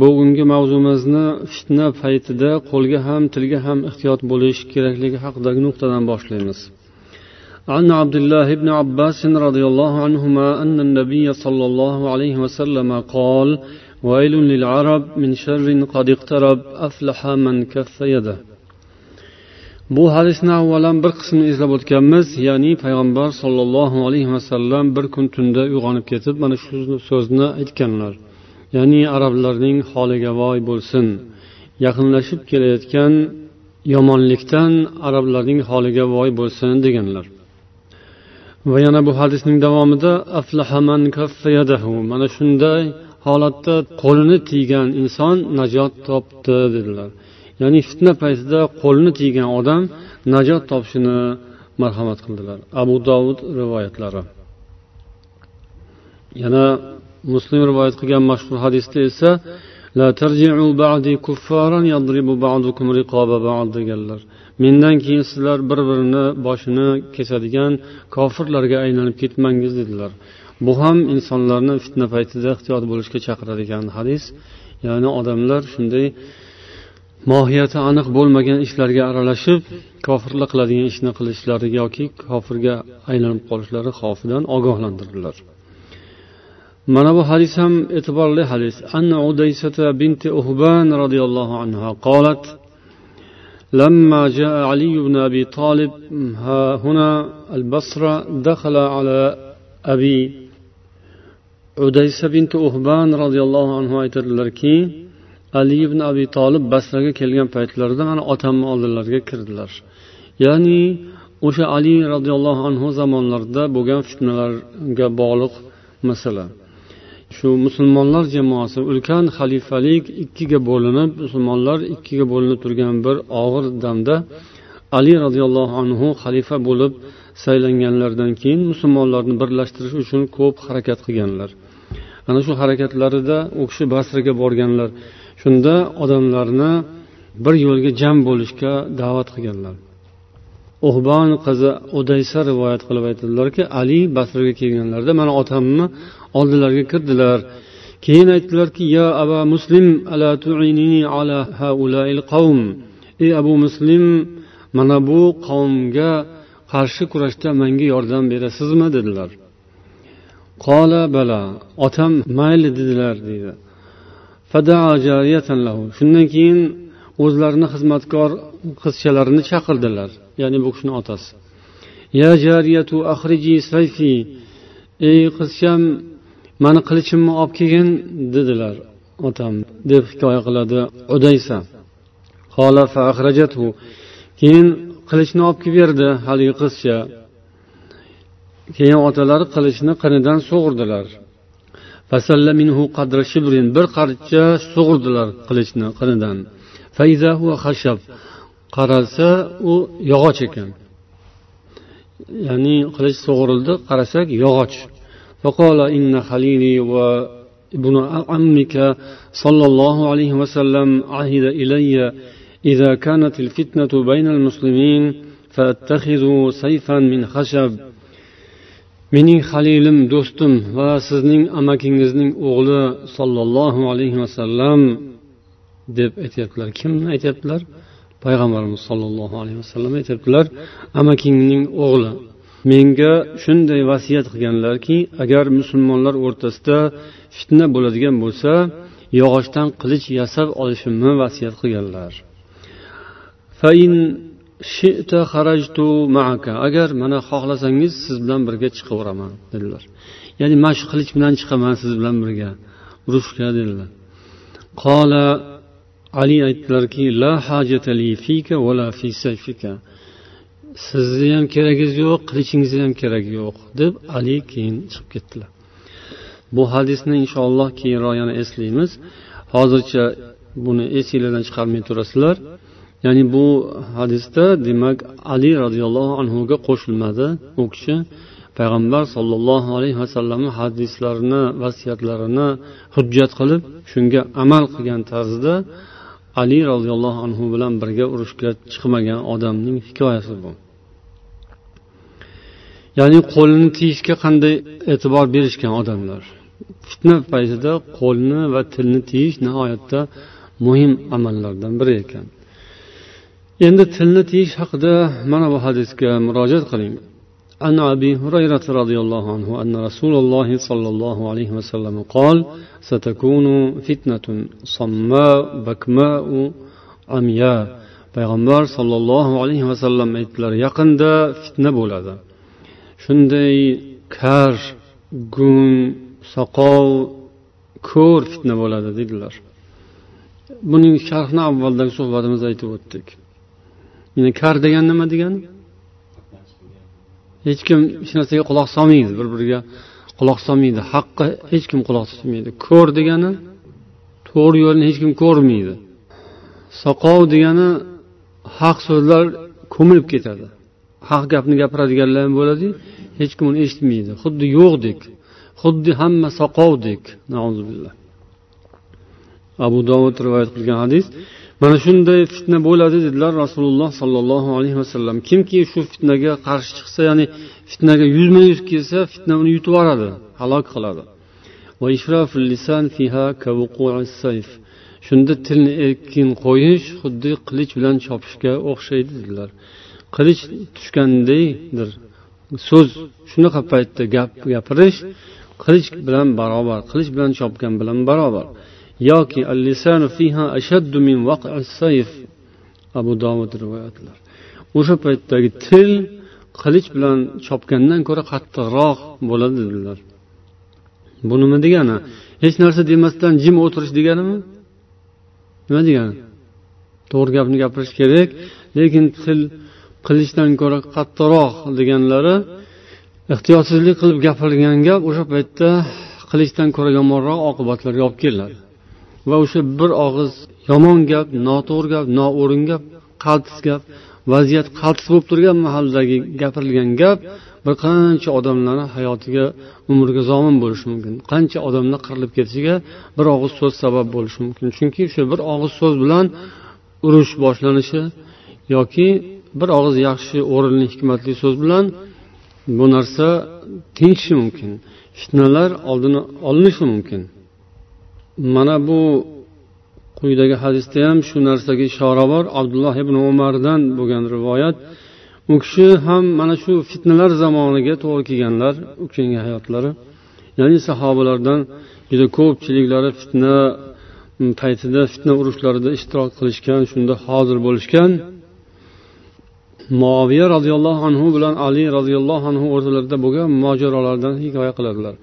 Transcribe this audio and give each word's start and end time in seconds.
bugungi 0.00 0.44
mavzumizni 0.52 1.26
fitna 1.52 1.86
paytida 2.00 2.50
qo'lga 2.70 2.98
ham 3.08 3.22
tilga 3.34 3.58
ham 3.66 3.78
ehtiyot 3.90 4.20
bo'lish 4.30 4.60
kerakligi 4.72 5.18
haqidagi 5.24 5.60
nuqtadan 5.66 6.02
boshlaymiz 6.10 6.60
عن 7.74 7.84
عبد 8.00 8.16
الله 8.22 8.48
بن 8.60 8.68
عباس 8.80 9.18
رضي 9.46 9.64
الله 9.70 9.92
عنهما 10.06 10.62
أن 10.62 10.76
النبي 10.86 11.26
صلى 11.44 11.64
الله 11.70 11.98
عليه 12.12 12.34
وسلم 12.44 12.90
قال 13.16 13.48
ويل 14.08 14.34
للعرب 14.50 15.02
من 15.22 15.30
شر 15.44 15.66
قد 15.94 16.06
اقترب 16.14 16.58
أفلح 16.88 17.18
من 17.44 17.56
كف 17.74 17.96
يده 18.14 18.36
bu 19.90 20.04
hadisni 20.14 20.52
avvalan 20.60 20.96
bir 21.04 21.12
qismini 21.18 21.46
eslab 21.52 21.70
o'tganmiz 21.76 22.26
ya'ni 22.48 22.72
payg'ambar 22.84 23.28
sollallohu 23.42 23.98
alayhi 24.08 24.30
vasallam 24.36 24.84
bir 24.96 25.06
kun 25.14 25.26
tunda 25.34 25.62
uyg'onib 25.70 26.04
ketib 26.12 26.36
mana 26.42 26.56
shu 26.64 26.76
so'zni 27.10 27.46
aytganlar 27.60 28.12
Ya'ni 28.75 29.01
arablarning 29.15 29.77
holiga 29.91 30.31
voy 30.41 30.57
bo'lsin. 30.69 31.05
Yaqinlashib 31.85 32.41
kelayotgan 32.51 33.13
yomonlikdan 33.95 34.71
arablarning 35.07 35.59
holiga 35.69 36.05
voy 36.15 36.29
bo'lsin 36.39 36.71
deganlar. 36.85 37.25
Va 38.71 38.77
yana 38.85 39.01
bu 39.07 39.11
hadisning 39.19 39.57
davomida 39.65 40.11
aflahaman 40.39 41.01
mana 42.11 42.27
shunday 42.35 42.83
holatda 43.27 43.75
qo'lini 44.03 44.37
tiygan 44.49 44.87
inson 45.01 45.35
najot 45.59 45.93
topdi 46.07 46.57
dedilar. 46.75 47.09
Ya'ni 47.61 47.79
fitna 47.89 48.11
paytida 48.23 48.59
qo'lini 48.81 49.11
tiygan 49.19 49.47
odam 49.59 49.81
najot 50.35 50.63
topishini 50.71 51.17
marhamat 51.81 52.19
qildilar. 52.25 52.57
Abu 52.81 52.95
dovud 53.09 53.39
rivoyatlari. 53.59 54.21
Yana 56.43 56.65
muslim 57.33 57.61
rivoyat 57.69 57.95
qilgan 57.99 58.23
mashhur 58.31 58.57
hadisda 58.65 58.99
esa 59.09 59.29
deganlar. 63.77 64.19
Mendan 64.63 64.95
keyin 65.03 65.23
sizlar 65.31 65.59
bir 65.69 65.79
birini 65.89 66.25
boshini 66.47 66.87
kesadigan 67.15 67.71
kofirlarga 68.15 68.77
aylanib 68.85 69.15
ketmangiz 69.21 69.73
dedilar. 69.79 70.11
Bu 70.65 70.73
ham 70.81 70.97
insonlarni 71.15 71.75
fitna 71.85 72.05
paytida 72.13 72.47
ehtiyot 72.55 72.83
bo'lishga 72.91 73.19
chaqiradigan 73.27 73.85
hadis. 73.97 74.23
Ya'ni 74.87 75.09
odamlar 75.19 75.61
shunday 75.73 76.05
mohiyati 77.31 77.77
aniq 77.89 78.07
bo'lmagan 78.17 78.59
ishlarga 78.65 79.03
aralashib 79.11 79.61
kofirlar 80.07 80.47
qiladigan 80.51 80.85
ishni 80.91 81.11
qilishlari 81.17 81.67
yoki 81.79 82.05
kofirga 82.25 82.75
aylanib 83.11 83.43
qolishlari 83.51 83.91
xavfidan 83.99 84.43
ogohlantirdilar 84.55 85.35
mana 86.94 87.10
bu 87.16 87.22
hadis 87.30 87.52
ham 87.62 87.74
e'tiborli 87.98 88.42
hadis 88.52 88.76
anna 88.98 89.18
udaysata 89.30 89.86
binti 90.00 90.28
uhban 90.40 90.86
roziyallohu 91.02 91.54
anha 91.64 91.90
qolat 92.08 92.42
لما 93.82 94.22
جاء 94.38 94.54
علي 94.70 94.94
بن 95.06 95.14
أبي 95.28 95.42
طالب 95.58 95.92
ها 96.44 96.62
هنا 96.84 97.08
البصرة 97.56 98.12
دخل 98.48 98.76
على 98.94 99.18
أبي 99.94 100.18
عديسة 101.84 102.28
بنت 102.34 102.52
أهبان 102.66 103.08
رضي 103.24 103.40
الله 103.46 103.66
عنه 103.78 103.92
aytadilarki 104.02 104.74
ali 105.54 105.76
ibn 105.86 105.98
abi 106.10 106.24
tolib 106.36 106.64
basraga 106.72 107.12
kelgan 107.20 107.48
paytlarida 107.56 108.04
mana 108.10 108.22
otamni 108.32 108.64
oldilariga 108.72 109.20
kirdilar 109.28 109.70
ya'ni 110.44 110.80
o'sha 111.46 111.64
ali 111.76 111.94
roziyallohu 112.14 112.62
anhu 112.68 112.86
zamonlarida 112.98 113.62
bo'lgan 113.76 114.00
fitnalarga 114.08 115.06
bog'liq 115.20 115.54
masala 116.08 116.44
Shu 117.37 117.49
musulmonlar 117.65 118.23
jamoasi 118.35 118.79
ulkan 118.91 119.23
xalifalik 119.37 120.03
ikkiga 120.23 120.59
bo'linib 120.69 121.09
musulmonlar 121.23 121.77
ikkiga 121.93 122.25
bo'linib 122.33 122.59
turgan 122.63 122.95
bir 123.05 123.15
og'ir 123.43 123.65
damda 123.83 124.15
ali 124.97 125.13
roziyallohu 125.25 125.73
anhu 125.83 126.07
xalifa 126.23 126.57
bo'lib 126.67 126.93
saylanganlaridan 127.43 128.31
keyin 128.41 128.61
musulmonlarni 128.71 129.35
birlashtirish 129.41 129.95
uchun 130.03 130.21
ko'p 130.37 130.55
harakat 130.67 130.99
qilganlar. 131.05 131.49
Ana 132.29 132.39
shu 132.45 132.53
harakatlarida 132.61 133.37
u 133.61 133.63
kishi 133.69 133.83
basraga 133.95 134.33
borganlar. 134.41 134.89
Shunda 135.41 135.73
odamlarni 136.03 136.71
bir 137.45 137.55
yo'lga 137.65 137.91
jam 138.01 138.17
bo'lishga 138.27 138.71
da'vat 139.01 139.29
qilganlar. 139.35 139.75
Uhbon 140.89 141.29
qizi 141.45 141.71
udaysa 141.99 142.39
rivoyat 142.49 142.81
qilib 142.87 143.05
aytadilarki 143.11 143.63
ali 143.79 143.99
basraga 144.17 144.53
kelganlarida 144.61 145.13
mana 145.21 145.31
otamni 145.41 145.85
oldilariga 146.39 146.85
kirdilar. 146.91 147.39
Keyin 148.05 148.29
aytdilarki 148.35 148.83
ya 148.97 149.07
aba 149.23 149.39
muslim 149.53 149.85
ala 150.13 150.29
tu'inini 150.43 151.01
ala 151.17 151.39
haulail 151.61 152.21
qavm? 152.31 152.59
Ey 153.23 153.31
abu 153.41 153.53
muslim 153.65 154.03
mana 154.77 154.97
bu 155.09 155.21
qavmga 155.47 156.11
qarshi 156.71 157.03
kurashda 157.11 157.49
menga 157.61 157.85
yordam 157.93 158.23
berasizmi? 158.33 158.87
dedilar. 158.95 159.29
Qola 160.65 161.01
bala 161.15 161.41
otam 161.85 162.13
mayli 162.39 162.69
dedilar 162.79 163.15
deydi 163.29 163.51
shundan 165.97 166.25
keyin 166.33 166.59
o'zlarini 167.23 167.67
xizmatkor 167.73 168.29
qizchalarini 168.81 169.43
chaqirdilar 169.49 170.09
ya'ni 170.41 170.57
bu 170.63 170.69
kishini 170.73 170.93
otasi. 170.99 171.29
Ya 172.21 172.31
jariyatu 172.45 172.97
akhriji 173.13 173.55
sayfi. 173.71 174.13
Ey 175.09 175.21
qizcham 175.37 175.81
mani 176.63 176.81
qilichimni 176.89 177.31
olib 177.41 177.53
kelgin 177.59 177.89
dedilar 178.35 178.75
otam 179.27 179.53
deb 179.91 180.03
hikoya 180.11 180.41
qiladi 180.47 180.79
udaysa. 181.15 181.57
Keyin 184.39 184.67
qilichni 185.09 185.41
olib 185.47 185.59
kelib 185.63 185.75
berdi 185.81 186.07
haligi 186.27 186.53
qizcha. 186.61 186.97
Keyin 188.77 188.99
otalari 189.09 189.45
qilichni 189.55 189.93
qinidan 190.03 190.39
sug'urdilar. 190.49 191.05
Bir 193.75 193.85
qarcha 193.97 194.43
sug'urdilar 194.73 195.27
qilichni 195.47 195.87
qinidan. 195.99 196.37
Qarasa 198.75 199.29
u 199.71 199.73
yog'och 200.11 200.39
ekan. 200.47 200.69
Ya'ni 202.47 202.75
qilich 202.95 203.17
sug'urildi 203.25 203.73
qarasak 203.89 204.27
yog'och. 204.43 204.75
فقال 205.42 205.78
إن 205.80 206.20
خليلي 206.20 206.80
وابن 206.80 207.94
عمك 208.28 208.96
صلى 209.32 209.66
الله 209.66 210.10
عليه 210.10 210.32
وسلم 210.32 210.88
عهد 211.16 211.44
إلي 211.60 212.12
إذا 212.64 212.94
كانت 212.94 213.40
الفتنة 213.40 213.92
بين 214.10 214.26
المسلمين 214.26 215.02
فاتخذوا 215.50 216.50
سيفا 216.50 216.98
من 216.98 217.26
خشب 217.26 217.72
mening 219.14 219.40
halilim 219.50 219.98
do'stim 220.12 220.52
va 220.76 220.90
sizning 221.08 221.42
amakingizning 221.60 222.30
o'g'li 222.48 222.82
sollallohu 223.16 223.80
alayhi 223.92 224.16
vasallam 224.24 224.80
deb 225.98 226.12
aytyaptilar 226.24 226.68
kimni 226.80 227.06
aytyaptilar 227.14 227.60
payg'ambarimiz 228.24 228.80
sollallohu 228.88 229.34
alayhi 229.42 229.58
vasallam 229.62 229.92
aytyaptilar 230.00 230.44
amakingning 231.00 231.62
o'g'li 231.84 232.10
Menga 232.71 233.13
shunday 233.43 233.81
vasiyat 233.91 234.25
qilganlarki 234.33 234.97
agar 235.23 235.45
musulmonlar 235.59 236.15
o'rtasida 236.25 236.77
fitna 237.37 237.65
bo'ladigan 237.75 238.15
bo'lsa 238.23 238.51
yog'ochdan 239.21 239.67
qilich 239.81 240.05
yasab 240.19 240.47
olishimni 240.61 241.11
vasiyat 241.21 241.55
qilganlar. 241.61 242.11
Agar 246.67 246.89
mana 247.01 247.19
xohlasangiz 247.29 247.93
siz 248.05 248.17
bilan 248.23 248.41
birga 248.47 248.69
chiqaveraman 248.77 249.31
dedilar. 249.53 249.83
Ya'ni 250.41 250.55
mana 250.63 250.75
shu 250.79 250.85
qilich 250.91 251.11
bilan 251.15 251.33
chiqaman 251.39 251.73
siz 251.81 251.91
bilan 251.99 252.15
birga 252.23 252.49
urushga 253.07 253.47
dedilar. 253.57 253.89
Qola 254.83 255.25
ali 256.21 256.37
aytdilarki 256.47 257.05
la 257.21 257.33
hajatali 257.47 258.09
fika 258.25 258.55
vala 258.65 258.87
fi 258.99 259.07
sayfika. 259.23 259.71
Sizni 260.87 261.29
ham 261.35 261.45
keragingiz 261.55 261.93
yo'q 262.03 262.19
qilichingizni 262.29 262.81
ham 262.85 262.93
keragi 263.01 263.31
yo'q 263.41 263.55
deb 263.79 263.93
ali 264.17 264.35
keyin 264.51 264.75
chiqib 264.91 265.09
ketdilar. 265.13 265.49
Bu 266.55 266.63
hadisni 266.73 267.15
inshaalloh 267.23 267.69
keyinroq 267.79 268.15
yana 268.21 268.33
eslaymiz. 268.41 268.91
Hozircha 269.53 270.03
buni 270.65 270.85
esinglardan 270.99 271.43
chiqarmay 271.47 271.81
turasizlar. 271.89 272.35
Ya'ni 273.05 273.23
bu 273.35 273.45
hadisda 273.97 274.45
demak 274.67 274.97
ali 275.33 275.51
roziyallohu 275.63 276.13
anhuga 276.21 276.57
qo'shilmadi 276.67 277.27
u 277.61 277.63
kishi. 277.73 277.95
Payg'ambar 278.57 279.03
sollallohu 279.15 279.69
alayhi 279.77 279.97
vasallamni 280.03 280.51
hadislarini 280.59 281.43
vasiyatlarini 281.63 282.47
hujjat 282.95 283.31
qilib 283.39 283.61
shunga 283.91 284.21
amal 284.43 284.63
qilgan 284.73 285.01
tarzda 285.11 285.53
ali 286.41 286.59
roziyallohu 286.71 287.19
anhu 287.25 287.43
bilan 287.53 287.73
birga 287.81 288.05
urushga 288.13 288.49
chiqmagan 288.71 289.19
odamning 289.33 289.77
hikoyasi 289.87 290.35
bu. 290.43 290.51
ya'ni 293.00 293.20
qo'lni 293.34 293.68
tiyishga 293.78 294.14
qanday 294.24 294.54
e'tibor 294.92 295.26
berishgan 295.34 295.72
odamlar 295.80 296.22
fitna 296.88 297.16
paytida 297.32 297.72
qo'lni 297.98 298.40
va 298.54 298.62
tilni 298.74 299.00
tiyish 299.10 299.36
nihoyatda 299.46 300.00
muhim 300.66 300.92
amallardan 301.16 301.72
biri 301.80 301.94
ekan 302.02 302.26
endi 303.66 303.84
tilni 303.96 304.22
tiyish 304.30 304.52
haqida 304.60 304.94
mana 305.32 305.46
bu 305.52 305.58
hadisga 305.66 306.10
murojaat 306.26 306.66
qiling 306.72 306.96
عن 307.66 307.76
أبي 307.94 308.10
هريرة 308.22 308.66
رضي 308.80 308.96
الله 309.04 309.24
عنه 309.34 309.48
أن 309.62 309.72
رسول 309.88 310.14
الله 310.22 310.48
صلى 310.68 310.88
الله 310.92 311.18
عليه 311.30 311.50
وسلم 311.58 311.96
قال 312.16 312.36
ستكون 312.90 313.46
فتنة 313.86 314.26
صماء 314.76 315.38
بكماء 315.66 316.26
عمياء 317.14 317.62
payg'ambar 318.16 318.62
sollallohu 318.76 319.32
alayhi 319.42 319.66
vasallam 319.70 320.10
aytdilar 320.20 320.52
yaqinda 320.64 321.10
fitna 321.42 321.70
bo'ladi 321.78 322.12
Shunday 323.09 323.57
kar 324.17 324.53
gung 325.35 325.71
soqov 326.33 326.87
ko'r 327.89 328.21
fitna 328.31 328.55
bo'ladi 328.61 328.89
dedilar. 328.99 329.33
Buning 330.71 330.95
sharhini 331.09 331.41
avvaldagi 331.49 331.91
suhbatimizda 331.99 332.45
aytib 332.51 332.69
o'tdik. 332.75 333.05
Yani 334.15 334.31
kar 334.41 334.55
degan 334.65 334.85
nima 334.91 335.05
degani 335.13 335.39
hech 337.47 337.61
kim 337.67 337.79
hech 338.01 338.13
narsaga 338.17 338.43
quloq 338.49 338.67
solmaydi 338.75 339.11
bir 339.19 339.27
biriga 339.33 339.59
quloq 340.19 340.39
solmaydi. 340.47 340.81
Haqqa 340.93 341.25
hech 341.53 341.65
kim 341.71 341.79
quloq 341.87 342.05
tutmaydi 342.11 342.49
ko'r 342.65 342.87
degani 342.99 343.31
to'g'ri 344.29 344.57
yo'lni 344.65 344.83
hech 344.89 344.99
kim 345.03 345.11
ko'rmaydi. 345.23 345.73
Soqov 346.83 347.19
degani 347.33 347.69
haq 348.59 348.77
so'zlar 348.87 349.23
ko'milib 349.75 350.07
ketadi. 350.13 350.47
Haq 351.09 351.23
gapni 351.33 351.55
gapiradiganlar 351.61 352.21
ham 352.27 352.33
bo'ladi 352.39 352.67
hech 353.19 353.33
kim 353.37 353.45
uni 353.51 353.59
eshitmaydi. 353.65 354.11
Xuddi 354.23 354.45
yo'qdek 354.57 354.99
xuddi 355.61 355.91
hamma 356.01 356.29
soqovdek. 356.39 357.01
Abu 359.67 359.79
dovud 359.89 360.15
rivoyat 360.25 360.49
qilgan 360.55 360.77
hadis 360.85 361.05
mana 361.61 361.77
shunday 361.85 362.21
fitna 362.35 362.57
bo'ladi 362.67 362.97
dedilar 363.05 363.31
rasululloh 363.43 363.89
sollallohu 364.01 364.49
alayhi 364.57 364.77
vasallam 364.81 365.17
kimki 365.29 365.59
shu 365.71 365.79
fitnaga 365.91 366.33
qarshi 366.47 366.71
chiqsa 366.77 367.01
ya'ni 367.09 367.25
fitnaga 367.71 368.05
yuzma 368.17 368.41
yuz 368.49 368.59
kelsa 368.69 368.97
fitna 369.13 369.33
uni 369.41 369.51
yutib 369.55 369.71
yuboradi 369.73 370.09
halok 370.41 370.65
qiladi. 370.73 371.03
Shunda 375.07 375.33
tilni 375.47 375.73
erkin 375.85 376.29
qo'yish 376.45 376.85
xuddi 377.01 377.31
qilich 377.47 377.71
bilan 377.77 377.95
chopishga 378.05 378.53
o'xshaydi 378.71 379.11
dedilar. 379.19 379.49
Qilich 380.15 380.41
tushgandaydir. 380.75 381.89
So'z 382.67 382.89
shunaqa 383.31 383.61
paytda 383.71 384.03
gap 384.15 384.31
gapirish 384.53 384.99
qilich 385.63 385.87
bilan 386.07 386.27
barobar 386.39 386.79
qilich 386.91 387.09
bilan 387.15 387.31
chopgan 387.39 387.73
bilan 387.81 387.99
barobar. 388.09 388.45
Yoki 389.09 389.41
abu 392.99 393.11
dovud 393.23 393.51
rivoyatlar. 393.61 394.17
O'sha 394.77 394.95
paytdagi 395.05 395.49
til 395.65 395.89
qilich 396.61 396.87
bilan 396.95 397.19
chopgandan 397.47 398.01
ko'ra 398.07 398.23
qattiqroq 398.31 398.99
bo'ladi 399.29 399.55
dedilar 399.63 399.99
bu 401.29 401.35
nima 401.41 401.57
degani? 401.65 401.97
Hech 402.43 402.55
narsa 402.63 402.81
demasdan 402.91 403.33
jim 403.43 403.55
o'tirish 403.65 403.93
deganimi? 403.97 404.37
Nima 405.67 405.81
degani? 405.89 406.15
To'g'ri 407.11 407.31
gapni 407.37 407.57
gapirish 407.63 407.93
kerak 407.99 408.29
lekin 408.77 409.05
til 409.23 409.39
qilichdan 410.07 410.49
ko'ra 410.61 410.79
qattiqroq 410.95 411.53
deganlari 411.79 412.35
ehtiyotsizlik 413.33 413.95
qilib 414.01 414.19
gapirilgan 414.27 414.77
gap 414.87 415.01
o'sha 415.09 415.23
paytda 415.33 415.69
qilichdan 416.31 416.69
ko'ra 416.75 416.91
yomonroq 416.99 417.39
oqibatlarga 417.49 418.03
olib 418.07 418.19
keladi. 418.23 418.55
Va 419.29 419.35
o'sha 419.43 419.59
bir 419.79 419.91
og'iz 420.05 420.31
yomon 420.71 420.99
gap 421.11 421.27
noto'g'ri 421.47 421.87
gap 421.95 422.05
noo'rin 422.19 422.63
gap 422.69 422.83
qaltis 423.25 423.57
gap 423.67 423.81
vaziyat 424.33 424.67
qaltis 424.79 425.05
bo'lib 425.11 425.25
turgan 425.29 425.57
mahaldagi 425.65 426.17
gapirilgan 426.41 426.89
gap 427.01 427.19
bir 427.65 427.73
qancha 427.85 428.29
odamlarni 428.39 428.85
hayotiga 428.95 429.45
umriga 429.91 430.21
zomin 430.31 430.55
bo'lishi 430.63 430.85
mumkin. 430.91 431.13
Qancha 431.31 431.59
odamlar 431.67 431.99
qirilib 432.07 432.31
ketishiga 432.37 432.75
bir 433.17 433.25
og'iz 433.35 433.53
so'z 433.59 433.73
sabab 433.83 434.07
bo'lishi 434.15 434.39
mumkin. 434.45 434.67
Chunki 434.77 435.01
o'sha 435.09 435.23
bir 435.31 435.39
og'iz 435.53 435.73
so'z 435.79 435.95
bilan 436.03 436.25
urush 437.07 437.31
boshlanishi 437.43 438.01
yoki 438.75 439.07
bir 439.59 439.69
og'iz 439.77 439.95
yaxshi 440.09 440.37
o'rinli 440.55 440.85
hikmatli 440.93 441.33
so'z 441.41 441.55
bilan 441.63 441.85
bu 442.77 442.85
narsa 442.95 443.27
tinchishi 443.97 444.33
mumkin. 444.41 444.71
Fitnalar 445.19 445.69
oldini 445.91 446.19
olinishi 446.49 446.83
mumkin. 446.91 447.21
Mana 448.55 448.75
bu 448.87 448.99
quyidagi 450.19 450.55
hadisda 450.63 450.99
ham 451.09 451.19
shu 451.29 451.37
narsaga 451.49 451.83
ishora 451.91 452.25
bor. 452.33 452.43
Abdulloh 452.59 452.95
ibn 453.03 453.15
umardan 453.29 453.81
bo'lgan 453.97 454.23
rivoyat. 454.35 454.75
U 455.53 455.55
kishi 455.63 455.87
ham 456.07 456.23
mana 456.39 456.55
shu 456.63 456.73
fitnalar 456.91 457.31
zamoniga 457.43 457.95
to'g'ri 458.03 458.23
kelganlar 458.29 458.73
u 459.03 459.05
kishini 459.11 459.39
hayotlari. 459.45 459.91
Ya'ni 460.59 460.77
sahobalardan 460.89 461.59
juda 462.09 462.25
ko'pchiliklari 462.37 463.09
fitna 463.19 463.55
paytida 464.61 465.01
fitna 465.13 465.33
urushlarida 465.41 465.89
ishtirok 465.97 466.29
qilishgan 466.37 466.81
shunda 466.91 467.13
hozir 467.25 467.57
bo'lishgan. 467.65 468.11
Moviya 470.03 470.45
roziyallohu 470.55 471.01
anhu 471.09 471.27
bilan 471.35 471.53
ali 471.65 471.83
roziyallohu 471.97 472.45
anhu 472.51 472.65
o'rtalarida 472.75 473.17
bo'lgan 473.25 473.47
mojarolardan 473.63 474.33
hikoya 474.43 474.73
qiladilar. 474.77 475.15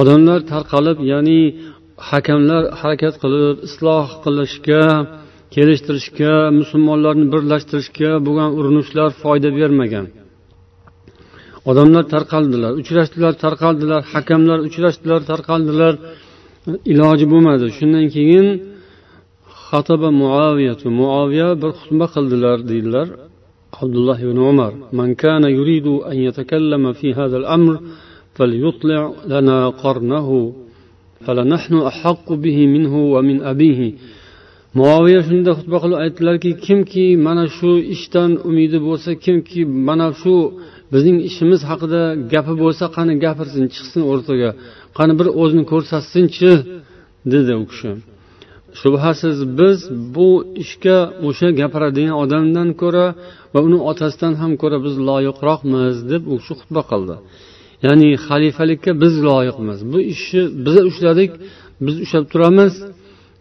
Odamlar 0.00 0.38
tarqalib 0.52 0.98
ya'ni 1.12 1.40
hakamlar 2.10 2.62
harakat 2.80 3.14
qilib 3.22 3.56
isloh 3.68 4.06
qilishga 4.24 4.84
kelishtirishga 5.54 6.34
musulmonlarni 6.60 7.26
birlashtirishga 7.34 8.10
bo'lgan 8.26 8.50
urinishlar 8.58 9.10
foyda 9.22 9.50
bermagan. 9.58 10.06
Odamlar 11.70 12.04
tarqaldilar 12.14 12.72
uchrashdilar 12.80 13.32
tarqaldilar 13.44 14.00
hakamlar 14.12 14.58
uchrashdilar 14.68 15.20
tarqaldilar. 15.30 15.94
Iloji 16.92 17.26
bo'lmadi. 17.32 17.66
Shundan 17.78 18.06
keyin 18.16 18.46
xataba 19.66 20.08
muaviyatu 20.22 20.86
muaviya 21.00 21.48
bir 21.62 21.70
xutba 21.80 22.06
qildilar 22.14 22.56
deydilar. 22.70 23.06
abdulloh 23.81 24.17
ibn 24.25 24.37
umar 24.51 24.71
man 24.99 25.09
kana 25.21 25.47
yuridu 25.57 25.93
an 26.11 26.17
yatakallama 26.27 26.89
fi 26.99 27.07
hadha 27.19 27.37
al-amr 27.41 27.75
falyutli' 28.35 28.99
lana 29.31 29.57
qarnahu 29.83 30.37
فلنحن 31.25 31.73
أحق 31.91 32.27
به 32.43 32.57
منه 32.75 32.93
ومن 33.13 33.37
أبيه 33.51 33.81
muoviya 34.79 35.21
shunda 35.27 35.51
xutba 35.57 35.77
qilib 35.83 35.97
aytdilarki 36.05 36.51
kimki 36.65 37.05
mana 37.27 37.45
shu 37.57 37.71
ishdan 37.95 38.31
umidi 38.49 38.77
bo'lsa 38.87 39.11
kimki 39.25 39.61
mana 39.87 40.07
shu 40.21 40.35
bizning 40.93 41.17
ishimiz 41.29 41.61
haqida 41.69 42.01
gapi 42.33 42.53
bo'lsa 42.63 42.85
qani 42.95 43.13
gapirsin 43.25 43.65
chiqsin 43.73 44.01
o'rtaga 44.11 44.49
qani 44.97 45.13
bir 45.19 45.27
o'zini 45.41 45.63
ko'rsatsinchi 45.71 46.51
dedi 47.33 47.53
u 47.61 47.63
kishi 47.71 47.89
Shubhasiz 48.80 49.38
biz 49.58 49.78
bu 50.14 50.28
ishga 50.62 50.98
o'sha 51.28 51.48
gapiradigan 51.60 52.16
odamdan 52.24 52.68
ko'ra 52.82 53.06
va 53.54 53.60
uni 53.68 53.78
otasidan 53.90 54.32
ham 54.40 54.52
ko'ra 54.62 54.78
biz 54.86 54.94
loyiqroqmiz 55.08 55.96
deb 56.12 56.22
u 56.32 56.34
kishi 56.40 56.54
xutba 56.60 56.82
qildi. 56.90 57.16
Ya'ni 57.86 58.08
xalifalikka 58.26 58.90
biz 59.02 59.14
loyiqmiz. 59.28 59.78
Bu 59.92 59.98
ishni 60.12 60.42
biz 60.64 60.76
ushladik 60.90 61.30
biz 61.84 61.96
ushlab 62.04 62.24
turamiz. 62.32 62.72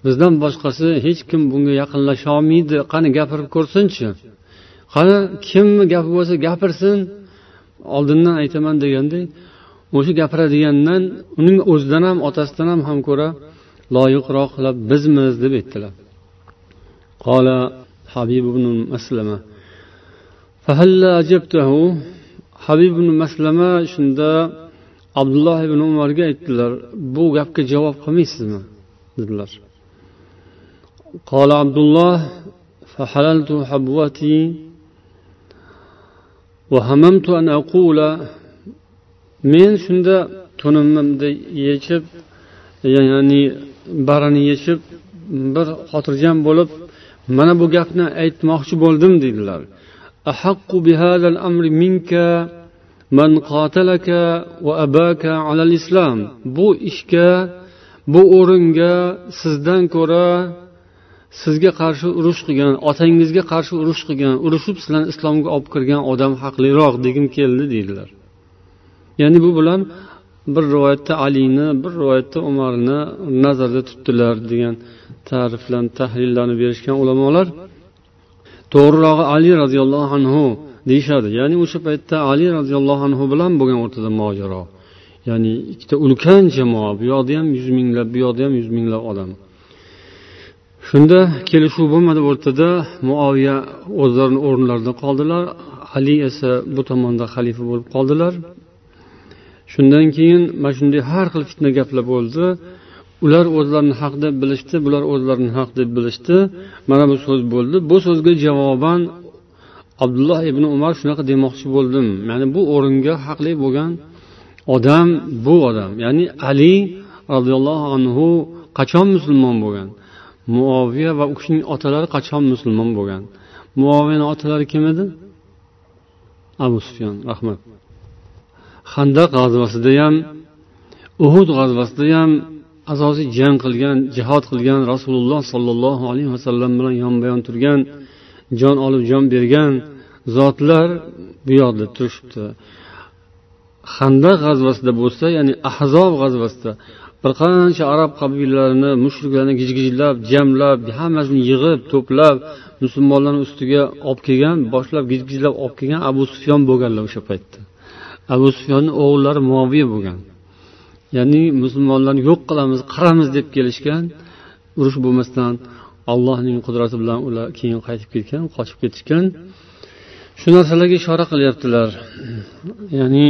Bizdan 0.05 0.33
boshqasi 0.43 0.87
hech 1.05 1.21
kim 1.29 1.41
bunga 1.51 1.73
yaqinlasha 1.81 2.29
olmaydi 2.37 2.75
qani 2.93 3.09
gapirib 3.17 3.47
ko'rsinchi. 3.55 4.07
Qani 4.93 5.17
kimni 5.47 5.83
gapi 5.93 6.09
bo'lsa 6.17 6.33
gapirsin. 6.47 6.97
Oldindan 7.97 8.35
aytaman 8.43 8.75
deganday 8.83 9.23
o'sha 9.97 10.11
gapiradigandan 10.21 11.01
uning 11.39 11.57
o'zidan 11.71 12.03
ham 12.09 12.17
otasidan 12.27 12.67
ham 12.73 12.81
ham 12.89 12.99
ko'ra 13.07 13.27
loyiqroqlar 13.96 14.74
bizmiz 14.90 15.34
deb 15.44 15.54
aytdilar 15.60 15.94
قال 17.28 17.46
حبيب 18.14 18.44
بن 18.56 18.64
مسلمة 18.94 19.36
فهل 20.64 20.90
أجبته 21.22 21.70
habib 22.66 22.92
ibn 22.94 23.08
maslama 23.22 23.70
shunda 23.92 24.30
abdulloh 25.20 25.58
ibn 25.68 25.80
umarga 25.90 26.24
aytdilar 26.30 26.72
bu 27.14 27.24
gapga 27.36 27.62
javob 27.72 27.96
qilmaysizmi 28.04 28.60
dedilar 29.18 29.50
قال 31.32 31.50
عبد 31.62 31.78
الله 31.84 32.16
فحللت 32.92 33.50
حبوتي 33.70 34.38
وهممت 36.72 37.26
أن 37.40 37.46
أقول 37.60 37.98
men 39.52 39.70
shunda 39.84 40.16
to'nimni 40.60 41.30
yechib 41.66 42.02
ya'ni 42.94 43.42
barini 44.07 44.41
yechib 44.51 44.79
bir 45.55 45.67
xotirjam 45.91 46.37
bo'lib 46.47 46.69
mana 47.37 47.53
bu 47.61 47.65
gapni 47.75 48.05
aytmoqchi 48.23 48.75
bo'ldim 48.83 49.13
deydilar. 49.23 49.61
Bu 56.57 56.67
ishga 56.89 57.29
bu 58.13 58.21
o'ringa 58.37 58.95
sizdan 59.41 59.83
ko'ra 59.95 60.27
sizga 61.41 61.71
qarshi 61.81 62.07
urush 62.19 62.41
qilgan 62.47 62.73
otangizga 62.89 63.43
qarshi 63.51 63.73
urush 63.81 64.01
qilgan 64.07 64.35
urushib 64.45 64.77
sizlarni 64.83 65.07
islomga 65.13 65.49
olib 65.55 65.67
kirgan 65.73 66.01
odam 66.11 66.33
haqliroq 66.43 66.93
degim 67.05 67.25
keldi 67.37 67.65
deydilar. 67.73 68.09
Ya'ni 69.21 69.39
bu 69.45 69.51
bilan 69.59 69.79
bir 70.53 70.63
rivoyatda 70.73 71.13
alini 71.25 71.67
bir 71.83 71.91
rivoyatda 71.99 72.39
umarni 72.49 72.99
nazarda 73.45 73.81
tutdilar 73.89 74.35
degan 74.51 74.75
ta'riflarni 75.29 75.91
tahlillarni 75.99 76.55
berishgan 76.61 76.95
ulamolar 77.03 77.47
to'g'rirog'i 78.73 79.25
ali 79.35 79.51
roziyallohu 79.63 80.11
anhu 80.19 80.43
deyishadi. 80.89 81.27
Ya'ni 81.39 81.55
o'sha 81.63 81.79
paytda 81.87 82.15
ali 82.31 82.45
roziyallohu 82.57 83.03
anhu 83.09 83.23
bilan 83.33 83.51
bo'lgan 83.59 83.79
o'rtada 83.83 84.09
mojaro. 84.21 84.63
Ya'ni 85.29 85.53
ikkita 85.73 85.95
ulkan 86.05 86.43
jamoa 86.57 86.91
bu 86.99 87.03
yoqda 87.13 87.31
ham 87.39 87.47
yuz 87.57 87.67
minglab 87.77 88.07
bu 88.13 88.17
yoqda 88.25 88.41
ham 88.45 88.53
yuz 88.59 88.69
minglab 88.77 89.03
odam. 89.11 89.29
Shunda 90.87 91.19
kelishuv 91.49 91.85
bo'lmadi 91.93 92.21
o'rtada. 92.29 92.69
Muoviya 93.09 93.55
o'zlarini 94.03 94.39
o'rinlarida 94.47 94.93
qoldilar. 95.03 95.43
Ali 95.97 96.15
esa 96.29 96.49
bu 96.75 96.81
tomonda 96.89 97.25
xalifa 97.35 97.63
bo'lib 97.69 97.87
qoldilar. 97.95 98.33
Shundan 99.73 100.05
keyin 100.15 100.43
mana 100.61 100.73
shunday 100.77 101.01
har 101.11 101.27
xil 101.33 101.43
fitna 101.49 101.69
gaplar 101.77 102.03
bo'ldi. 102.13 102.45
Ular 103.25 103.45
o'zlarini 103.57 103.95
haq 104.01 104.13
deb 104.23 104.33
bilishdi 104.41 104.75
bular 104.85 105.03
o'zlarini 105.13 105.51
haq 105.57 105.69
deb 105.79 105.89
bilishdi. 105.97 106.35
Mana 106.89 107.03
bu 107.11 107.15
so'z 107.25 107.41
bo'ldi. 107.53 107.77
Bu 107.89 107.97
so'zga 108.05 108.31
javoban 108.45 109.01
abdulloh 110.03 110.41
ibn 110.51 110.63
umar 110.75 110.93
shunaqa 110.99 111.23
demoqchi 111.31 111.65
bo'ldim. 111.75 112.07
Ya'ni 112.29 112.45
bu 112.55 112.61
o'ringa 112.75 113.13
haqli 113.25 113.51
bo'lgan 113.63 113.91
odam 114.75 115.07
bu 115.45 115.55
odam. 115.69 115.91
Ya'ni 116.03 116.23
ali 116.49 116.75
roziyallohu 117.35 117.85
anhu 117.95 118.27
qachon 118.77 119.07
musulmon 119.15 119.55
bo'lgan? 119.63 119.89
Muoviya 120.55 121.11
va 121.19 121.25
u 121.31 121.33
kishining 121.37 121.63
otalari 121.73 122.07
qachon 122.15 122.43
musulmon 122.53 122.89
bo'lgan? 122.97 123.23
Muoviyani 123.81 124.25
otalari 124.33 124.65
kim 124.71 124.83
edi? 124.91 125.05
Abu 126.65 126.77
sufyon 126.87 127.15
rahmat. 127.31 127.59
Handaq 128.93 129.29
g'azvasida 129.37 129.91
ham 130.01 130.15
uhud 131.25 131.49
g'azvasida 131.57 132.05
ham 132.17 132.31
asosiy 132.93 133.27
jang 133.37 133.55
qilgan 133.63 133.97
jihod 134.15 134.43
qilgan 134.51 134.79
rasululloh 134.93 135.41
sollallohu 135.53 136.03
alayhi 136.11 136.31
vasallam 136.35 136.71
bilan 136.79 136.93
yonma 137.03 137.25
yon 137.31 137.41
turgan 137.47 137.79
jon 138.59 138.77
olib 138.85 139.03
jon 139.11 139.23
bergan 139.33 139.71
zotlar 140.37 140.87
bu 141.45 141.51
yoqda 141.61 141.85
turishibdi. 141.95 142.45
Handaq 143.97 144.37
g'azvasida 144.45 144.91
bo'lsa 145.01 145.25
ya'ni 145.37 145.53
ahzob 145.69 146.11
g'azvasida 146.21 146.71
bir 147.23 147.31
qancha 147.41 147.83
arab 147.93 148.11
qabilalarini 148.21 148.91
mushriklarni 149.05 149.53
gijgijlab 149.61 150.15
jamlab 150.31 150.79
hammasini 150.99 151.41
yig'ib 151.51 151.79
to'plab 151.93 152.37
musulmonlarni 152.83 153.41
ustiga 153.47 153.81
olib 154.09 154.21
kelgan 154.27 154.57
boshlab 154.73 155.05
gijgijlab 155.11 155.53
olib 155.63 155.75
kelgan 155.79 156.01
abu 156.09 156.21
sufyon 156.33 156.61
bo'lganlar 156.69 157.03
o'sha 157.09 157.21
paytda. 157.29 157.59
abu 158.34 158.46
sufyonni 158.56 158.92
o'g'illari 159.02 159.40
moviya 159.52 159.86
bo'lgan 159.92 160.18
ya'ni 161.16 161.42
musulmonlarni 161.62 162.22
yo'q 162.28 162.40
qilamiz 162.48 162.80
qiramiz 162.94 163.28
deb 163.36 163.46
kelishgan 163.56 164.02
urush 164.80 164.98
bo'lmasdan 165.04 165.52
allohning 166.12 166.58
qudrati 166.66 166.96
bilan 167.02 167.18
ular 167.28 167.46
keyin 167.58 167.80
qaytib 167.86 168.08
ketgan 168.14 168.42
qochib 168.56 168.78
ketishgan 168.82 169.24
shu 170.40 170.48
narsalarga 170.56 170.94
ishora 171.02 171.24
qilyaptilar 171.32 171.88
ya'ni 173.00 173.26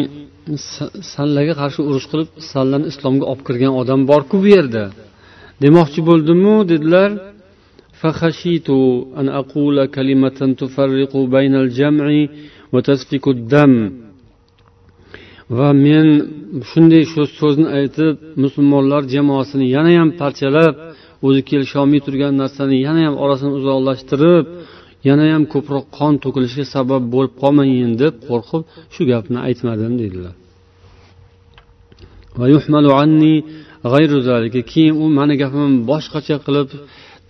sanlarga 1.12 1.54
qarshi 1.61 1.80
urush 1.90 2.06
qilib 2.11 2.28
sanlarni 2.52 2.87
islomga 2.92 3.25
olib 3.30 3.42
kirgan 3.49 3.73
odam 3.80 4.00
borku 4.11 4.37
bu 4.42 4.49
yerda 4.56 4.85
demoqchi 5.64 6.00
bo'ldimu 6.08 6.54
dedilar 6.73 7.11
فخشيت 8.00 8.70
أن 9.20 9.26
أقول 9.28 9.76
كلمة 9.97 10.38
تفرق 10.62 11.12
بين 11.16 11.54
الجمع 11.54 12.06
وتسفك 12.73 13.25
الدم 13.28 13.75
va 15.57 15.69
men 15.85 16.07
shunday 16.71 17.03
shu 17.12 17.21
so'zni 17.39 17.67
aytib 17.79 18.15
musulmonlar 18.43 19.01
jamoasini 19.13 19.65
yanayam 19.75 20.09
parchalab 20.21 20.73
o'zi 21.25 21.41
kelisholmay 21.50 22.00
turgan 22.05 22.33
narsani 22.41 22.75
yanayam 22.88 23.15
orasini 23.23 23.51
uzoqlashtirib 23.59 24.45
yanayam 25.09 25.43
ko'proq 25.53 25.85
qon 25.97 26.13
to'kilishiga 26.23 26.65
sabab 26.75 27.03
bo'lib 27.13 27.33
qolmayin 27.41 27.91
deb 28.01 28.13
qo'rqib 28.29 28.62
shu 28.93 29.01
gapni 29.12 29.39
aytmadim 29.47 29.93
deydilar 30.01 30.35
keyin 34.73 34.95
u 35.03 35.05
mani 35.17 35.35
gapimni 35.41 35.79
boshqacha 35.91 36.38
qilib 36.45 36.69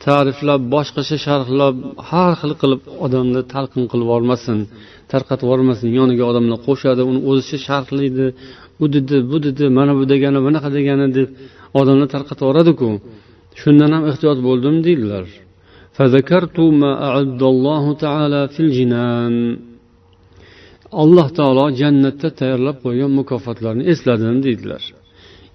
ta'riflab 0.06 0.62
boshqacha 0.76 1.18
sharhlab 1.26 1.76
har 2.10 2.32
xil 2.42 2.52
qilib 2.62 2.82
odamni 3.06 3.42
talqin 3.54 3.84
qilib 3.92 4.06
yubormasin 4.08 4.60
tarqatib 5.14 5.46
yubormasin 5.48 5.90
yoniga 6.00 6.24
odamlar 6.32 6.60
qo'shadi 6.68 7.02
uni 7.10 7.20
o'zicha 7.30 7.58
sharhlaydi 7.68 8.26
u 8.84 8.86
dedi 8.96 9.16
bu 9.32 9.38
dedi 9.46 9.64
mana 9.78 9.94
bu 10.00 10.04
degani 10.12 10.40
bunaqa 10.46 10.70
degani 10.78 11.08
deb 11.18 11.30
odamlar 11.80 12.08
tarqatib 12.16 12.44
yuboradiku. 12.46 12.90
Shundan 13.62 13.92
ham 13.96 14.04
ehtiyot 14.12 14.40
bo'ldim 14.48 14.76
deydilar. 14.88 15.26
Alloh 21.04 21.28
taolo 21.38 21.66
jannatda 21.82 22.30
tayyorlab 22.40 22.78
qo'ygan 22.86 23.12
mukofotlarni 23.20 23.84
esladim 23.92 24.38
deydilar. 24.46 24.84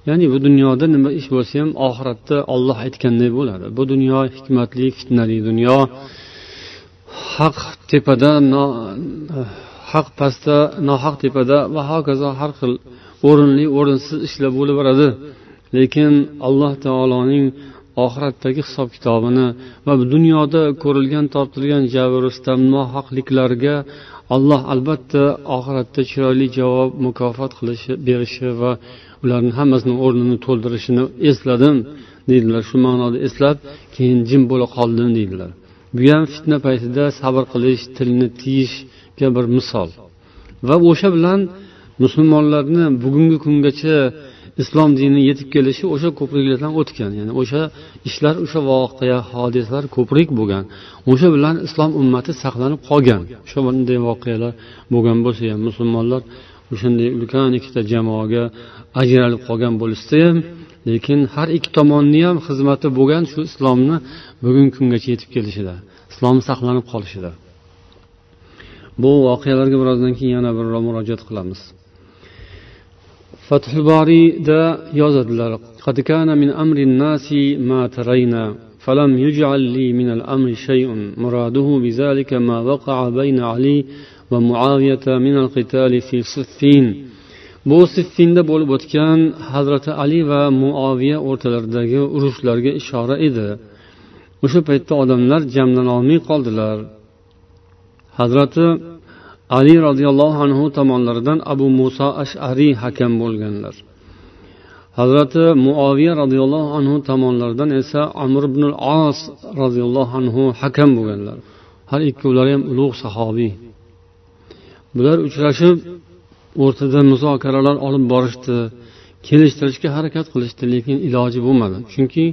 Ya'ni 0.08 0.26
bu 0.32 0.38
dunyoda 0.46 0.84
nima 0.94 1.10
ish 1.20 1.28
bo'lsa 1.34 1.54
ham 1.62 1.70
oxiratda 1.88 2.36
olloh 2.54 2.76
aytganday 2.86 3.30
bo'ladi. 3.38 3.66
Bu 3.76 3.82
dunyo 3.92 4.18
hikmatli 4.34 4.86
fitnali 4.98 5.38
dunyo. 5.48 5.78
Haq 7.34 7.56
tepada 7.90 8.30
haq 9.92 10.06
pastda 10.18 10.58
nohaq 10.88 11.14
tepada 11.22 11.58
va 11.74 11.82
hokazo 11.90 12.28
har 12.40 12.50
xil 12.58 12.72
o'rinli 13.28 13.64
o'rinsiz 13.78 14.18
ishlar 14.28 14.50
bo'laveradi 14.58 15.08
lekin 15.76 16.12
alloh 16.48 16.72
taoloning 16.84 17.46
oxiratdagi 18.04 18.60
hisob 18.68 18.88
kitobini 18.94 19.46
va 19.86 19.92
dunyoda 20.14 20.62
ko'rilgan 20.82 21.26
tortilgan 21.34 21.84
jabr 21.94 22.18
rustam 22.26 22.58
nohaqliklarga 22.74 23.76
alloh 24.34 24.60
albatta 24.72 25.22
oxiratda 25.56 26.00
chiroyli 26.10 26.46
javob 26.58 26.90
mukofot 27.06 27.52
qilishi 27.58 27.92
berishi 28.06 28.48
va 28.60 28.72
ularni 29.24 29.52
hammasini 29.58 29.94
o'rnini 30.04 30.36
to'ldirishini 30.46 31.04
esladim 31.30 31.76
deydilar. 32.30 32.62
Shu 32.70 32.76
ma'noda 32.86 33.18
eslab 33.26 33.56
keyin 33.94 34.18
jim 34.28 34.42
bo'la 34.50 34.66
qoldim 34.76 35.08
deydilar. 35.18 35.50
Bu 35.96 36.02
ham 36.12 36.24
fitna 36.32 36.56
paytida 36.66 37.04
sabr 37.20 37.44
qilish 37.52 37.82
tilni 37.96 38.28
tiyishga 38.40 39.28
bir 39.36 39.46
misol. 39.56 39.88
Va 40.68 40.76
o'sha 40.90 41.08
bilan 41.16 41.40
musulmonlarni 42.02 42.84
bugungi 43.02 43.38
kungacha 43.44 43.96
islom 44.62 44.90
dini 45.00 45.20
yetib 45.28 45.48
kelishi 45.54 45.84
o'sha 45.94 46.08
ko'priklardan 46.18 46.72
o'tgan. 46.80 47.10
Ya'ni 47.18 47.32
o'sha 47.40 47.62
ishlar 48.08 48.34
o'sha 48.44 48.60
voqea 48.70 49.18
hodisalar 49.32 49.84
ko'prik 49.96 50.28
bo'lgan. 50.38 50.64
O'sha 51.12 51.28
bilan 51.34 51.56
islom 51.66 51.90
ummati 52.00 52.32
saqlanib 52.42 52.80
qolgan. 52.88 53.22
O'sha 53.46 53.60
bunday 53.66 53.98
voqealar 54.08 54.52
bo'lgan 54.92 55.18
bo'lsa 55.24 55.42
ham 55.52 55.60
musulmonlar 55.68 56.22
o'shanday 56.72 57.08
ulkan 57.16 57.50
ikkita 57.58 57.80
jamoaga 57.92 58.44
ajralib 59.00 59.40
qolgan 59.48 59.74
bo'lishsa 59.82 60.16
ham 60.26 60.36
lekin 60.89 61.19
har 61.33 61.47
ikki 61.57 61.69
tomonni 61.77 62.21
ham 62.27 62.37
xizmati 62.47 62.87
bo'lgan 62.97 63.23
shu 63.31 63.39
islomni 63.49 63.95
bugungi 64.43 64.71
kungacha 64.77 65.09
yetib 65.13 65.29
kelishida 65.35 65.75
islom 66.11 66.37
saqlanib 66.49 66.85
qolishida 66.91 67.31
bu 69.01 69.11
voqealarga 69.27 69.77
birozdan 69.81 70.13
keyin 70.17 70.33
yana 70.37 70.51
birroq 70.57 70.83
murojaat 70.87 71.21
qilamiz 71.27 71.61
fathul 73.47 73.81
boriyda 73.91 74.59
yozadilar 75.01 75.51
قد 75.87 75.99
كان 75.99 76.37
من 76.37 76.49
أمر 76.63 76.77
الناس 76.77 77.27
ما 77.69 77.81
ترينا 77.87 78.55
فلم 78.79 79.11
يجعل 79.17 79.61
لي 79.75 79.93
من 79.93 80.09
الأمر 80.17 80.53
شيء 80.53 81.13
مراده 81.17 81.67
بذلك 81.83 82.33
ما 82.33 82.57
وقع 82.59 83.09
بين 83.09 83.39
علي 83.39 83.85
ومعاوية 84.31 85.05
من 85.07 85.37
القتال 85.37 86.01
في 86.01 86.21
صفين 86.21 86.85
bu 87.68 87.78
siffinda 87.94 88.42
bo'lib 88.50 88.70
o'tgan 88.76 89.18
hazrati 89.52 89.90
ali 90.02 90.20
va 90.30 90.42
muoviya 90.62 91.18
o'rtalaridagi 91.28 92.00
urushlarga 92.16 92.72
ishora 92.80 93.16
edi. 93.28 93.48
O'sha 94.44 94.60
paytda 94.68 94.94
odamlar 95.02 95.40
jamlanolmay 95.56 96.18
qoldilar. 96.28 96.78
Hazrati 98.20 98.66
ali 99.58 99.74
roziyallohu 99.86 100.38
anhu 100.46 100.64
tomonlaridan 100.78 101.38
abu 101.52 101.66
muso 101.80 102.08
ashariy 102.22 102.72
hakam 102.82 103.12
bo'lganlar. 103.22 103.74
Hazrati 105.00 105.44
muoviya 105.66 106.12
roziyallohu 106.22 106.70
anhu 106.78 106.96
tomonlaridan 107.08 107.70
esa 107.80 108.02
amr 108.24 108.42
ibn 108.50 108.62
os 109.04 109.18
roziyallohu 109.62 110.12
anhu 110.20 110.42
hakam 110.60 110.90
bo'lganlar. 110.98 111.36
Har 111.90 112.00
ikkovlari 112.10 112.50
ham 112.56 112.62
ulug' 112.72 112.94
sahobiy. 113.02 113.52
Bular 114.96 115.18
uchrashib 115.28 115.76
o'rtada 116.64 117.00
muzokaralar 117.12 117.76
olib 117.86 118.04
borishdi. 118.12 118.56
Kelishtirishga 119.28 119.88
harakat 119.96 120.26
qilishdi 120.32 120.64
lekin 120.74 120.96
iloji 121.08 121.40
bo'lmadi. 121.46 121.76
Chunki 121.92 122.24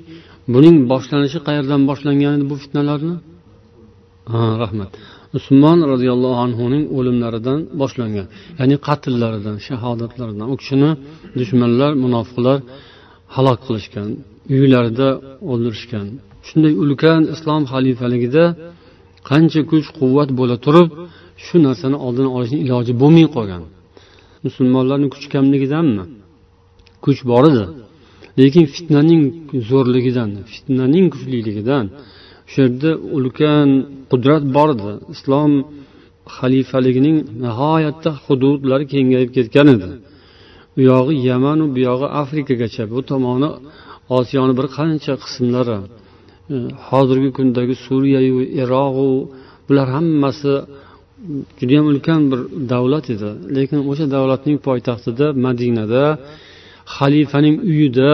buning 0.54 0.76
boshlanishi 0.92 1.40
qayerdan 1.48 1.82
boshlangan 1.90 2.32
edi 2.38 2.46
bu 2.52 2.56
fitnalarni? 2.64 3.16
Ha 4.34 4.44
rahmat. 4.64 4.92
Usmon 5.38 5.80
roziyallohu 5.92 6.38
anhuning 6.46 6.84
o'limlaridan 6.98 7.60
boshlangan 7.82 8.28
ya'ni 8.60 8.76
qatllaridan 8.88 9.58
shahodatlaridan. 9.68 10.46
U 10.54 10.56
kishini 10.62 10.92
dushmanlar 11.40 11.92
munofiqlar 12.04 12.58
halok 13.36 13.60
qilishgan 13.68 14.10
uylarida 14.58 15.10
o'ldirishgan. 15.52 16.06
Shunday 16.48 16.74
ulkan 16.84 17.22
islom 17.34 17.62
xalifaligida 17.72 18.44
qancha 19.30 19.62
kuch 19.72 19.88
quvvat 20.00 20.30
bo'la 20.40 20.56
turib 20.66 20.90
shu 21.46 21.56
narsani 21.68 21.98
oldini 22.06 22.30
olishni 22.38 22.60
iloji 22.66 22.94
bo'lmay 23.02 23.28
qolgan. 23.36 23.64
Musulmonlarni 24.46 25.08
kuch 25.14 25.26
kamligidanmi 25.34 26.04
kuch 27.06 27.22
bor 27.32 27.44
edi. 27.52 27.66
Lekin 28.40 28.66
fitnaning 28.76 29.24
zo'rligidan 29.70 30.30
fitnaning 30.54 31.06
kuchliligidan 31.14 31.86
shu 32.52 32.58
yerda 32.64 32.92
ulkan 33.18 33.70
qudrat 34.12 34.44
bor 34.56 34.70
edi. 34.76 34.92
Islom 35.14 35.52
xalifaligining 36.38 37.18
nihoyatda 37.44 38.12
hududlari 38.26 38.86
kengayib 38.94 39.30
ketgan 39.38 39.68
edi. 39.76 39.90
U 40.78 40.80
yog'i 40.92 41.16
yamanu 41.30 41.66
bu 41.74 41.80
yog'i 41.90 42.08
afrikagacha 42.22 42.84
bu 42.94 43.00
tomoni 43.12 43.50
osiyoni 44.18 44.54
bir 44.60 44.68
qancha 44.78 45.14
qismlari 45.24 45.78
e, 46.54 46.56
hozirgi 46.88 47.30
kundagi 47.38 47.76
suriyayu 47.86 48.38
iroqu 48.62 49.08
bular 49.68 49.88
hammasi 49.96 50.54
judayam 51.60 51.86
ulkan 51.92 52.22
bir 52.32 52.40
davlat 52.74 53.06
edi. 53.16 53.30
Lekin 53.58 53.80
o'sha 53.90 54.06
davlatning 54.16 54.58
poytaxtida 54.68 55.26
madinada 55.46 56.04
xalifaning 56.96 57.56
uyida 57.72 58.14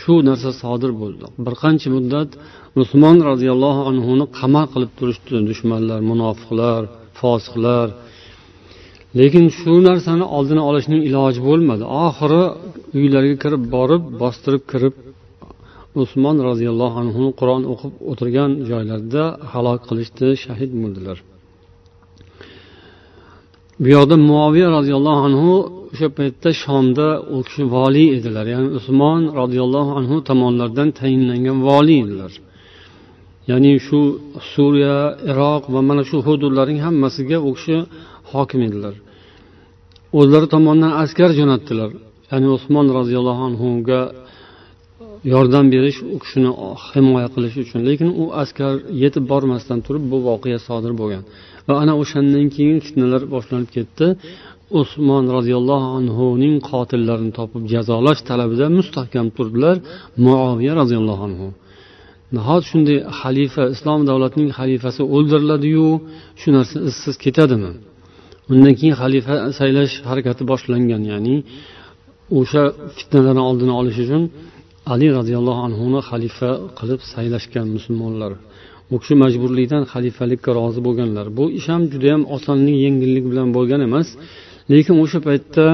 shu 0.00 0.14
narsa 0.28 0.50
sodir 0.62 0.92
bo'ldi. 1.02 1.26
Bir 1.44 1.54
qancha 1.62 1.88
muddat 1.96 2.30
usmon 2.82 3.16
roziyallohu 3.30 3.82
anhuni 3.90 4.24
qamal 4.38 4.66
qilib 4.72 4.92
turishdi. 4.98 5.36
Dushmanlar 5.50 6.00
munofiqlar 6.10 6.82
fosiqlar. 7.20 7.88
Lekin 9.18 9.44
shu 9.58 9.72
narsani 9.88 10.24
oldini 10.36 10.62
olishning 10.68 11.00
iloji 11.08 11.40
bo'lmadi. 11.48 11.84
Oxiri 12.06 12.42
uylariga 12.98 13.36
kirib 13.44 13.62
borib 13.74 14.02
bostirib 14.22 14.62
kirib 14.72 14.94
usmon 16.02 16.36
roziyallohu 16.48 16.96
anhuni 17.02 17.30
qur'on 17.40 17.62
o'qib 17.72 17.92
o'tirgan 18.10 18.50
joylarida 18.70 19.24
halok 19.52 19.80
qilishdi 19.88 20.28
shahid 20.44 20.70
bo'ldilar. 20.82 21.18
Bu 23.82 23.88
yoqda 23.96 24.16
muoviya 24.30 24.68
roziyallohu 24.76 25.20
anhu 25.28 25.52
o'sha 25.92 26.08
paytda 26.18 26.50
shomda 26.62 27.06
u 27.34 27.38
kishi 27.46 27.62
voliy 27.76 28.08
edilar. 28.16 28.44
Ya'ni 28.54 28.68
usmon 28.78 29.20
roziyallohu 29.40 29.90
anhu 30.00 30.16
tomonlaridan 30.28 30.88
tayinlangan 31.00 31.58
voliy 31.68 31.98
edilar. 32.04 32.32
Ya'ni 33.50 33.72
shu 33.86 34.00
suriya 34.52 34.98
iroq 35.30 35.62
va 35.74 35.80
mana 35.88 36.02
shu 36.10 36.16
hududlarning 36.26 36.80
hammasiga 36.86 37.38
u 37.48 37.50
kishi 37.56 37.76
hokim 38.32 38.60
edilar. 38.68 38.94
O'zlari 40.18 40.46
tomonidan 40.54 40.92
askar 41.02 41.30
jo'natdilar. 41.38 41.90
Ya'ni 42.30 42.48
usmon 42.56 42.86
roziyallohu 42.98 43.42
anhuga 43.48 44.00
yordam 45.32 45.66
berish 45.74 45.98
u 46.14 46.16
kishini 46.22 46.50
himoya 46.92 47.28
qilish 47.34 47.56
uchun. 47.62 47.78
Lekin 47.88 48.08
u 48.22 48.24
askar 48.42 48.72
yetib 49.02 49.24
bormasdan 49.32 49.78
turib 49.86 50.04
bu 50.12 50.16
voqea 50.28 50.58
sodir 50.68 50.92
bo'lgan. 51.00 51.24
Va 51.68 51.74
ana 51.82 51.94
o'shandan 52.02 52.46
keyin 52.56 52.78
fitnalar 52.86 53.22
boshlanib 53.34 53.70
ketdi. 53.76 54.06
Usmon 54.80 55.24
roziyallohu 55.36 55.88
anhuning 55.98 56.54
qotillarini 56.70 57.32
topib 57.38 57.62
jazolash 57.74 58.20
talabida 58.30 58.66
mustahkam 58.78 59.26
turdilar. 59.36 59.76
Muoviya 60.24 60.72
roziyallohu 60.80 61.22
anhu. 61.28 61.48
Nahot 62.36 62.62
shunday 62.70 62.98
xalifa 63.20 63.64
islom 63.74 64.00
davlatining 64.10 64.50
xalifasi 64.58 65.02
o'ldiriladiyu? 65.14 65.88
Shu 66.40 66.48
narsa 66.56 66.76
izsiz 66.90 67.14
ketadimi? 67.24 67.72
Undan 68.52 68.74
keyin 68.78 68.94
xalifa 69.02 69.34
saylash 69.58 69.94
harakati 70.10 70.42
boshlangan 70.50 71.02
ya'ni 71.12 71.36
o'sha 72.38 72.62
fitnalarni 72.96 73.42
oldini 73.48 73.72
olish 73.80 73.98
uchun 74.04 74.22
ali 74.92 75.06
roziyallohu 75.18 75.60
anhuni 75.68 76.00
xalifa 76.10 76.50
qilib 76.78 77.00
saylashgan 77.12 77.66
musulmonlar. 77.76 78.32
U 78.94 78.96
kishi 79.02 79.14
majburlikdan 79.24 79.82
xalifalikka 79.92 80.50
rozi 80.58 80.80
bo'lganlar. 80.86 81.26
Bu 81.38 81.44
ish 81.58 81.68
ham 81.72 81.82
judayam 81.92 82.22
osonlik 82.36 82.76
yengillik 82.84 83.24
bilan 83.30 83.48
bo'lgan 83.56 83.80
emas. 83.88 84.08
Lekin 84.72 84.96
o'sha 85.04 85.20
paytda 85.28 85.64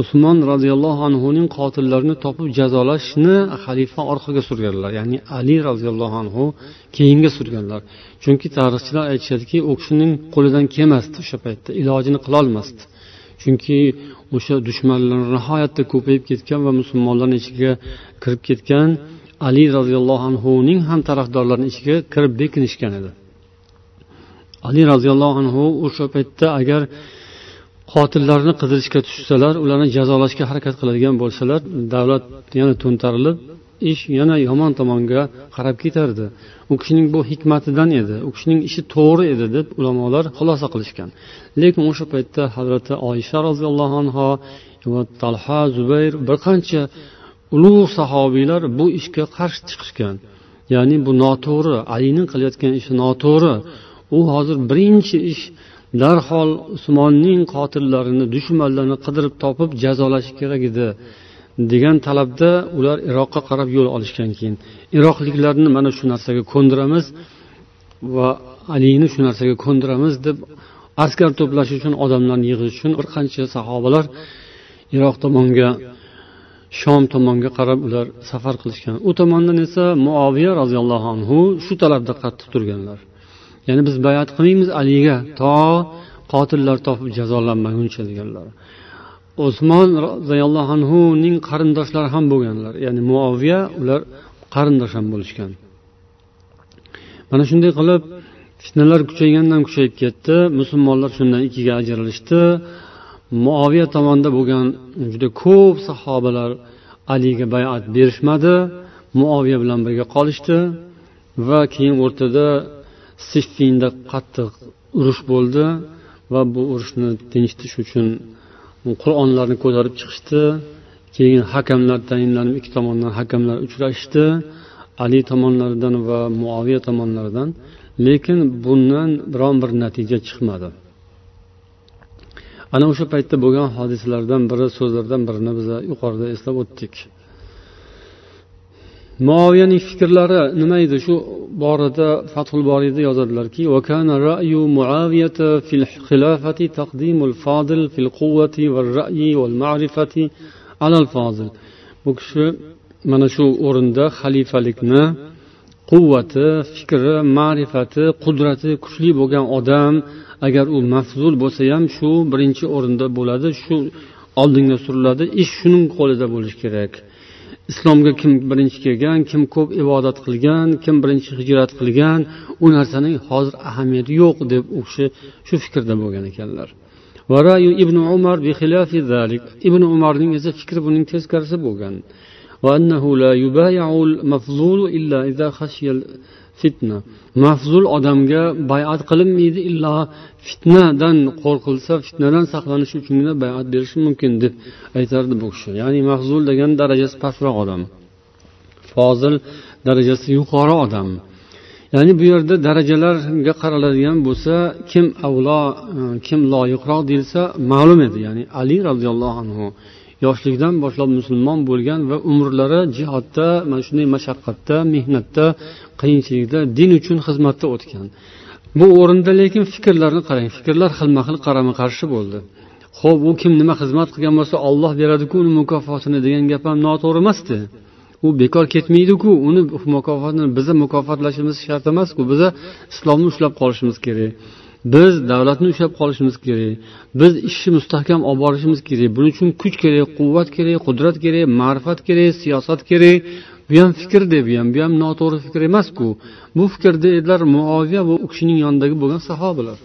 usmon 0.00 0.36
roziyallohu 0.50 1.02
anhuning 1.08 1.46
qotillarini 1.58 2.16
topib 2.24 2.48
jazolashni 2.58 3.36
xalifa 3.64 4.02
orqaga 4.12 4.42
surganlar. 4.48 4.90
Ya'ni 4.98 5.18
ali 5.38 5.56
roziyallohu 5.68 6.16
anhu 6.22 6.44
keyinga 6.96 7.30
surganlar. 7.38 7.80
Chunki 8.22 8.46
tarixchilar 8.58 9.04
aytishadiki 9.12 9.58
u 9.70 9.72
kishining 9.80 10.12
qo'lidan 10.34 10.64
kelmasdi 10.74 11.16
o'sha 11.22 11.38
paytda 11.44 11.70
ilojini 11.80 12.18
qilolmasdi. 12.24 12.82
Chunki 13.42 13.78
o'sha 14.36 14.54
dushmanlar 14.68 15.20
nihoyatda 15.36 15.82
ko'payib 15.92 16.22
ketgan 16.30 16.60
va 16.66 16.72
musulmonlarni 16.80 17.36
ichiga 17.42 17.72
kirib 18.22 18.40
ketgan 18.48 18.88
ali 19.48 19.64
roziyallohu 19.78 20.24
anhuning 20.30 20.80
ham 20.88 21.00
tarafdorlarini 21.08 21.68
ichiga 21.72 21.96
kirib 22.12 22.32
bekinishgan 22.42 22.92
edi. 23.00 23.10
Ali 24.68 24.82
roziyallohu 24.92 25.36
anhu 25.42 25.62
o'sha 25.86 26.04
paytda 26.14 26.46
agar 26.60 26.80
qotillarni 27.92 28.52
qidirishga 28.60 29.00
tushsalar 29.06 29.54
ularni 29.64 29.88
jazolashga 29.96 30.44
harakat 30.50 30.74
qiladigan 30.80 31.14
bo'lsalar 31.22 31.60
davlat 31.94 32.24
yana 32.60 32.74
to'ntarilib 32.82 33.36
ish 33.90 34.02
yana 34.18 34.36
yomon 34.48 34.72
tomonga 34.78 35.22
qarab 35.56 35.76
ketardi. 35.84 36.26
U 36.72 36.74
kishining 36.80 37.06
bu 37.14 37.20
hikmatidan 37.30 37.90
edi 38.00 38.16
u 38.28 38.30
kishining 38.34 38.60
ishi 38.68 38.82
to'g'ri 38.94 39.24
edi 39.34 39.46
deb 39.56 39.66
ulamolar 39.80 40.24
xulosa 40.38 40.66
qilishgan. 40.74 41.08
Lekin 41.62 41.82
o'sha 41.90 42.04
paytda 42.12 42.42
hazrati 42.56 42.92
oysha 43.10 43.38
roziyallohu 43.48 43.96
anho 44.02 44.28
va 44.92 45.02
talha 45.22 45.60
zubayr 45.76 46.12
bir 46.26 46.36
qancha 46.46 46.82
ulug' 47.54 47.88
sahobiylar 47.98 48.62
bu 48.78 48.86
ishga 48.98 49.24
qarshi 49.36 49.60
chiqishgan. 49.70 50.16
Ya'ni 50.74 50.96
bu 51.06 51.12
noto'g'ri 51.24 51.76
alining 51.94 52.26
qilayotgan 52.32 52.72
ishi 52.80 52.92
noto'g'ri. 53.02 53.54
U 54.16 54.18
hozir 54.32 54.56
birinchi 54.70 55.18
ish 55.32 55.42
darhol 56.02 56.50
usmonning 56.76 57.40
qotillarini 57.54 58.26
dushmanlarini 58.34 58.96
qidirib 59.04 59.34
topib 59.42 59.70
jazolash 59.82 60.28
kerak 60.38 60.62
edi 60.70 60.86
degan 61.72 61.96
talabda 62.06 62.50
ular 62.78 62.98
iroqqa 63.10 63.40
qarab 63.48 63.68
yo'l 63.76 63.88
olishgan 63.96 64.30
keyin. 64.38 64.56
Iroqliklarni 64.98 65.68
mana 65.76 65.90
shu 65.96 66.04
narsaga 66.12 66.42
ko'ndiramiz 66.52 67.04
va 68.14 68.28
alini 68.74 69.06
shu 69.12 69.20
narsaga 69.26 69.54
ko'ndiramiz 69.64 70.14
deb 70.26 70.36
askar 71.04 71.30
to'plash 71.38 71.70
uchun 71.78 71.94
odamlarni 72.04 72.46
yig'ish 72.52 72.74
uchun 72.78 72.92
bir 72.98 73.06
qancha 73.14 73.42
sahobalar 73.56 74.04
iroq 74.96 75.16
tomonga 75.24 75.68
shom 76.78 77.02
tomonga 77.12 77.50
qarab 77.58 77.78
ular 77.86 78.06
safar 78.30 78.54
qilishgan. 78.62 78.96
U 79.08 79.10
tomondan 79.20 79.58
esa 79.66 79.84
muoviya 80.06 80.50
roziyallohu 80.60 81.06
anhu 81.14 81.38
shu 81.64 81.74
talabda 81.82 82.12
qattiq 82.22 82.48
turganlar. 82.54 82.98
Ya'ni 83.68 83.82
biz 83.88 83.96
bayat 84.06 84.28
qilmaymiz 84.36 84.68
aliga 84.80 85.16
to 85.40 85.56
qotillar 86.32 86.76
topib 86.86 87.08
jazolanmaguncha 87.18 88.02
deganlar. 88.10 88.46
Usmon 89.46 89.88
roziyallohu 90.06 90.70
anhuning 90.76 91.36
qarindoshlari 91.48 92.08
ham 92.14 92.24
bo'lganlar. 92.32 92.74
Ya'ni 92.84 93.00
muoviya 93.10 93.60
ular 93.80 94.00
qarindosh 94.54 94.92
ham 94.98 95.06
bo'lishgan. 95.12 95.50
Mana 97.30 97.44
shunday 97.50 97.72
qilib 97.78 98.02
fitnalar 98.64 99.00
kuchaygandan 99.10 99.60
kuchayib 99.66 99.94
ketdi. 100.02 100.36
Musulmonlar 100.60 101.10
shundan 101.18 101.40
ikkiga 101.48 101.72
ajralishdi. 101.80 102.40
Muoviya 103.46 103.86
tomonda 103.94 104.28
bo'lgan 104.36 104.66
juda 105.12 105.28
ko'p 105.42 105.76
sahobalar 105.88 106.50
aliga 107.14 107.46
bayat 107.54 107.84
berishmadi. 107.96 108.54
Muoviya 109.20 109.58
bilan 109.62 109.80
birga 109.86 110.04
qolishdi 110.14 110.58
va 111.48 111.60
keyin 111.74 111.96
o'rtada 112.04 112.46
siffinda 113.30 113.88
qattiq 114.10 114.50
urush 114.98 115.22
bo'ldi 115.30 115.64
va 116.32 116.40
bu 116.54 116.60
urushni 116.72 117.08
tinchitish 117.32 117.74
uchun 117.82 118.06
qur'onlarni 119.02 119.56
ko'tarib 119.64 119.94
chiqishdi. 120.00 120.42
Keyin 121.16 121.42
hakamlar 121.52 121.98
tayinlanib 122.10 122.54
ikki 122.60 122.70
tomondan 122.76 123.10
hakamlar 123.18 123.56
uchrashdi. 123.66 124.24
Ali 125.04 125.20
tomonlaridan 125.30 125.94
va 126.08 126.20
muoviya 126.42 126.80
tomonlaridan. 126.88 127.48
Lekin 128.06 128.38
bundan 128.64 129.10
biron 129.32 129.56
bir 129.62 129.70
natija 129.82 130.18
chiqmadi. 130.28 130.68
Ana 132.74 132.84
o'sha 132.92 133.06
paytda 133.12 133.36
bo'lgan 133.44 133.68
hodisalardan 133.78 134.42
biri 134.50 134.66
so'zlardan 134.78 135.22
birini 135.28 135.52
biz 135.58 135.66
yuqorida 135.90 136.26
eslab 136.34 136.56
o'tdik. 136.62 136.94
Muoviyaning 139.28 139.82
fikrlari 139.88 140.40
nima 140.60 140.76
edi? 140.84 140.96
Shu 141.06 141.14
borada 141.62 142.08
fathul 142.34 142.62
boriyda 142.70 143.00
yozadilarki 143.08 143.62
bu 152.04 152.10
kishi 152.18 152.44
mana 153.10 153.26
shu 153.34 153.44
o'rinda 153.66 154.04
xalifalikni 154.20 155.04
quvvati 155.90 156.46
fikri 156.76 157.14
ma'rifati 157.38 158.04
qudrati 158.24 158.70
kuchli 158.84 159.10
bo'lgan 159.20 159.44
odam 159.58 159.94
agar 160.47 160.65
u 160.75 160.77
mafzul 160.95 161.33
bo'lsa 161.43 161.61
ham 161.73 161.85
shu 161.95 162.09
birinchi 162.31 162.65
o'rinda 162.75 163.05
bo'ladi 163.17 163.49
shu 163.63 163.75
oldinga 164.41 164.77
suriladi 164.85 165.23
ish 165.41 165.51
shuning 165.59 165.85
qo'lida 165.97 166.25
bo'lishi 166.33 166.57
kerak 166.63 166.91
islomga 167.71 168.11
kim 168.21 168.31
birinchi 168.51 168.77
kelgan 168.85 169.19
kim 169.29 169.41
ko'p 169.55 169.69
ibodat 169.83 170.17
qilgan 170.25 170.67
kim 170.83 170.95
birinchi 171.03 171.31
hijrat 171.39 171.71
qilgan 171.79 172.19
u 172.63 172.65
narsaning 172.75 173.15
hozir 173.29 173.55
ahamiyati 173.69 174.11
yo'q 174.21 174.37
deb 174.53 174.63
u 174.77 174.79
kishi 174.87 175.05
shu 175.47 175.55
fikrda 175.63 175.93
bo'lgan 176.01 176.23
ekanlar 176.31 176.69
ibn 177.83 177.97
umar 178.15 178.37
ibn 179.69 179.81
umarning 179.95 180.31
esa 180.39 180.49
fikri 180.59 180.79
buning 180.87 181.03
teskarisi 181.11 181.57
bo'lgan 181.67 181.95
وأنه 182.65 183.17
لا 183.17 183.33
يبايع 183.33 183.87
المفضول 184.03 184.79
إلا 184.97 185.19
إذا 185.31 185.47
خشي 185.49 186.01
fitna. 186.62 186.98
Mafzul 187.44 187.84
odamga 187.96 188.42
bayat 188.72 189.00
qilinmaydi 189.10 189.60
illo 189.70 189.94
fitnadan 190.46 191.16
qo'rqilsa 191.42 191.92
fitnadan 192.06 192.44
saqlanish 192.52 192.92
uchungina 193.00 193.32
bayat 193.44 193.66
berishi 193.74 193.98
mumkin 194.06 194.32
deb 194.42 194.54
aytardi 194.98 195.34
bu 195.42 195.46
kishi 195.54 195.70
ya'ni 195.80 196.00
mafzul 196.10 196.42
degan 196.50 196.70
darajasi 196.80 197.16
pastroq 197.24 197.56
odam. 197.62 197.82
Fozil 198.92 199.34
darajasi 199.88 200.28
yuqori 200.38 200.74
odam. 200.84 201.08
Ya'ni 201.94 202.12
bu 202.18 202.24
yerda 202.32 202.54
darajalarga 202.66 203.52
qaraladigan 203.62 204.18
bo'lsa 204.26 204.54
kim 204.90 205.06
avlo 205.28 205.60
e, 205.70 206.02
kim 206.26 206.40
loyiqroq 206.54 207.02
deyilsa 207.10 207.40
ma'lum 207.72 208.00
edi. 208.06 208.18
Ya'ni 208.26 208.42
ali 208.60 208.76
roziyallohu 208.88 209.38
anhu 209.44 209.66
yoshlikdan 210.26 210.74
boshlab 210.84 211.10
musulmon 211.18 211.58
bo'lgan 211.70 212.00
va 212.10 212.16
umrlari 212.30 212.80
jihodda 212.96 213.46
mana 213.70 213.82
shunday 213.86 214.06
mashaqqatda 214.14 214.76
mehnatda 214.94 215.44
qiyinchilikda 216.00 216.58
din 216.78 216.90
uchun 216.98 217.18
xizmatda 217.26 217.66
o'tgan. 217.74 218.06
Bu 218.78 218.86
o'rinda 219.00 219.32
lekin 219.40 219.62
fikrlarni 219.74 220.22
qarang. 220.28 220.48
Fikrlar 220.56 220.90
xilma 220.98 221.22
xil 221.26 221.36
qarama 221.46 221.72
qarshi 221.80 222.04
bo'ldi. 222.14 222.38
Ho'p 223.00 223.20
u 223.28 223.32
kim 223.40 223.52
nima 223.60 223.74
xizmat 223.80 224.08
qilgan 224.14 224.34
bo'lsa 224.38 224.56
olloh 224.68 224.92
beradiku 225.00 225.34
uni 225.42 225.52
mukofotini 225.60 226.18
degan 226.26 226.44
gap 226.52 226.62
ham 226.68 226.78
noto'g'ri 226.86 227.18
emasdi 227.24 227.58
u 228.26 228.28
bekor 228.40 228.64
ketmaydiku 228.74 229.30
uni 229.48 229.62
mukofotini 229.96 230.48
biza 230.56 230.74
mukofotlashimiz 230.82 231.56
shart 231.66 231.84
emasku. 231.92 232.20
Biza 232.32 232.48
islomni 232.94 233.26
ushlab 233.32 233.52
qolishimiz 233.60 233.96
kerak. 234.06 234.32
Biz 234.84 235.28
davlatni 235.28 235.66
ushlab 235.72 235.92
qolishimiz 236.00 236.36
kerak. 236.46 236.76
Biz 237.20 237.32
ishni 237.48 237.70
mustahkam 237.78 238.20
olib 238.28 238.40
borishimiz 238.44 238.80
kerak. 238.88 239.10
Buning 239.16 239.32
uchun 239.36 239.48
kuch 239.62 239.76
kerak 239.82 240.08
quvvat 240.18 240.48
kerak 240.56 240.78
qudrat 240.86 241.16
kerak 241.24 241.44
ma'rifat 241.60 241.98
kerak 242.08 242.30
siyosat 242.42 242.80
kerak. 242.90 243.16
Bu 243.68 243.76
ham 243.82 243.92
fikr 244.00 244.22
deb 244.34 244.44
bu 244.48 244.54
ham 244.60 244.68
bu 244.74 244.78
ham 244.84 244.92
noto'g'ri 245.02 245.38
fikr 245.46 245.60
emasku 245.70 246.06
bu 246.56 246.64
fikrda 246.72 247.08
edilar 247.18 247.40
muoviya 247.54 248.02
va 248.08 248.14
u 248.24 248.26
kishining 248.32 248.58
yonidagi 248.64 248.96
bo'lgan 249.02 249.22
sahobalar. 249.30 249.78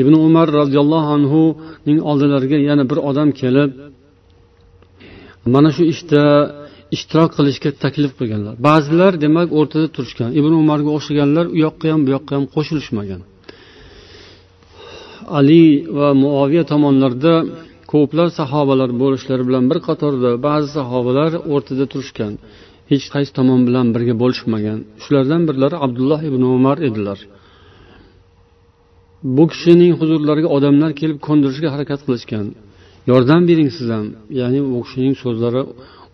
Ibn 0.00 0.12
umar 0.26 0.46
roziyallohu 0.60 1.08
anhuning 1.16 1.98
oldilariga 2.10 2.58
yana 2.68 2.84
bir 2.90 2.98
odam 3.10 3.28
kelib 3.40 3.70
mana 5.54 5.70
shu 5.76 5.82
ishda 5.92 6.22
ishtirok 6.96 7.30
qilishga 7.38 7.70
taklif 7.84 8.12
qilganlar. 8.18 8.54
Ba'zilar 8.68 9.12
demak 9.24 9.48
o'rtada 9.58 9.88
turishgan. 9.96 10.30
Ibn 10.40 10.52
umarga 10.62 10.90
o'xshaganlar 10.96 11.44
u 11.54 11.56
yoqqa 11.66 11.86
ham 11.92 12.00
bu 12.06 12.10
yoqqa 12.16 12.32
ham 12.36 12.44
qo'shilishmagan. 12.54 13.20
Ali 15.38 15.64
va 15.98 16.08
muoviya 16.22 16.64
tomonlarida 16.72 17.34
ko'plab 17.92 18.28
sahobalar 18.40 18.90
bo'lishlari 19.02 19.44
bilan 19.48 19.64
bir 19.70 19.78
qatorda 19.88 20.30
ba'zi 20.46 20.68
sahobalar 20.78 21.30
o'rtada 21.54 21.84
turishgan. 21.92 22.32
Hech 22.90 23.06
qaysi 23.14 23.32
tomon 23.38 23.60
bilan 23.68 23.86
birga 23.94 24.14
bo'lishmagan. 24.22 24.78
Shulardan 25.02 25.42
birlari 25.48 25.76
abdulloh 25.86 26.20
ibn 26.30 26.42
umar 26.56 26.76
edilar. 26.88 27.18
Bu 29.36 29.44
kishining 29.52 29.92
huzurlariga 30.00 30.48
odamlar 30.56 30.90
kelib 31.00 31.18
ko'ndirishga 31.26 31.68
harakat 31.74 32.00
qilishgan. 32.06 32.46
Yordam 33.10 33.42
bering 33.50 33.70
siz 33.76 33.88
ham 33.94 34.06
ya'ni 34.40 34.60
u 34.74 34.76
kishining 34.84 35.14
so'zlari 35.22 35.62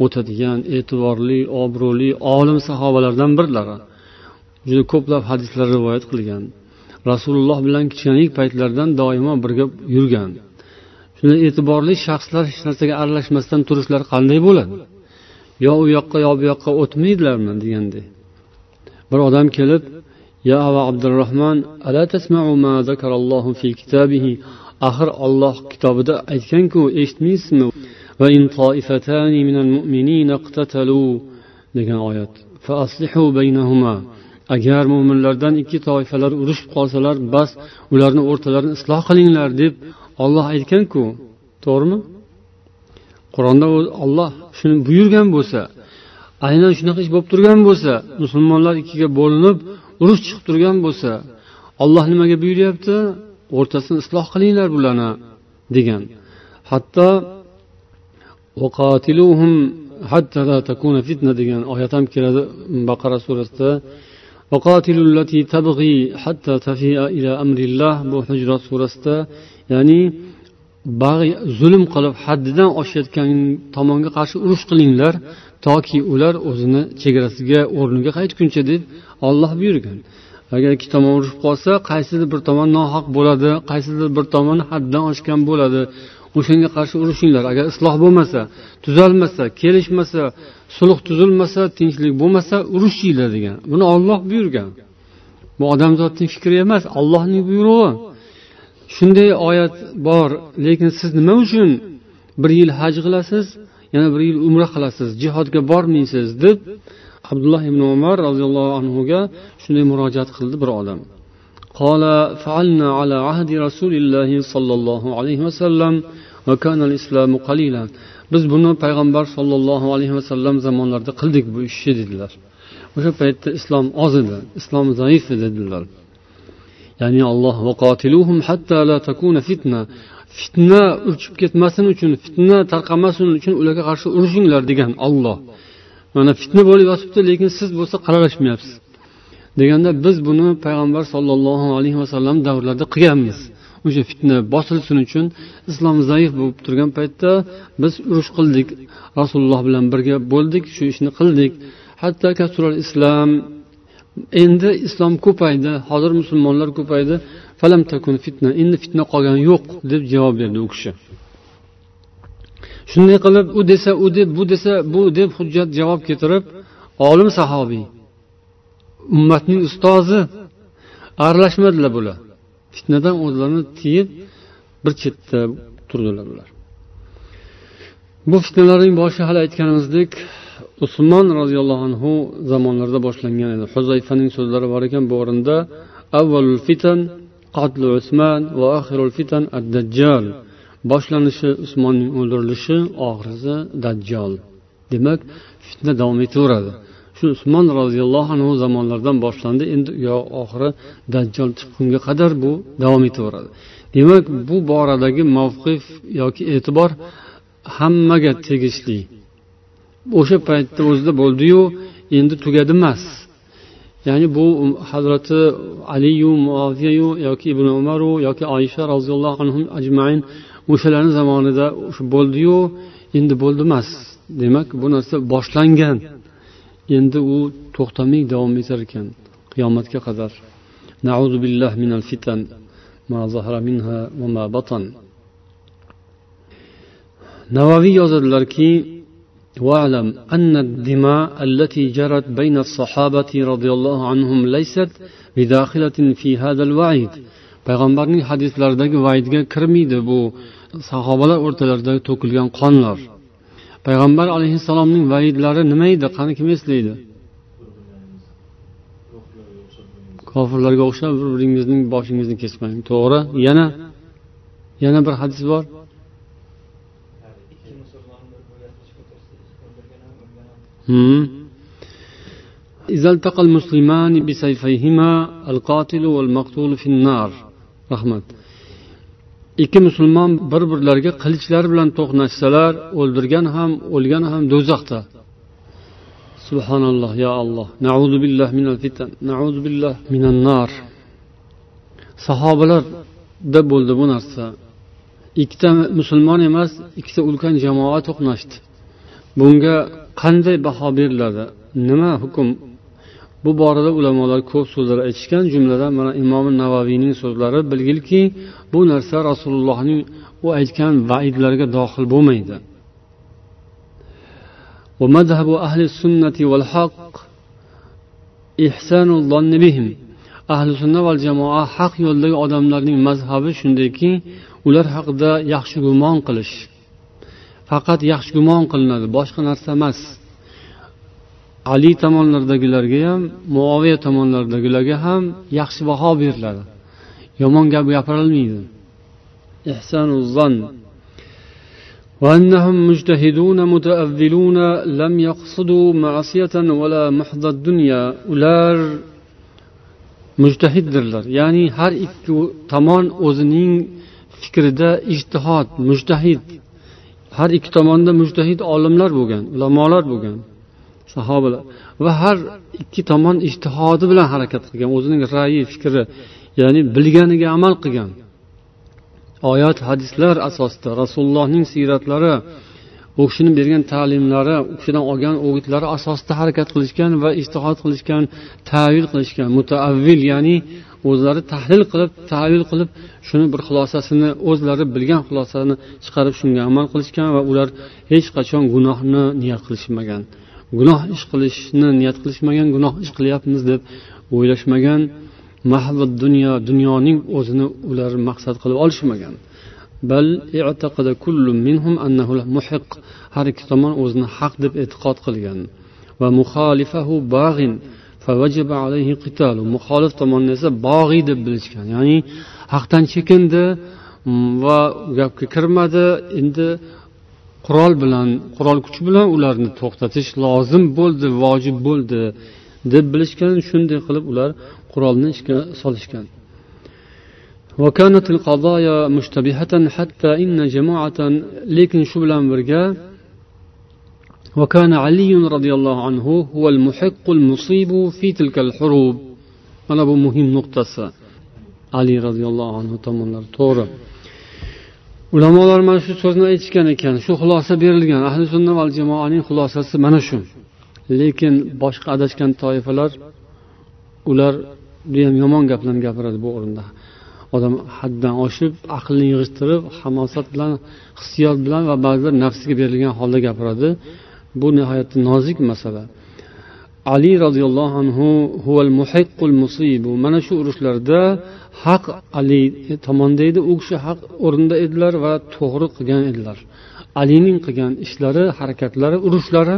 o'tadigan 0.05 0.59
e'tiborli 0.77 1.41
obro'li 1.63 2.11
olim 2.37 2.59
sahobalardan 2.69 3.33
birlari. 3.39 3.77
Juda 4.69 4.83
ko'plab 4.93 5.23
hadislar 5.31 5.67
rivoyat 5.77 6.05
qilgan. 6.11 6.43
Rasululloh 7.11 7.59
bilan 7.67 7.85
kichkinalik 7.93 8.31
paytlaridan 8.39 8.91
doimo 9.01 9.33
birga 9.45 9.67
yurgan. 9.97 10.31
Shunday 11.19 11.39
e'tiborli 11.49 11.95
shaxslar 12.07 12.45
hech 12.51 12.61
narsaga 12.69 12.95
aralashmasdan 13.03 13.61
turishlari 13.69 14.05
qanday 14.13 14.39
bo'ladi? 14.47 14.75
Yo 15.67 15.73
u 15.83 15.85
yoqqa 15.97 16.19
yo 16.27 16.31
bu 16.39 16.45
yoqqa 16.53 16.71
o'tmaydilarmi 16.83 17.55
deganday 17.65 18.05
bir 19.11 19.19
odam 19.29 19.47
kelib 19.57 19.83
ya 20.51 20.59
aba 20.69 20.81
abdurahmon 20.91 21.57
ala 21.89 22.03
tasmau 22.15 22.49
ma 22.65 22.75
zakarallohu 22.89 23.51
fi 23.61 23.69
kitabihi? 23.81 24.33
Axir 24.89 25.09
olloh 25.27 25.57
kitobida 25.73 26.15
aytganku 26.35 26.83
eshitmaysizmi? 27.03 27.69
Va 28.21 28.27
in 28.37 28.45
toifatani 28.59 29.41
minal 29.49 29.69
mu'minina 29.77 30.35
iqtatalu 30.41 31.05
degan 31.77 31.99
oyat. 32.11 32.33
Fa 32.65 32.75
aslihu 32.85 33.25
baynahuma. 33.39 33.95
Agar 34.55 34.85
mo'minlardan 34.93 35.55
ikki 35.63 35.79
toifalar 35.89 36.33
urushib 36.43 36.69
qolsalar 36.77 37.17
bas 37.35 37.51
ularni 37.95 38.23
o'rtalarini 38.31 38.75
isloh 38.79 39.01
qilinglar 39.09 39.49
deb 39.63 39.73
olloh 40.25 40.45
aytganku. 40.55 41.03
To'g'rimi? 41.65 41.99
Qur'onda 43.35 43.67
olloh 44.05 44.31
shuni 44.59 44.77
buyurgan 44.89 45.27
bo'lsa 45.37 45.61
aynan 46.49 46.73
shunaqa 46.79 47.01
ish 47.05 47.11
bo'lib 47.15 47.29
turgan 47.33 47.61
bo'lsa 47.69 47.93
musulmonlar 48.23 48.75
ikkiga 48.83 49.09
bo'linib 49.21 49.59
urush 50.03 50.21
chiqib 50.25 50.43
turgan 50.49 50.77
bo'lsa 50.85 51.11
olloh 51.85 52.05
nimaga 52.13 52.37
buyuryapti? 52.45 52.97
O'rtasini 53.59 53.99
isloh 54.03 54.27
qilinglar 54.35 54.69
bularni 54.77 55.11
degan. 55.77 56.03
Hatto 56.71 57.09
degan 61.41 61.61
oyat 61.75 61.93
ham 61.97 62.05
keladi 62.15 62.43
baqara 62.91 63.19
surasida. 63.27 63.71
وقاتلوا 64.52 65.06
التي 65.10 65.40
تبغي 65.54 65.96
حتى 66.24 66.54
تفيء 66.68 67.00
إلى 67.18 67.32
أمر 67.44 67.60
الله 67.70 67.96
bu 68.12 68.18
hujrat 68.30 68.62
surasida 68.70 69.16
ya'ni 69.70 70.02
zulm 71.60 71.84
qilib 71.94 72.14
haddidan 72.26 72.70
oshayotgan 72.82 73.30
tomonga 73.76 74.10
qarshi 74.18 74.38
urush 74.46 74.64
qilinglar 74.70 75.14
toki 75.68 75.98
ular 76.14 76.34
o'zini 76.50 76.82
chegarasiga 77.02 77.60
o'rniga 77.80 78.12
qaytguncha 78.20 78.62
deb 78.72 78.82
olloh 79.28 79.52
buyurgan 79.60 79.98
agar 80.56 80.72
ikki 80.78 80.88
tomon 80.94 81.12
urushib 81.20 81.40
qolsa 81.46 81.72
qaysidir 81.92 82.28
bir 82.34 82.42
tomon 82.48 82.70
nohaq 82.78 83.06
bo'ladi 83.18 83.50
qaysidir 83.72 84.10
bir 84.18 84.26
tomon 84.36 84.60
haddan 84.72 85.04
oshgan 85.12 85.40
bo'ladi 85.50 85.82
o'shanga 86.40 86.70
qarshi 86.76 86.96
urushinglar 87.04 87.44
agar 87.52 87.66
isloh 87.72 87.96
bo'lmasa 88.04 88.42
tuzalmasa 88.86 89.44
kelishmasa 89.62 90.22
sulh 90.78 90.98
tuzilmasa 91.08 91.62
tinchlik 91.78 92.14
bo'lmasa 92.22 92.56
urushinglar 92.76 93.30
degan 93.36 93.56
buni 93.72 93.86
olloh 93.94 94.20
buyurgan 94.30 94.70
bu 95.60 95.66
odamzodning 95.74 96.30
fikri 96.36 96.56
emas 96.66 96.84
ollohning 97.00 97.44
buyrug'i 97.50 97.92
shunday 98.96 99.30
oyat 99.50 99.76
bor 100.08 100.30
lekin 100.66 100.90
siz 101.00 101.10
nima 101.20 101.34
uchun 101.44 101.70
bir 102.42 102.52
yil 102.60 102.72
haj 102.80 102.96
qilasiz 103.06 103.46
yana 103.94 104.08
bir 104.14 104.22
yil 104.28 104.38
umra 104.48 104.68
qilasiz 104.74 105.10
jihodga 105.24 105.60
bormaysiz 105.72 106.28
deb 106.44 106.58
abdulloh 107.32 107.62
ibn 107.72 107.82
umar 107.96 108.18
roziyallohu 108.28 108.72
anhuga 108.80 109.20
shunday 109.64 109.84
murojaat 109.92 110.30
qildi 110.38 110.58
bir 110.64 110.72
odam 110.82 111.00
قال 111.82 112.04
فعلنا 112.44 112.88
على 113.00 113.18
عهد 113.28 113.50
رسول 113.68 113.94
الله 114.02 114.30
صلى 114.54 114.74
الله 114.78 115.04
عليه 115.18 115.40
وسلم 115.48 115.94
وكان 116.48 116.80
الإسلام 116.90 117.32
قليلا 117.50 117.84
biz 118.33 118.43
buni 118.53 118.71
payg'ambar 118.85 119.25
sollallohu 119.37 119.89
alayhi 119.95 120.15
vasallam 120.19 120.57
zamonlarida 120.67 121.13
qildik 121.21 121.45
bu 121.55 121.61
ishni 121.71 121.93
dedilar. 122.01 122.33
O'sha 122.97 123.11
paytda 123.21 123.49
islom 123.59 123.87
oz 124.05 124.13
edi 124.23 124.37
islom 124.61 124.87
zaif 125.01 125.25
edi 125.35 125.47
dedilar. 125.57 125.83
Ya'ni 127.01 127.23
alloh 127.33 127.57
fitna. 129.49 129.81
Fitna 130.41 130.83
urchib 131.09 131.35
ketmasin 131.43 131.85
uchun 131.95 132.11
fitna 132.25 132.59
tarqamasin 132.73 133.29
uchun 133.39 133.55
ularga 133.61 133.83
qarshi 133.89 134.09
urushinglar 134.17 134.63
degan 134.71 134.93
olloh 135.07 135.39
mana 136.17 136.33
fitna 136.41 136.63
bo'lib 136.71 136.87
yotibdi 136.93 137.21
lekin 137.31 137.49
siz 137.59 137.71
bo'lsa 137.79 137.97
qaralashmayapsiz. 138.07 138.73
Deganda 139.61 139.91
biz 140.05 140.17
buni 140.29 140.49
payg'ambar 140.65 141.05
sollallohu 141.15 141.69
alayhi 141.79 141.99
vasallam 142.03 142.37
davrlarida 142.47 142.87
qilganmiz. 142.95 143.39
O'sha 143.87 144.03
fitna 144.11 144.37
bosilsin 144.55 144.97
uchun 145.07 145.25
islom 145.71 145.97
zaif 146.11 146.31
bo'lib 146.39 146.59
turgan 146.65 146.91
paytda 146.99 147.31
biz 147.83 147.93
urush 148.11 148.31
qildik 148.37 148.69
rasululloh 149.21 149.61
bilan 149.69 149.85
birga 149.93 150.17
bo'ldik 150.33 150.65
shu 150.75 150.83
ishni 150.93 151.11
qildik. 151.19 151.53
Hatto 152.03 152.29
kasural 152.41 152.75
islom 152.85 153.31
endi 154.43 154.71
islom 154.87 155.13
ko'paydi 155.27 155.73
hozir 155.89 156.13
musulmonlar 156.21 156.69
ko'paydi. 156.79 157.15
Falam 157.61 157.83
takun 157.93 158.17
fitna 158.25 158.51
endi 158.63 158.77
fitna 158.85 159.03
qolgani 159.13 159.41
yo'q 159.51 159.65
deb 159.91 160.03
javob 160.13 160.35
berdi 160.41 160.59
u 160.67 160.69
kishi. 160.73 160.91
Shunday 162.91 163.19
qilib 163.25 163.47
u 163.59 163.61
desa 163.71 163.91
u 164.05 164.07
deb 164.17 164.29
bu 164.37 164.43
desa 164.53 164.73
bu 164.93 165.01
deb 165.19 165.31
hujjat 165.39 165.69
javob 165.79 166.01
keltirib 166.09 166.45
olim 167.11 167.31
sahobiy 167.39 167.85
ummatning 169.17 169.61
ustozi 169.69 170.21
aralashmadilar 171.27 171.93
bular. 171.99 172.17
Fitnadan 172.77 173.15
o'zlarini 173.25 173.63
tiyib 173.79 174.09
bir 174.85 174.93
chetda 175.03 175.41
turdilar 175.89 176.27
ular. 176.33 176.49
Bu 178.31 178.37
fitnalarning 178.47 178.95
boshi 179.03 179.21
hali 179.29 179.39
aytganimizdek 179.45 180.11
usmon 180.87 181.27
roziyallohu 181.41 181.83
anhu 181.89 182.13
zamonlarida 182.51 183.01
boshlangan 183.07 183.51
edi. 183.57 183.65
Huzayfaning 183.75 184.31
so'zlari 184.37 184.67
bor 184.73 184.83
ekan 184.89 185.05
bu 185.11 185.15
o'rinda 185.23 185.57
avvalul 186.21 186.61
fitan 186.69 186.99
qatlu 187.57 187.89
usmon 188.01 188.41
va 188.61 188.67
oxirul 188.79 189.13
fitan 189.19 189.43
ad 189.59 189.65
dajjal 189.75 190.25
boshlanishi 190.93 191.51
usmonning 191.65 192.11
o'ldirilishi 192.21 192.77
oxirisi 193.09 193.55
dajjol 193.85 194.33
demak 194.93 195.21
fitna 195.69 195.93
davom 196.01 196.19
etaveradi. 196.27 196.73
Shu 197.17 197.25
usmon 197.35 197.67
roziyallohu 197.81 198.31
anhu 198.37 198.51
zamonlaridan 198.63 199.17
boshlandi. 199.25 199.65
Endi 199.75 199.91
yo 200.09 200.17
oxiri 200.43 200.69
dajjol 201.15 201.51
chiqqunga 201.59 201.99
qadar 202.07 202.31
bu 202.43 202.51
davom 202.83 203.03
etaveradi. 203.11 203.49
Demak 203.95 204.25
bu 204.49 204.57
boradagi 204.71 205.23
mavqif 205.39 205.83
yoki 206.21 206.43
e'tibor 206.55 206.91
hammaga 207.77 208.33
tegishli. 208.47 208.99
O'sha 210.19 210.39
paytda 210.49 210.83
o'zida 210.91 211.13
bo'ldiyu 211.23 211.61
endi 212.19 212.35
tugadi 212.45 212.73
emas. 212.79 213.03
Ya'ni 214.09 214.27
bu 214.37 214.45
um, 214.63 214.71
hazrati 214.91 215.39
aliyu 215.95 216.33
muoviyayu 216.47 217.09
yoki 217.29 217.47
ibn 217.55 217.67
umaru 217.81 218.13
yoki 218.27 218.45
oysha 218.57 218.83
roziyallohu 218.93 219.39
anhu 219.45 219.61
ajmain 219.79 220.21
o'shalarni 220.73 221.13
zamonida 221.19 221.67
bo'ldiyu 222.15 222.59
endi 223.19 223.35
bo'ldi 223.43 223.63
emas. 223.69 223.89
Demak 224.41 224.69
bu 224.81 224.87
narsa 224.95 225.15
boshlangan. 225.33 225.97
endi 226.98 227.20
u 227.36 227.38
to'xtamay 227.76 228.24
davom 228.32 228.54
etar 228.62 228.80
ekan 228.86 229.08
qiyomatga 229.54 230.00
qadar 230.08 230.32
billah 231.44 231.72
minal 231.84 232.04
fitan 232.10 232.40
ma 233.12 233.20
zahara 233.34 233.60
minha 233.68 233.98
va 234.20 234.28
ma 234.36 234.44
batan 234.56 234.84
navaviy 237.58 237.94
yozadilarki 238.02 238.72
واعلم 239.68 240.08
أن 240.36 240.54
الدماء 240.66 241.44
التي 241.48 241.84
جرت 241.98 242.26
بين 242.40 242.58
الصحابة 242.66 243.32
رضي 243.52 243.72
الله 243.78 244.00
عنهم 244.12 244.40
ليست 244.56 244.92
بداخلة 245.38 245.98
في 246.20 246.30
هذا 246.44 246.64
الوعيد 246.64 247.14
payg'ambarning 247.68 248.24
hadislaridagi 248.30 248.98
vaydga 249.08 249.42
kirmaydi 249.54 250.00
bu 250.10 250.20
sahobalar 250.90 251.40
o'rtalarida 251.48 251.94
to'kilgan 252.08 252.48
qonlar 252.60 252.98
payg'ambar 253.88 254.28
alayhissalomning 254.38 255.04
vaidlari 255.14 255.62
nima 255.72 255.86
edi 255.96 256.08
qani 256.18 256.32
kim 256.40 256.48
eslaydi 256.56 256.94
kofirlarga 260.32 260.84
o'xshab 260.90 261.14
bir 261.20 261.28
biringizning 261.36 261.82
boshingizni 261.94 262.36
kesmang 262.44 262.76
to'g'ri 262.90 263.20
yana 263.48 263.66
yana 264.86 265.00
bir 265.08 265.16
hadis 265.22 265.42
bor 265.52 265.64
إذا 272.90 273.10
التقى 273.16 273.42
المسلمان 273.42 274.26
بسيفيهما 274.26 275.10
القاتل 275.52 276.06
والمقتول 276.06 276.78
في 276.78 276.88
النار 276.88 277.32
رحمة 277.92 278.22
ikki 279.65 279.79
musulmon 279.89 280.31
bir 280.53 280.63
birlariga 280.71 281.13
qilichlari 281.23 281.69
bilan 281.73 281.89
to'qnashsalar 281.99 282.73
o'ldirgan 283.01 283.47
ham 283.57 283.71
o'lgan 283.97 284.25
ham 284.31 284.43
do'zaxda. 284.53 284.99
Subhanalloh 286.49 287.13
ya 287.25 287.31
alloh 287.43 287.69
nauzu 287.87 288.17
billah 288.25 288.49
minal 288.59 288.79
fitan. 288.85 289.09
Nauzu 289.31 289.61
billah 289.67 289.95
minan 290.13 290.37
nar. 290.49 290.71
Sahobalarda 292.27 293.61
bo'ldi 293.73 293.93
bu 294.01 294.05
narsa. 294.13 294.45
Ikkita 295.43 295.71
musulmon 295.99 296.41
emas 296.49 296.71
ikkita 297.01 297.21
ulkan 297.29 297.55
jamoa 297.65 297.99
to'qnashdi. 298.09 298.57
Bunga 299.39 299.77
qanday 300.23 300.57
baho 300.67 300.89
beriladi? 300.99 301.45
Nima 301.89 302.13
hukm 302.23 302.49
bu 303.46 303.52
borada 303.62 303.92
ulamolar 304.00 304.40
ko'p 304.52 304.68
so'zlar 304.76 305.00
aytishgan 305.08 305.44
jumladan 305.54 305.92
mana 306.00 306.12
imom 306.24 306.46
navaviyning 306.62 307.14
so'zlari 307.22 307.60
bilgilki 307.72 308.22
bu 308.74 308.80
narsa 308.92 309.18
rasulullohning 309.30 310.02
u 310.46 310.48
aytgan 310.60 310.94
vaidlariga 311.12 311.68
dohil 311.78 312.06
bo'lmaydi 312.14 312.58
ومذهب 315.02 315.50
أهل 315.68 315.82
السنة 315.90 316.38
والحق 316.52 317.14
إحسان 318.68 319.10
الظن 319.20 319.52
بهم 319.64 319.88
ahli 320.56 320.72
sunna 320.82 321.00
val 321.08 321.18
jamoa 321.26 321.62
haq 321.76 321.94
yo'ldagi 322.06 322.36
odamlarning 322.46 322.98
mazhabi 323.08 323.52
shundayki 323.60 324.12
ular 324.68 324.86
haqida 324.96 325.32
yaxshi 325.54 325.78
gumon 325.86 326.18
qilish 326.28 326.54
faqat 327.70 328.00
yaxshi 328.12 328.32
gumon 328.38 328.64
qilinadi 328.72 329.08
boshqa 329.18 329.42
narsa 329.50 329.70
emas 329.78 329.98
ali 331.74 331.92
tomonlaridagilarga 332.04 333.00
ham 333.10 333.22
muoviya 333.56 333.98
tomonlaridagilarga 334.06 334.98
ham 335.06 335.24
yaxshi 335.60 335.82
baho 335.90 336.12
beriladi 336.22 336.64
yomon 337.42 337.66
gap 337.74 337.86
gapirilmaydi 337.96 338.60
وأنهم 342.24 342.76
مجتهدون 342.90 343.60
متأذلون 343.74 344.58
لم 345.02 345.14
يقصدوا 345.30 345.94
معصية 346.06 346.56
ولا 346.82 347.04
محض 347.20 347.44
الدنيا 347.46 348.02
ular 348.34 348.76
mujtahiddirlar 350.44 351.24
ya'ni 351.40 351.66
har 351.78 351.92
ikki 352.06 352.34
tomon 352.72 353.06
o'zining 353.28 353.72
fikrida 354.42 354.90
ijtihod 355.16 355.68
mujtahid 355.90 356.44
har 357.38 357.50
ikki 357.58 357.70
tomonda 357.78 358.12
mujtahid 358.22 358.60
olimlar 358.76 359.10
bo'lgan 359.20 359.44
ulamolar 359.56 360.04
bo'lgan 360.12 360.38
Sahobalar 361.17 361.63
va 362.05 362.13
har 362.23 362.37
ikki 362.83 363.03
tomon 363.11 363.37
ishtihodi 363.49 364.05
bilan 364.11 364.27
harakat 364.33 364.63
qilgan 364.71 364.91
o'zining 364.97 365.21
ra'yi 365.37 365.63
fikri 365.73 366.03
ya'ni 366.61 366.81
bilganiga 366.97 367.49
amal 367.57 367.75
qilgan. 367.85 368.11
Oyat 369.53 369.79
hadislar 369.89 370.35
asosida 370.49 370.91
rasulullohning 371.03 371.65
siyratlari 371.73 372.35
u 373.21 373.23
kishini 373.29 373.51
bergan 373.59 373.83
ta'limlari 373.93 374.57
u 374.71 374.75
kishidan 374.79 375.05
olgan 375.11 375.37
o'gitlari 375.47 375.87
asosida 375.97 376.33
harakat 376.41 376.69
qilishgan 376.75 377.13
va 377.23 377.31
istihod 377.43 377.77
qilishgan 377.85 378.23
tavil 378.73 379.05
qilishgan 379.13 379.49
mutaavvil 379.59 380.21
ya'ni 380.33 380.57
o'zlari 381.11 381.41
tahlil 381.53 381.83
qilib 381.93 382.11
tavil 382.33 382.63
qilib 382.71 382.89
shuni 383.29 383.47
bir 383.53 383.61
xulosasini 383.69 384.31
o'zlari 384.51 384.85
bilgan 384.95 385.23
xulosani 385.29 385.75
chiqarib 386.05 386.35
shunga 386.41 386.63
amal 386.71 386.87
qilishgan 386.93 387.29
va 387.37 387.43
ular 387.51 387.69
hech 388.13 388.29
qachon 388.37 388.63
gunohni 388.75 389.25
niyat 389.43 389.61
qilishmagan. 389.67 390.23
Gunoh 390.79 391.01
ish 391.15 391.25
qilishni 391.31 391.89
niyat 392.01 392.17
qilishmagan 392.23 392.69
gunoh 392.77 392.95
ish 393.05 393.13
qilyapmiz 393.19 393.63
deb 393.71 393.81
o'ylashmagan 394.37 395.01
mahva 395.73 396.05
dunyo 396.23 396.53
dunyoning 396.69 397.19
o'zini 397.39 397.67
ular 397.91 398.13
maqsad 398.29 398.57
qilib 398.63 398.79
olishmagan. 398.85 399.35
Bal 400.11 400.27
minhum 401.67 401.95
annahu 402.07 402.33
muhiq 402.57 402.87
har 403.35 403.47
ikki 403.53 403.65
tomon 403.71 403.93
o'zini 404.03 404.27
haq 404.39 404.55
deb 404.65 404.73
e'tiqod 404.83 405.17
qilgan. 405.27 405.59
Va 406.21 406.29
muxolifahu 406.39 407.15
bag'in 407.37 407.73
muxolif 409.75 410.13
tomonni 410.21 410.51
esa 410.57 410.69
bog'iy 410.87 411.23
deb 411.31 411.39
bilishgan. 411.47 411.87
Ya'ni 411.95 412.19
haqdan 412.75 413.05
chekindi 413.13 413.65
mm, 413.75 414.51
va 414.65 414.79
gapga 415.19 415.47
kirmadi 415.55 416.07
endi 416.41 416.69
qurol 417.68 417.94
bilan 418.04 418.28
qurol 418.58 418.80
kuch 418.86 419.00
bilan 419.08 419.28
ularni 419.36 419.70
to'xtatish 419.80 420.30
lozim 420.44 420.84
bo'ldi 421.00 421.28
vojib 421.44 421.78
bo'ldi 421.88 422.22
deb 422.94 423.06
bilishgan 423.14 423.56
shunday 423.68 424.00
qilib 424.08 424.26
ular 424.32 424.50
qurolni 424.94 425.28
ishga 425.36 425.58
solishgan 425.82 426.28
وكانت 427.84 428.28
القضايا 428.36 428.98
مشتبهة 429.18 429.74
حتى 429.96 430.32
إن 430.44 430.58
جماعة 430.76 431.20
lekin 431.78 432.02
shu 432.10 432.18
bilan 432.24 432.44
birga 432.52 432.84
وكان 434.60 434.94
علي 434.94 435.32
رضي 435.56 435.72
الله 435.78 435.98
عنه 436.08 436.26
هو 436.56 436.70
المحق 436.74 437.26
المصيب 437.38 437.92
في 438.18 438.28
تلك 438.40 438.60
الحروب 438.60 439.16
mana 439.90 440.08
bu 440.08 440.16
muhim 440.26 440.48
nuqtasi 440.58 441.06
ali 442.00 442.16
roziyallohu 442.28 442.74
anhu 442.82 442.96
tomonlari 443.06 443.48
to'g'ri 443.58 443.86
ulamolar 445.37 445.81
mana 445.89 446.01
shu 446.07 446.13
so'zni 446.23 446.45
aytishgan 446.53 446.87
ekan 446.95 447.15
shu 447.25 447.33
xulosa 447.41 447.73
berilgan. 447.83 448.23
Ahli 448.31 448.45
sunna 448.55 448.73
val 448.79 448.91
jamoaning 448.99 449.43
xulosasi 449.49 449.97
mana 450.05 450.21
shu. 450.29 450.39
Lekin 451.21 451.55
boshqa 451.83 452.09
adashgan 452.17 452.51
toifalar 452.63 453.11
ular 454.31 454.55
judayam 455.07 455.35
yomon 455.43 455.63
gaplarni 455.71 456.01
gapiradi 456.07 456.39
bu 456.45 456.49
o'rinda. 456.57 456.85
Odam 457.57 457.75
haddan 457.99 458.35
oshib 458.47 458.73
aqlni 458.99 459.27
yig'ishtirib 459.33 459.83
hamosat 460.01 460.47
bilan 460.53 460.71
hissiyot 461.21 461.59
bilan 461.67 461.83
va 461.91 461.97
ba'zilar 462.07 462.35
nafsiga 462.45 462.75
berilgan 462.81 463.13
holda 463.19 463.39
gapiradi. 463.47 463.89
Bu 464.61 464.69
nihoyatda 464.79 465.17
nozik 465.29 465.59
masala. 465.71 466.03
Ali 467.15 467.33
roziyallohu 467.45 467.95
anhu 468.03 468.27
huval 468.65 468.93
muhiqqul 469.01 469.55
musibu. 469.63 470.11
Mana 470.25 470.39
shu 470.47 470.53
urushlarda 470.63 471.21
haq 471.84 472.04
ali 472.40 472.62
tomonda 473.06 473.44
edi 473.50 473.60
u 473.72 473.74
kishi 473.80 473.96
haq 474.06 474.20
o'rinda 474.46 474.76
edilar 474.86 475.14
va 475.26 475.34
to'g'ri 475.56 475.88
qilgan 475.96 476.22
edilar 476.32 476.58
alining 477.22 477.58
qilgan 477.66 477.94
ishlari 478.06 478.44
harakatlari 478.60 479.18
urushlari 479.28 479.78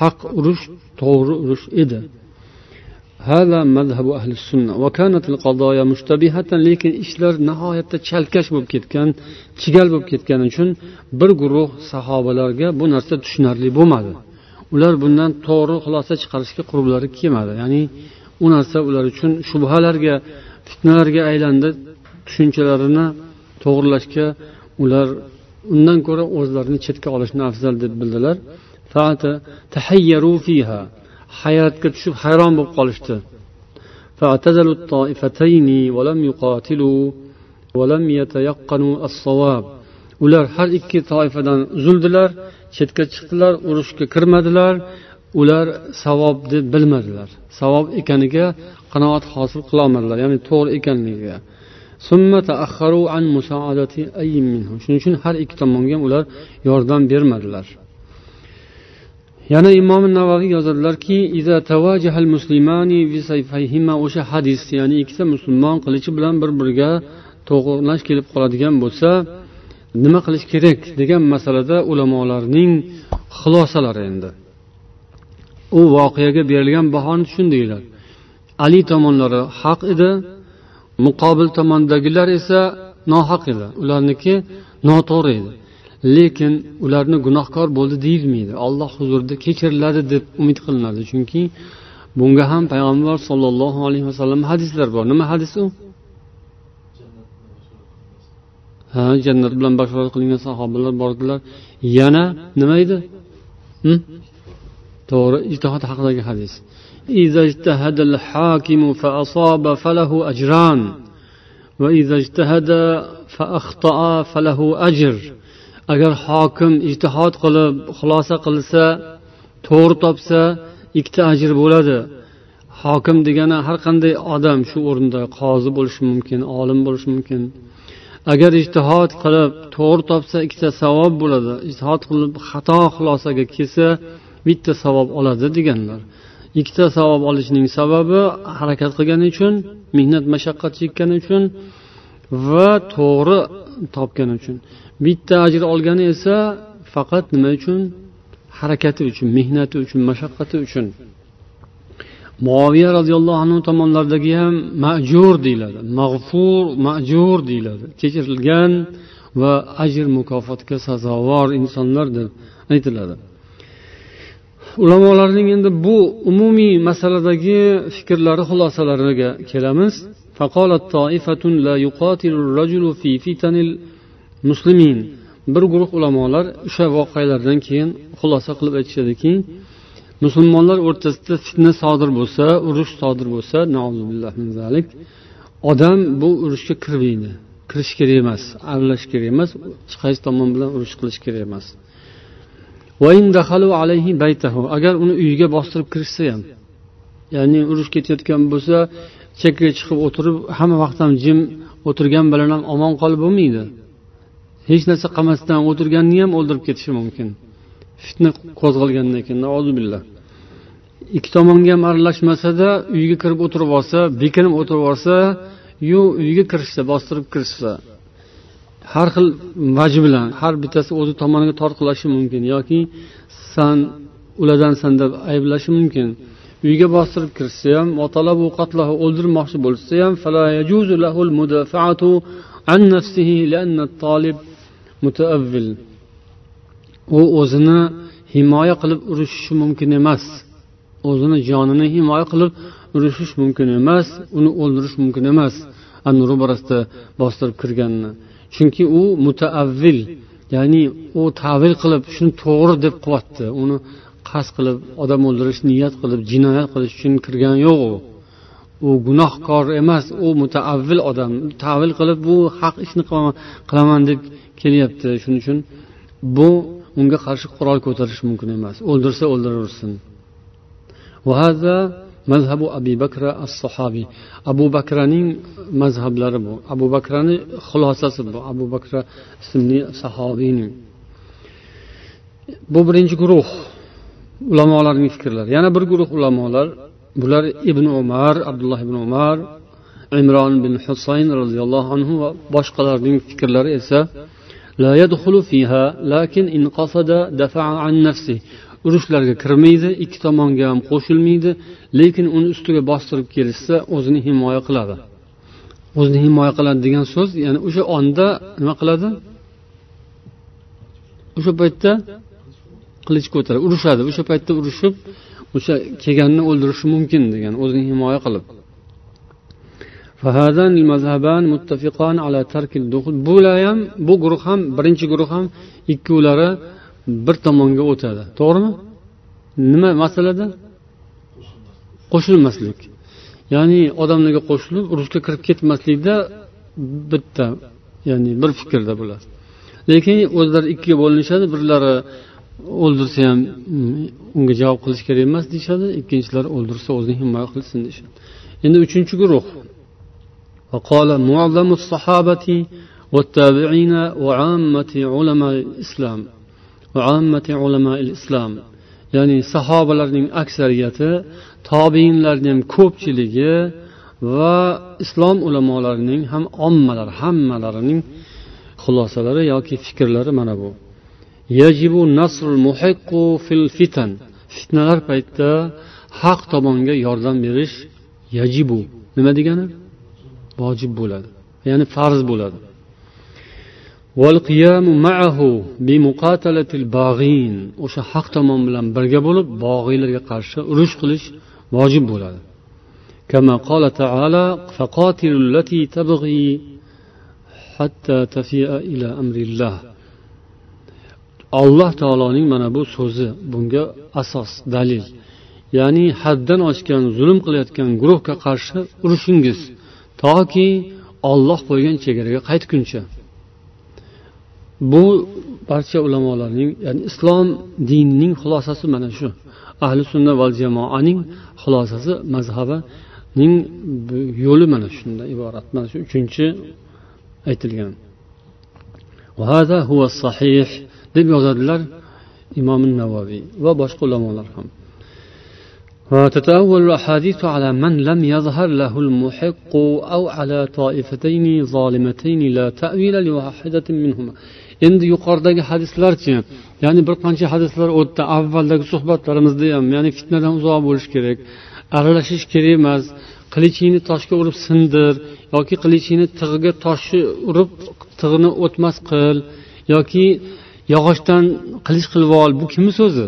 haq 0.00 0.18
urush 0.38 0.62
to'g'ri 1.00 1.34
urush 1.42 1.66
edi 1.84 2.00
هذا 3.32 3.58
مذهب 3.78 4.06
أهل 4.18 4.30
السنة 4.38 4.72
وكانت 4.82 5.24
القضايا 5.32 5.84
مشتبهة 5.92 6.50
lekin 6.66 6.92
ishlar 7.04 7.34
nihoyatda 7.48 7.96
chalkash 8.08 8.48
bo'lib 8.52 8.68
ketgan 8.74 9.08
chigal 9.60 9.86
bo'lib 9.92 10.06
ketgani 10.12 10.44
uchun 10.50 10.68
bir 11.20 11.30
guruh 11.40 11.68
sahobalarga 11.90 12.68
bu 12.80 12.84
narsa 12.94 13.14
tushunarli 13.24 13.68
bo'lmadi 13.78 14.12
ular 14.74 14.94
bundan 15.02 15.30
to'g'ri 15.46 15.76
xulosa 15.84 16.14
chiqarishga 16.22 16.62
qurblari 16.70 17.08
kelmadi 17.18 17.52
ya'ni 17.62 17.82
u 18.44 18.46
narsa 18.54 18.78
ular 18.88 19.04
uchun 19.12 19.30
shubhalarga 19.48 20.14
fitnalarga 20.69 21.21
aylandi. 21.31 21.69
Tushunchalarini 22.27 23.05
to'g'irlashga 23.63 24.25
ular 24.83 25.07
undan 25.75 25.99
ko'ra 26.07 26.23
o'zlarini 26.39 26.79
chetga 26.85 27.09
olishni 27.15 27.41
afzal 27.49 27.75
deb 27.83 27.93
bildilar. 28.01 28.35
Hayratga 31.41 31.87
tushib 31.95 32.15
hayron 32.23 32.51
bo'lib 32.57 32.73
qolishdi. 32.79 33.15
Ular 40.25 40.45
har 40.55 40.69
ikki 40.79 40.99
toifadan 41.11 41.59
uzildilar 41.77 42.29
chetga 42.75 43.03
chiqdilar 43.13 43.53
urushga 43.69 44.05
kirmadilar. 44.13 44.73
Ular 45.41 45.65
savob 46.03 46.37
deb 46.53 46.65
bilmadilar. 46.73 47.29
Savob 47.59 47.85
ekaniga 47.99 48.45
qanoat 48.93 49.23
hosil 49.33 49.61
qilolmadilar 49.69 50.17
ya'ni 50.23 50.37
to'g'ri 50.49 50.69
ekanligiga. 50.77 51.37
Shuning 54.83 54.99
uchun 55.01 55.15
har 55.23 55.35
ikki 55.43 55.55
tomonga 55.61 55.93
ham 55.95 56.03
ular 56.07 56.23
yordam 56.67 57.01
bermadilar. 57.11 57.65
Yana 59.53 59.69
imom 59.81 60.03
navoiy 60.19 60.49
yozadilarki 60.55 61.17
o'sha 64.03 64.21
hadis 64.31 64.61
ya'ni 64.79 64.95
ikkita 65.03 65.23
musulmon 65.33 65.77
qilichi 65.85 66.09
bilan 66.17 66.35
bir 66.41 66.51
biriga 66.59 66.91
to'qnash 67.49 68.03
kelib 68.07 68.25
qoladigan 68.33 68.75
bo'lsa 68.83 69.09
nima 70.03 70.19
qilish 70.25 70.45
kerak 70.53 70.79
degan 70.99 71.21
masalada 71.33 71.77
ulamolarning 71.91 72.71
xulosalari 73.39 74.01
endi. 74.09 74.29
U 75.79 75.81
voqeaga 75.95 76.41
berilgan 76.51 76.85
bahoni 76.95 77.23
tushundinglar 77.27 77.81
ali 78.65 78.79
tomonlari 78.91 79.41
haq 79.61 79.81
edi 79.93 80.09
muqobil 81.05 81.47
tomondagilar 81.57 82.27
esa 82.39 82.59
nohaq 83.13 83.43
edi. 83.53 83.65
Ularniki 83.81 84.33
noto'g'ri 84.89 85.31
edi. 85.39 85.51
Lekin 86.15 86.53
ularni 86.85 87.17
gunohkor 87.25 87.67
bo'ldi 87.77 87.95
deyilmaydi. 88.05 88.53
Alloh 88.65 88.89
huzurida 88.97 89.35
kechiriladi 89.45 90.01
deb 90.13 90.23
umid 90.41 90.57
qilinadi. 90.65 91.01
Chunki 91.11 91.41
bunga 92.19 92.45
ham 92.51 92.63
payg'ambar 92.73 93.17
sollallohu 93.29 93.79
alayhi 93.87 94.05
vasallam 94.09 94.41
hadislar 94.51 94.87
bor. 94.95 95.03
Nima 95.11 95.25
hadis 95.31 95.53
u? 95.61 95.63
Ha 98.93 99.03
jannat 99.25 99.53
bilan 99.59 99.73
bashorat 99.81 100.09
qilingan 100.15 100.41
sahobalar 100.47 100.93
bordilar. 101.01 101.39
Yana 101.97 102.23
nima 102.59 102.75
edi? 102.83 102.97
To'g'ri 105.11 105.39
ijtihod 105.53 105.83
haqidagi 105.89 106.21
hadis. 106.29 106.53
إذا 107.10 107.42
اجتهد 107.48 108.00
الحاكم 108.00 108.92
فأصاب 108.92 109.74
فله 109.74 110.30
أجران 110.30 110.80
وإذا 111.80 112.16
اجتهد 112.16 112.68
فأخطأ 113.36 114.22
فله 114.22 114.88
أجر 114.88 115.16
agar 115.94 116.12
hokim 116.26 116.72
ijtihod 116.88 117.34
qilib 117.42 117.74
xulosa 117.98 118.36
qilsa 118.46 118.84
to'g'ri 119.66 119.96
topsa 120.04 120.40
ikkita 120.98 121.22
ajr 121.32 121.50
bo'ladi 121.60 121.98
hokim 122.82 123.16
degani 123.28 123.58
har 123.66 123.78
qanday 123.86 124.14
odam 124.34 124.60
shu 124.70 124.78
o'rinda 124.90 125.20
qozi 125.38 125.70
bo'lishi 125.76 126.02
mumkin 126.10 126.40
olim 126.60 126.80
bo'lishi 126.86 127.08
mumkin 127.14 127.42
agar 128.32 128.50
ijtihod 128.62 129.10
qilib 129.22 129.50
to'g'ri 129.76 130.02
topsa 130.10 130.36
ikkita 130.46 130.68
savob 130.82 131.12
bo'ladi 131.22 131.54
ijtihod 131.70 132.02
qilib 132.08 132.32
xato 132.48 132.80
xulosaga 132.96 133.44
kelsa 133.54 133.86
bitta 134.46 134.72
savob 134.82 135.08
oladi 135.18 135.46
deganlar 135.56 136.00
ikkita 136.59 136.85
savob 136.97 137.21
olishning 137.29 137.65
sababi 137.77 138.21
harakat 138.59 138.91
qilgani 138.97 139.25
uchun 139.33 139.53
mehnat 139.97 140.25
mashaqqat 140.33 140.73
chekkani 140.79 141.13
uchun 141.21 141.43
va 142.47 142.69
to'g'ri 142.95 143.39
topgani 143.95 144.33
uchun. 144.39 144.55
Bitta 145.05 145.35
ajr 145.45 145.61
olgani 145.73 146.03
esa 146.13 146.35
faqat 146.93 147.25
nima 147.33 147.49
uchun? 147.57 147.79
Harakati 148.59 149.01
uchun 149.11 149.27
mehnati 149.37 149.75
uchun 149.83 150.01
mashaqqati 150.09 150.55
uchun. 150.65 150.85
Muoviya 152.47 152.89
roziyallohu 152.99 153.39
anhu 153.43 153.57
tomonlaridagi 153.67 154.33
ham 154.41 154.55
majur 154.85 155.33
deyiladi. 155.45 155.79
Mag'fur 155.99 156.63
majur 156.87 157.37
deyiladi. 157.49 157.85
Kechirilgan 158.01 158.71
va 159.41 159.53
ajr 159.83 160.05
mukofotga 160.17 160.77
sazovor 160.87 161.47
insonlar 161.59 162.07
deb 162.17 162.29
aytiladi. 162.73 163.15
ulamolarning 164.77 165.47
endi 165.55 165.69
bu 165.85 165.97
umumiy 166.31 166.73
masaladagi 166.89 167.59
fikrlari 167.95 168.43
xulosalariga 168.49 169.29
kelamiz. 169.51 169.93
Bir 175.53 175.63
guruh 175.73 175.89
ulamolar 175.97 176.45
o'sha 176.67 176.85
voqealardan 176.97 177.57
keyin 177.67 177.89
xulosa 178.19 178.51
qilib 178.59 178.73
aytishadiki 178.79 179.31
musulmonlar 180.25 180.77
o'rtasida 180.87 181.35
fitna 181.45 181.71
sodir 181.81 182.09
bo'lsa 182.19 182.45
urush 182.69 182.91
sodir 183.01 183.27
bo'lsa 183.35 183.57
odam 185.71 185.97
bu 186.21 186.29
urushga 186.45 186.75
kirmaydi. 186.85 187.31
Kirish 187.69 187.93
kerak 187.99 188.17
emas 188.23 188.43
aralash 188.73 189.05
kerak 189.11 189.27
emas 189.33 189.49
hech 189.85 189.97
qaysi 190.03 190.19
tomon 190.27 190.49
bilan 190.55 190.69
urush 190.77 190.93
qilish 190.99 191.19
kerak 191.25 191.41
emas. 191.47 191.65
Agar 194.75 194.93
uni 195.03 195.13
uyiga 195.21 195.47
bostirib 195.55 195.87
kirishsa 195.93 196.23
ham 196.33 196.41
ya'ni 197.35 197.59
urush 197.71 197.89
ketayotgan 197.95 198.41
bo'lsa 198.53 198.77
chekkaga 199.41 199.71
chiqib 199.77 199.97
o'tirib 200.07 200.37
hamma 200.57 200.77
vaqt 200.83 200.97
ham 201.03 201.11
jim 201.23 201.39
o'tirgan 201.89 202.25
bilan 202.33 202.49
ham 202.53 202.61
omon 202.73 202.93
qolib 203.01 203.19
bo'lmaydi. 203.25 203.63
Hech 204.69 204.83
narsa 204.89 205.07
qilmasdan 205.15 205.59
o'tirganni 205.69 206.17
ham 206.23 206.31
o'ldirib 206.37 206.63
ketishi 206.67 206.91
mumkin. 206.99 207.27
Fitna 208.05 208.29
qo'zg'algandan 208.61 209.21
keyin 209.27 209.41
billah. 209.79 210.01
Ikki 211.17 211.29
tomonga 211.35 211.71
ham 211.75 211.83
aralashmasada 211.89 212.67
uyga 212.95 213.15
kirib 213.23 213.39
o'tirib 213.45 213.69
olsa 213.77 213.99
bekinib 214.21 214.53
o'tirib 214.59 214.83
olsa 214.91 215.15
yu 215.91 216.01
uyga 216.23 216.43
kirishsa 216.51 216.81
bostirib 216.91 217.25
kirishsa 217.33 217.71
har 218.93 219.07
xil 219.15 219.27
vaji 219.79 219.99
bilan 220.05 220.27
har 220.41 220.53
bittasi 220.63 220.91
o'zi 221.01 221.13
tomoniga 221.21 221.53
tortqilashi 221.61 222.07
mumkin 222.15 222.43
yoki 222.53 222.79
san 223.53 223.77
uladansan 224.41 224.93
deb 225.01 225.11
ayblashi 225.31 225.69
mumkin. 225.77 226.07
Uyga 226.67 226.87
bostirib 226.95 227.31
kirishsa 227.37 227.69
ham 227.79 227.89
o'ldirmoqchi 229.05 229.57
bo'lsa 229.65 229.93
ham 230.03 230.13
mutaavvil 235.05 235.67
u 237.17 237.19
o'zini 237.41 237.79
himoya 238.35 238.75
qilib 238.81 238.99
urushishi 239.11 239.53
mumkin 239.61 239.89
emas. 239.99 240.23
O'zini 241.09 241.37
jonini 241.49 241.85
himoya 241.95 242.25
qilib 242.31 242.51
urushish 242.95 243.33
mumkin 243.41 243.67
emas 243.79 244.07
uni 244.37 244.49
o'ldirish 244.61 244.95
mumkin 245.01 245.23
emas. 245.33 245.55
Ani 246.07 246.21
ro'barasida 246.29 246.79
bostirib 247.21 247.55
kirganini. 247.61 248.11
Chunki 248.55 248.83
u 248.99 249.01
mutaavvil 249.25 249.99
ya'ni 250.55 250.83
u 251.19 251.21
tavil 251.41 251.73
qilib 251.81 252.03
shuni 252.15 252.31
to'g'ri 252.43 252.75
deb 252.85 252.95
qilyapti 253.03 253.45
uni 253.61 253.77
qasd 254.29 254.49
qilib 254.57 254.77
odam 255.03 255.21
o'ldirish 255.29 255.61
niyat 255.69 255.93
qilib 256.01 256.21
jinoyat 256.31 256.67
qilish 256.73 256.93
uchun 256.97 257.13
kirgani 257.25 257.59
yo'q 257.67 257.79
u. 257.91 257.93
U 258.87 258.89
gunohkor 259.07 259.65
emas 259.81 260.05
u 260.25 260.27
mutaavvil 260.41 261.01
odam. 261.11 261.31
Tavil 261.63 261.91
qilib 261.99 262.19
bu 262.27 262.37
haq 262.59 262.75
ishni 262.85 263.03
qilaman 263.69 264.01
deb 264.09 264.19
kelyapti. 264.61 265.07
Shuning 265.21 265.41
uchun 265.43 265.57
bu 266.37 266.49
unga 266.99 267.17
qarshi 267.25 267.47
qurol 267.57 267.79
ko'tarish 267.85 268.21
mumkin 268.27 268.49
emas. 268.57 268.75
O'ldirsa 268.91 269.23
o'ldiraversin 269.33 269.91
mazhabu 272.32 272.66
abu 272.78 272.92
bakra 273.02 273.30
as 273.44 273.52
sahobiy 273.62 274.04
abu 274.50 274.64
bakraning 274.76 275.26
mazhablari 275.82 276.38
bu 276.46 276.52
abu 276.72 276.86
bakrani 276.94 277.36
xulosasi 277.68 278.20
bu 278.26 278.38
abu 278.52 278.64
bakra 278.74 279.00
ismli 279.42 279.78
sahobiyning 280.00 280.70
bu 282.72 282.80
birinchi 282.88 283.14
guruh 283.22 283.48
ulamolarning 284.52 285.10
fikrlari 285.14 285.50
yana 285.56 285.68
bir 285.76 285.84
guruh 285.90 286.08
ulamolar 286.16 286.66
bular 287.20 287.44
ibn 287.70 287.84
umar 288.00 288.34
abdulloh 288.50 288.80
ibn 288.86 288.96
umar 289.06 289.36
imron 290.22 290.54
bin 290.64 290.74
husayn 290.84 291.28
roziyallohu 291.40 291.88
anhu 291.96 292.12
va 292.22 292.28
boshqalarning 292.54 293.16
fikrlari 293.28 293.70
esa 293.80 294.00
لا 294.84 294.92
يدخل 295.02 295.42
فيها 295.50 295.84
لكن 296.02 296.44
إن 296.56 296.68
قصد 296.68 297.10
دفع 297.42 297.62
عن 297.62 298.02
نفسه 298.08 298.38
urushlarga 298.87 299.33
kirmaydi 299.43 299.89
ikki 300.03 300.17
tomonga 300.25 300.65
ham 300.71 300.79
qo'shilmaydi 300.89 301.51
lekin 301.99 302.25
uni 302.37 302.47
ustiga 302.53 302.81
bostirib 302.91 303.27
kelishsa 303.35 303.75
o'zini 303.95 304.19
himoya 304.27 304.61
qiladi. 304.67 304.95
O'zini 305.99 306.19
himoya 306.25 306.51
qiladi 306.57 306.79
degan 306.85 307.05
so'z 307.13 307.29
ya'ni 307.45 307.59
o'sha 307.67 307.83
onda 307.97 308.27
nima 308.61 308.73
qiladi? 308.81 309.07
O'sha 311.37 311.51
paytda 311.61 311.91
qilich 313.07 313.27
ko'taradi 313.35 313.61
urushadi. 313.67 314.01
O'sha 314.09 314.23
paytda 314.29 314.51
urushib 314.59 314.93
o'sha 315.57 315.73
kelganni 316.03 316.41
o'ldirishi 316.49 316.85
mumkin 316.93 317.21
degan 317.33 317.53
o'zini 317.63 317.83
himoya 317.91 318.19
qilib. 318.25 318.45
Bular 323.27 323.57
ham 323.67 323.79
bu 324.07 324.13
guruh 324.23 324.41
ham 324.47 324.59
birinchi 324.77 325.05
guruh 325.11 325.29
ham 325.35 325.45
ikkovlari 325.93 326.49
bir 327.26 327.36
tomonga 327.44 327.84
o'tadi 327.92 328.22
to'g'rimi 328.40 328.70
nima 329.72 329.90
masalada 330.02 330.46
qo'shilmaslik 332.12 332.78
ya'ni 333.54 333.80
odamlarga 334.02 334.40
qo'shilib 334.50 334.84
urushga 334.92 335.20
kirib 335.26 335.42
ketmaslikda 335.48 336.14
bitta 337.12 337.46
ya'ni 338.10 338.30
bir 338.42 338.50
fikrda 338.60 338.92
bular 339.00 339.20
lekin 339.90 340.16
o'zlari 340.40 340.66
ikkiga 340.74 340.96
bo'linishadi 341.02 341.44
birlari 341.54 341.94
o'ldirsa 342.84 343.20
ham 343.28 343.38
mm, 343.40 344.06
unga 344.38 344.54
javob 344.60 344.78
qilish 344.84 345.02
kerak 345.08 345.22
emas 345.28 345.44
deyishadi 345.52 345.86
ikkinchilari 346.00 346.48
o'ldirsa 346.56 346.90
o'zini 346.98 347.16
himoya 347.22 347.48
qilsin 347.54 347.78
deyishadi 347.86 348.10
endi 348.66 348.78
uchinchi 348.86 349.14
guruh 349.22 349.46
وقال 350.72 351.08
معظم 351.30 351.68
الصحابة 351.78 352.46
والتابعين 353.14 353.92
وعامة 354.24 354.92
علماء 355.14 355.52
الإسلام 355.66 356.20
islom 358.17 358.51
ya'ni 359.15 359.37
sahobalarning 359.53 360.27
aksariyati 360.41 361.09
tobeinlarni 361.69 362.49
ham 362.53 362.61
ko'pchiligi 362.75 363.53
va 364.35 364.57
islom 365.03 365.37
ulamolarining 365.47 366.21
ham 366.33 366.43
ommalari 366.67 367.13
hammalarining 367.21 367.99
xulosalari 368.83 369.43
yoki 369.53 369.75
fikrlari 369.85 370.31
mana 370.39 370.53
bu. 370.61 370.69
Yajibu 371.61 372.01
nasrul 372.19 372.59
muhiqqu 372.67 373.23
fil 373.45 373.65
fitan 373.77 374.11
fitnalar 374.55 374.99
paytida 375.09 375.51
haq 376.21 376.41
tomonga 376.51 376.93
yordam 377.05 377.37
berish 377.45 377.75
yajibu. 378.39 378.79
Nima 379.17 379.31
degani? 379.37 379.65
Vojib 380.61 380.91
bo'ladi 380.99 381.27
ya'ni 381.69 381.85
farz 381.95 382.19
bo'ladi. 382.31 382.57
o'sha 387.84 388.02
haq 388.12 388.26
tomon 388.34 388.60
bilan 388.66 388.86
birga 388.96 389.20
bo'lib 389.26 389.46
bog'iylarga 389.64 390.20
qarshi 390.30 390.58
urush 390.72 390.94
qilish 391.00 391.26
vojib 391.76 392.04
bo'ladi 392.12 392.40
كما 393.32 393.54
قال 393.68 393.84
تعالى 394.02 394.44
فقاتلوا 394.76 395.40
التي 395.46 395.80
تبغي 395.96 396.44
حتى 397.76 398.18
تفيء 398.36 398.70
إلى 398.92 399.08
أمر 399.22 399.36
الله 399.48 399.74
alloh 401.52 401.90
taoloning 402.00 402.46
mana 402.52 402.68
bu 402.74 402.82
so'zi 402.96 403.28
bunga 403.52 403.84
asos 404.20 404.50
dalil 404.74 405.04
ya'ni 405.78 406.06
haddan 406.22 406.60
oshgan 406.70 407.02
zulm 407.18 407.38
qilayotgan 407.44 407.88
guruhga 408.02 408.34
qarshi 408.44 408.78
urushingiz 409.04 409.58
toki 410.22 410.68
olloh 411.32 411.60
qo'ygan 411.68 411.96
chegaraga 412.04 412.40
qaytguncha 412.50 413.00
Bu 414.81 415.03
barcha 415.69 415.99
ulamolarning 416.07 416.71
ya'ni 416.85 417.01
islom 417.09 417.47
dinining 417.89 418.33
xulosasi 418.41 418.85
mana 418.95 419.09
shu. 419.17 419.27
Ahli 419.85 420.03
sunna 420.11 420.31
val 420.39 420.53
jamoaning 420.61 421.19
xulosasi 421.63 422.13
mazhabining 422.35 423.53
yo'li 424.45 424.65
mana 424.73 424.87
shundan 424.97 425.27
iborat. 425.33 425.65
Mana 425.75 425.87
shu 425.91 425.97
uchinchi 426.05 426.45
aytilgan. 427.49 427.93
Deb 431.15 431.27
yozadilar 431.35 431.81
imom 432.61 432.81
navoiy 433.01 433.41
va 433.63 433.71
boshqa 433.81 434.01
ulamolar 434.07 434.47
ham. 434.55 434.67
وتتأول 436.12 436.80
الأحاديث 436.86 437.44
على 437.44 437.72
من 437.72 437.92
لم 438.08 438.20
يظهر 438.34 438.68
له 438.82 438.94
المحق 439.04 439.72
أو 440.14 440.22
على 440.28 440.58
طائفتين 440.78 441.64
ظالمتين 441.74 442.40
لا 442.56 442.66
تأويل 442.70 443.14
لواحدة 443.26 443.86
منهما 443.90 444.32
endi 444.86 445.04
yuqoridagi 445.14 445.62
hadislarchi 445.70 446.34
ya'ni 446.84 447.02
bir 447.08 447.16
qancha 447.24 447.46
hadislar 447.54 447.88
o'tdi 448.00 448.22
avvaldagi 448.36 448.84
suhbatlarimizda 448.92 449.66
ham 449.76 449.86
ya'ni 449.96 450.10
fitnadan 450.18 450.52
uzoq 450.58 450.80
bo'lish 450.88 451.08
kerak 451.14 451.38
aralashish 451.98 452.44
kerak 452.52 452.74
emas 452.80 453.02
qilichingni 453.54 454.00
toshga 454.10 454.34
urib 454.42 454.56
sindir 454.66 455.12
yoki 455.56 455.74
qilichingni 455.82 456.26
tig'iga 456.38 456.72
toshni 456.84 457.20
urib 457.50 457.70
tig'ini 458.20 458.50
o'tmas 458.64 458.96
qil 459.10 459.36
yoki 459.94 460.26
yog'ochdan 460.94 461.44
qilich 461.86 462.06
qilib 462.12 462.30
ol 462.42 462.50
bu 462.60 462.66
kimni 462.72 462.92
so'zi 463.00 463.26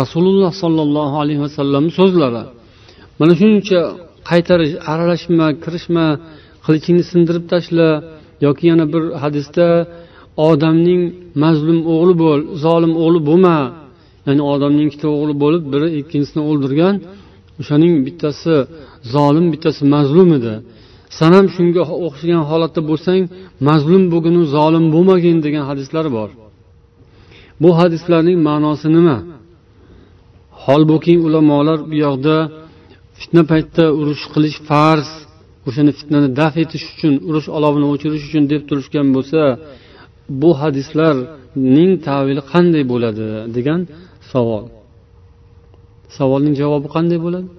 rasululloh 0.00 0.52
sollallohu 0.62 1.16
alayhi 1.22 1.40
vasallamni 1.46 1.92
so'zlari. 2.00 2.42
Mana 3.20 3.32
shuncha 3.40 3.80
qaytarish 4.30 4.74
aralashma 4.92 5.46
kirishma 5.64 6.06
qilichingni 6.64 7.04
sindirib 7.12 7.44
tashla 7.52 7.88
yoki 8.46 8.64
yana 8.70 8.84
bir 8.92 9.02
hadisda 9.22 9.66
odamning 10.48 11.02
mazlum 11.44 11.78
o'g'li 11.94 12.14
bo'l 12.22 12.40
zolim 12.64 12.92
o'g'li 13.04 13.20
bo'lma. 13.28 13.58
Ya'ni 14.26 14.42
odamning 14.52 14.86
ikkita 14.90 15.08
o'g'li 15.16 15.34
bo'lib 15.42 15.64
biri 15.72 15.88
ikkinchisini 16.00 16.42
o'ldirgan 16.50 16.94
o'shaning 17.60 17.94
bittasi 18.06 18.54
zolim 19.14 19.46
bittasi 19.52 19.82
mazlum 19.94 20.28
edi. 20.38 20.54
San 21.18 21.30
ham 21.36 21.46
shunga 21.56 21.82
o'xshagan 22.06 22.42
holatda 22.50 22.80
bo'lsang 22.90 23.22
mazlum 23.68 24.04
bo'lginu 24.12 24.42
zolim 24.56 24.84
bo'lmagin 24.94 25.36
degan 25.46 25.64
hadislar 25.70 26.06
bor. 26.16 26.30
Bu 27.62 27.70
hadislarning 27.80 28.38
ma'nosi 28.48 28.88
nima? 28.96 29.18
holbuki 30.65 31.13
ulamolar 31.27 31.79
bu 31.89 31.95
yoqda 32.05 32.35
fitna 33.19 33.41
paytida 33.51 33.85
urush 33.99 34.23
qilish 34.33 34.57
farz 34.69 35.09
o'shani 35.67 35.91
fitnani 35.99 36.29
daf 36.39 36.53
etish 36.63 36.85
uchun 36.93 37.13
urush 37.29 37.47
olovini 37.57 37.87
o'chirish 37.93 38.23
uchun 38.29 38.43
deb 38.51 38.61
turishgan 38.69 39.07
bo'lsa 39.15 39.41
bu 40.41 40.49
hadislarning 40.61 41.91
tavili 42.07 42.41
qanday 42.51 42.83
bo'ladi 42.91 43.25
degan 43.55 43.79
savol 44.31 44.63
savolning 46.17 46.55
javobi 46.61 46.87
qanday 46.95 47.19
bo'ladi 47.27 47.49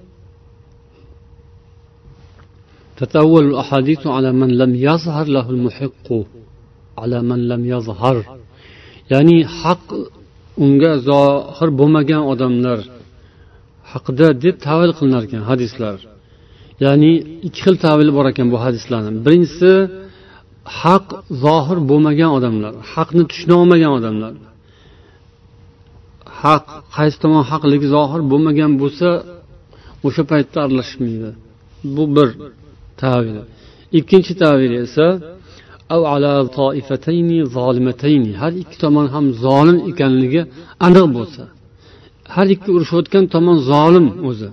تتأول 3.01 3.45
الأحاديث 3.51 4.03
على 4.17 4.31
من 4.41 4.51
لم 4.63 4.73
يظهر 4.89 5.27
له 5.37 5.47
المحق 5.55 6.07
على 7.03 7.19
من 7.31 7.41
لم 7.53 7.63
يظهر 7.75 8.17
ya'ni 9.13 9.39
haq 9.61 9.85
unga 10.65 10.93
zohir 11.09 11.69
bo'lmagan 11.79 12.23
odamlar 12.33 12.79
haqida 13.96 14.28
deb 14.44 14.56
tavil 14.68 14.92
qilinar 14.98 15.22
ekan 15.28 15.44
hadislar. 15.50 15.98
Ya'ni 16.84 17.12
ikki 17.48 17.60
xil 17.66 17.76
tavili 17.86 18.12
bor 18.18 18.26
ekan 18.32 18.48
bu 18.54 18.58
hadislarni. 18.66 19.12
Birinchisi 19.26 19.72
haq 20.82 21.06
zohir 21.44 21.78
bo'lmagan 21.90 22.32
odamlar 22.38 22.74
haqni 22.94 23.24
tushuna 23.32 23.56
olmagan 23.62 23.92
odamlar. 24.00 24.34
Haq 26.42 26.66
qaysi 26.96 27.18
tomon 27.24 27.44
haqligi 27.52 27.88
zohir 27.96 28.22
bo'lmagan 28.32 28.72
bo'lsa 28.82 29.08
o'sha 30.08 30.24
paytda 30.32 30.58
aralashmaydi. 30.66 31.30
Bu 31.96 32.04
bir 32.16 32.30
tavili 33.04 33.44
ikkinchi 34.00 34.34
tavili 34.44 34.78
esa 34.86 35.08
har 38.42 38.54
ikki 38.64 38.78
tomon 38.84 39.08
ham 39.16 39.26
zolim 39.46 39.78
ekanligi 39.92 40.42
aniq 40.88 41.08
bo'lsa. 41.18 41.44
Har 42.34 42.48
ikki 42.56 42.70
urushayotgan 42.76 43.26
tomon 43.34 43.58
zolim 43.72 44.08
o'zi. 44.30 44.50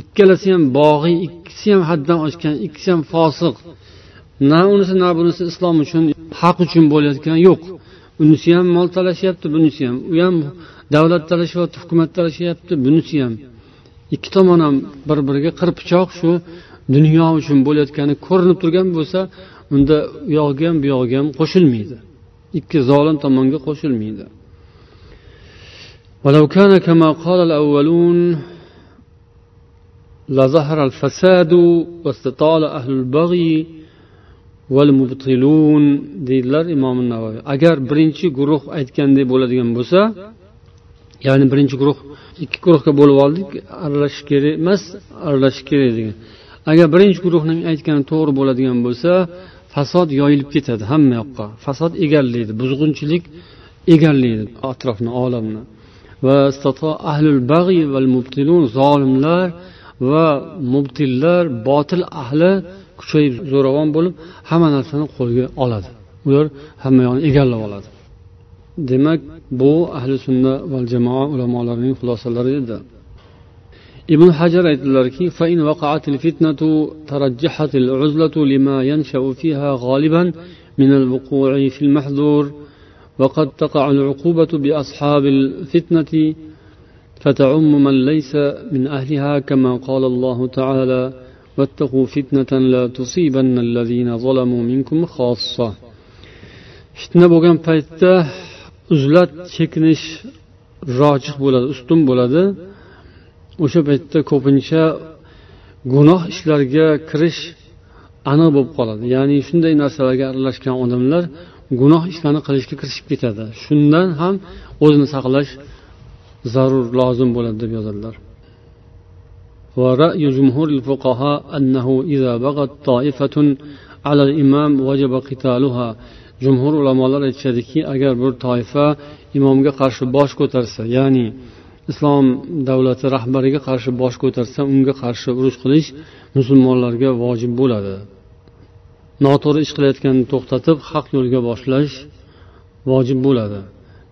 Ikkalasi 0.00 0.48
ham 0.54 0.64
bog'iy 0.78 1.16
ikkisi 1.26 1.68
ham 1.74 1.82
haddan 1.90 2.18
oshgan 2.26 2.54
ikkisi 2.66 2.88
ham 2.94 3.02
fosiq. 3.12 3.56
Na 4.50 4.60
unisi 4.74 4.94
na 5.02 5.08
bunisi 5.18 5.42
islom 5.50 5.76
uchun 5.84 6.02
haq 6.40 6.56
uchun 6.64 6.84
bo'layotgani 6.92 7.40
yo'q. 7.48 7.62
Unisi 8.22 8.48
ham 8.56 8.66
mol 8.76 8.88
talashyapti 8.96 9.46
bunisi 9.54 9.82
ham. 9.88 9.96
U 10.12 10.14
ham 10.24 10.36
davlat 10.94 11.22
talashyapti 11.30 11.76
hukumat 11.82 12.10
talashyapti 12.16 12.72
bunisi 12.84 13.16
ham. 13.24 13.34
Ikki 14.14 14.28
tomon 14.36 14.60
ham 14.66 14.74
bir 15.08 15.18
biriga 15.28 15.50
qirpichoq 15.60 16.08
shu 16.18 16.30
dunyo 16.94 17.26
uchun 17.40 17.58
bo'layotgani 17.66 18.14
ko'rinib 18.26 18.58
turgan 18.62 18.88
bo'lsa 18.96 19.20
unda 19.74 19.96
u 20.28 20.30
yog'iga 20.38 20.66
ham 20.70 20.76
bu 20.82 20.86
yog'iga 20.94 21.16
ham 21.20 21.28
qo'shilmaydi. 21.40 21.96
Ikki 22.58 22.78
zolim 22.90 23.16
tomonga 23.24 23.58
qo'shilmaydi. 23.66 24.24
ولو 26.25 26.47
كان 26.47 26.77
كما 26.77 27.09
قال 27.11 27.39
الأولون 27.47 28.19
لظهر 30.29 30.77
الفساد 30.87 31.53
واستطال 32.05 32.61
أهل 32.63 32.91
البغي 32.99 33.51
والمبطلون 34.75 35.83
deydilar 36.27 36.65
imom 36.75 36.97
navoiy 37.13 37.39
agar 37.53 37.75
birinchi 37.89 38.25
guruh 38.39 38.61
aytgandek 38.77 39.25
bo'ladigan 39.31 39.69
bo'lsa 39.77 39.99
ya'ni 41.27 41.45
birinchi 41.51 41.75
guruh 41.81 41.97
ikki 42.43 42.59
guruhga 42.65 42.91
bo'lib 42.99 43.17
oldik 43.25 43.49
aralashish 43.85 44.23
kerak 44.29 44.53
emas 44.61 44.81
aralashish 45.27 45.63
kerak 45.69 45.91
degan 45.97 46.15
agar 46.71 46.87
birinchi 46.95 47.19
guruhning 47.25 47.59
aytgani 47.71 48.03
to'g'ri 48.11 48.31
bo'ladigan 48.39 48.77
bo'lsa 48.85 49.11
fasod 49.75 50.09
yoyilib 50.21 50.49
ketadi 50.55 50.83
hamma 50.91 51.13
yoqqa 51.21 51.45
fasod 51.65 51.91
egallaydi 52.05 52.53
buzg'unchilik 52.61 53.23
egallaydi 53.95 54.43
atrofni 54.71 55.11
olamni 55.25 55.61
va 55.65 55.76
ahlul 57.11 57.41
bag'i 57.53 57.81
val 57.93 58.07
mubtilun 58.15 58.63
zolimlar 58.77 59.47
va 60.11 60.27
mubtillar 60.73 61.43
botil 61.69 62.03
ahli 62.23 62.51
kuchayib 62.99 63.33
zo'ravon 63.51 63.89
bo'lib 63.95 64.13
hamma 64.49 64.67
narsani 64.75 65.05
qo'lga 65.17 65.45
oladi 65.63 65.89
ular 66.27 66.45
hamma 66.83 67.01
yoqni 67.07 67.21
egallab 67.29 67.61
oladi 67.67 67.87
demak 68.89 69.19
bu 69.59 69.73
ahli 69.97 70.15
sunna 70.25 70.53
val 70.71 70.85
jamoa 70.93 71.23
ulamolarining 71.33 71.95
xulosalari 71.99 72.51
edi 72.61 72.77
ibn 74.15 74.29
hajar 74.39 74.63
aytdilarki 74.71 75.25
فإن 75.29 75.59
وقد 83.19 83.47
تقع 83.63 83.91
العقوبة 83.91 84.51
بأصحاب 84.63 85.23
الفتنة 85.25 86.13
فتعم 87.21 87.83
من 87.85 88.05
ليس 88.05 88.35
من 88.73 88.83
أهلها 88.87 89.39
كما 89.39 89.71
قال 89.87 90.03
الله 90.11 90.47
تعالى 90.47 91.03
واتقوا 91.57 92.05
فتنة 92.05 92.51
لا 92.73 92.83
تصيبن 92.87 93.55
الذين 93.67 94.17
ظلموا 94.17 94.63
منكم 94.71 95.05
خاصة 95.05 95.69
fitna 96.99 97.27
bo'lgan 97.33 97.57
paytda 97.67 98.13
uzlat 98.93 99.31
chekinish 99.55 100.05
rojih 100.99 101.35
bo'ladi 101.43 101.65
ustun 101.73 101.99
bo'ladi 102.09 102.43
o'sha 103.63 103.81
paytda 103.89 104.19
ko'pincha 104.31 104.83
gunoh 105.93 106.21
ishlarga 106.33 106.87
kirish 107.09 107.39
aniq 108.31 108.49
bo'lib 108.55 108.71
qoladi 108.77 109.03
ya'ni 109.15 109.37
shunday 109.47 109.73
narsalarga 109.83 110.25
aralashgan 110.31 110.75
odamlar 110.83 111.23
gunoh 111.81 112.03
ishlarni 112.11 112.41
qilishga 112.47 112.75
kirishib 112.81 113.05
ketadi 113.11 113.43
shundan 113.63 114.07
ham 114.19 114.35
o'zini 114.85 115.07
saqlash 115.13 115.51
zarur 116.53 116.85
lozim 116.99 117.29
bo'ladi 117.35 117.57
deb 117.63 117.71
yozadilar 117.79 118.15
ورأي 119.81 120.25
جمهور 120.37 120.67
الفقهاء 120.77 121.39
أنه 121.57 121.87
إذا 122.15 122.31
بغت 122.45 122.71
طائفة 122.89 123.35
على 124.07 124.21
الإمام 124.27 124.71
وجب 124.87 125.13
قتالها 125.29 125.89
jumhur 126.45 126.73
ulamolar 126.81 127.21
aytishadiki 127.27 127.79
agar 127.93 128.13
bir 128.21 128.31
toifa 128.45 128.85
imomga 129.37 129.71
qarshi 129.81 130.03
bosh 130.15 130.33
ko'tarsa 130.39 130.81
ya'ni 130.97 131.27
islom 131.91 132.25
davlati 132.69 133.05
rahbariga 133.15 133.59
qarshi 133.67 133.89
bosh 134.01 134.15
ko'tarsa 134.23 134.59
unga 134.73 134.93
qarshi 135.03 135.29
urush 135.39 135.57
qilish 135.63 135.87
musulmonlarga 136.37 137.09
vojib 137.23 137.51
bo'ladi 137.61 137.95
noto'g'ri 139.25 139.59
ish 139.65 139.73
qilayotganini 139.75 140.25
to'xtatib 140.33 140.77
haq 140.89 141.05
yo'lga 141.15 141.39
boshlash 141.49 141.93
vojib 142.89 143.19
bo'ladi 143.27 143.61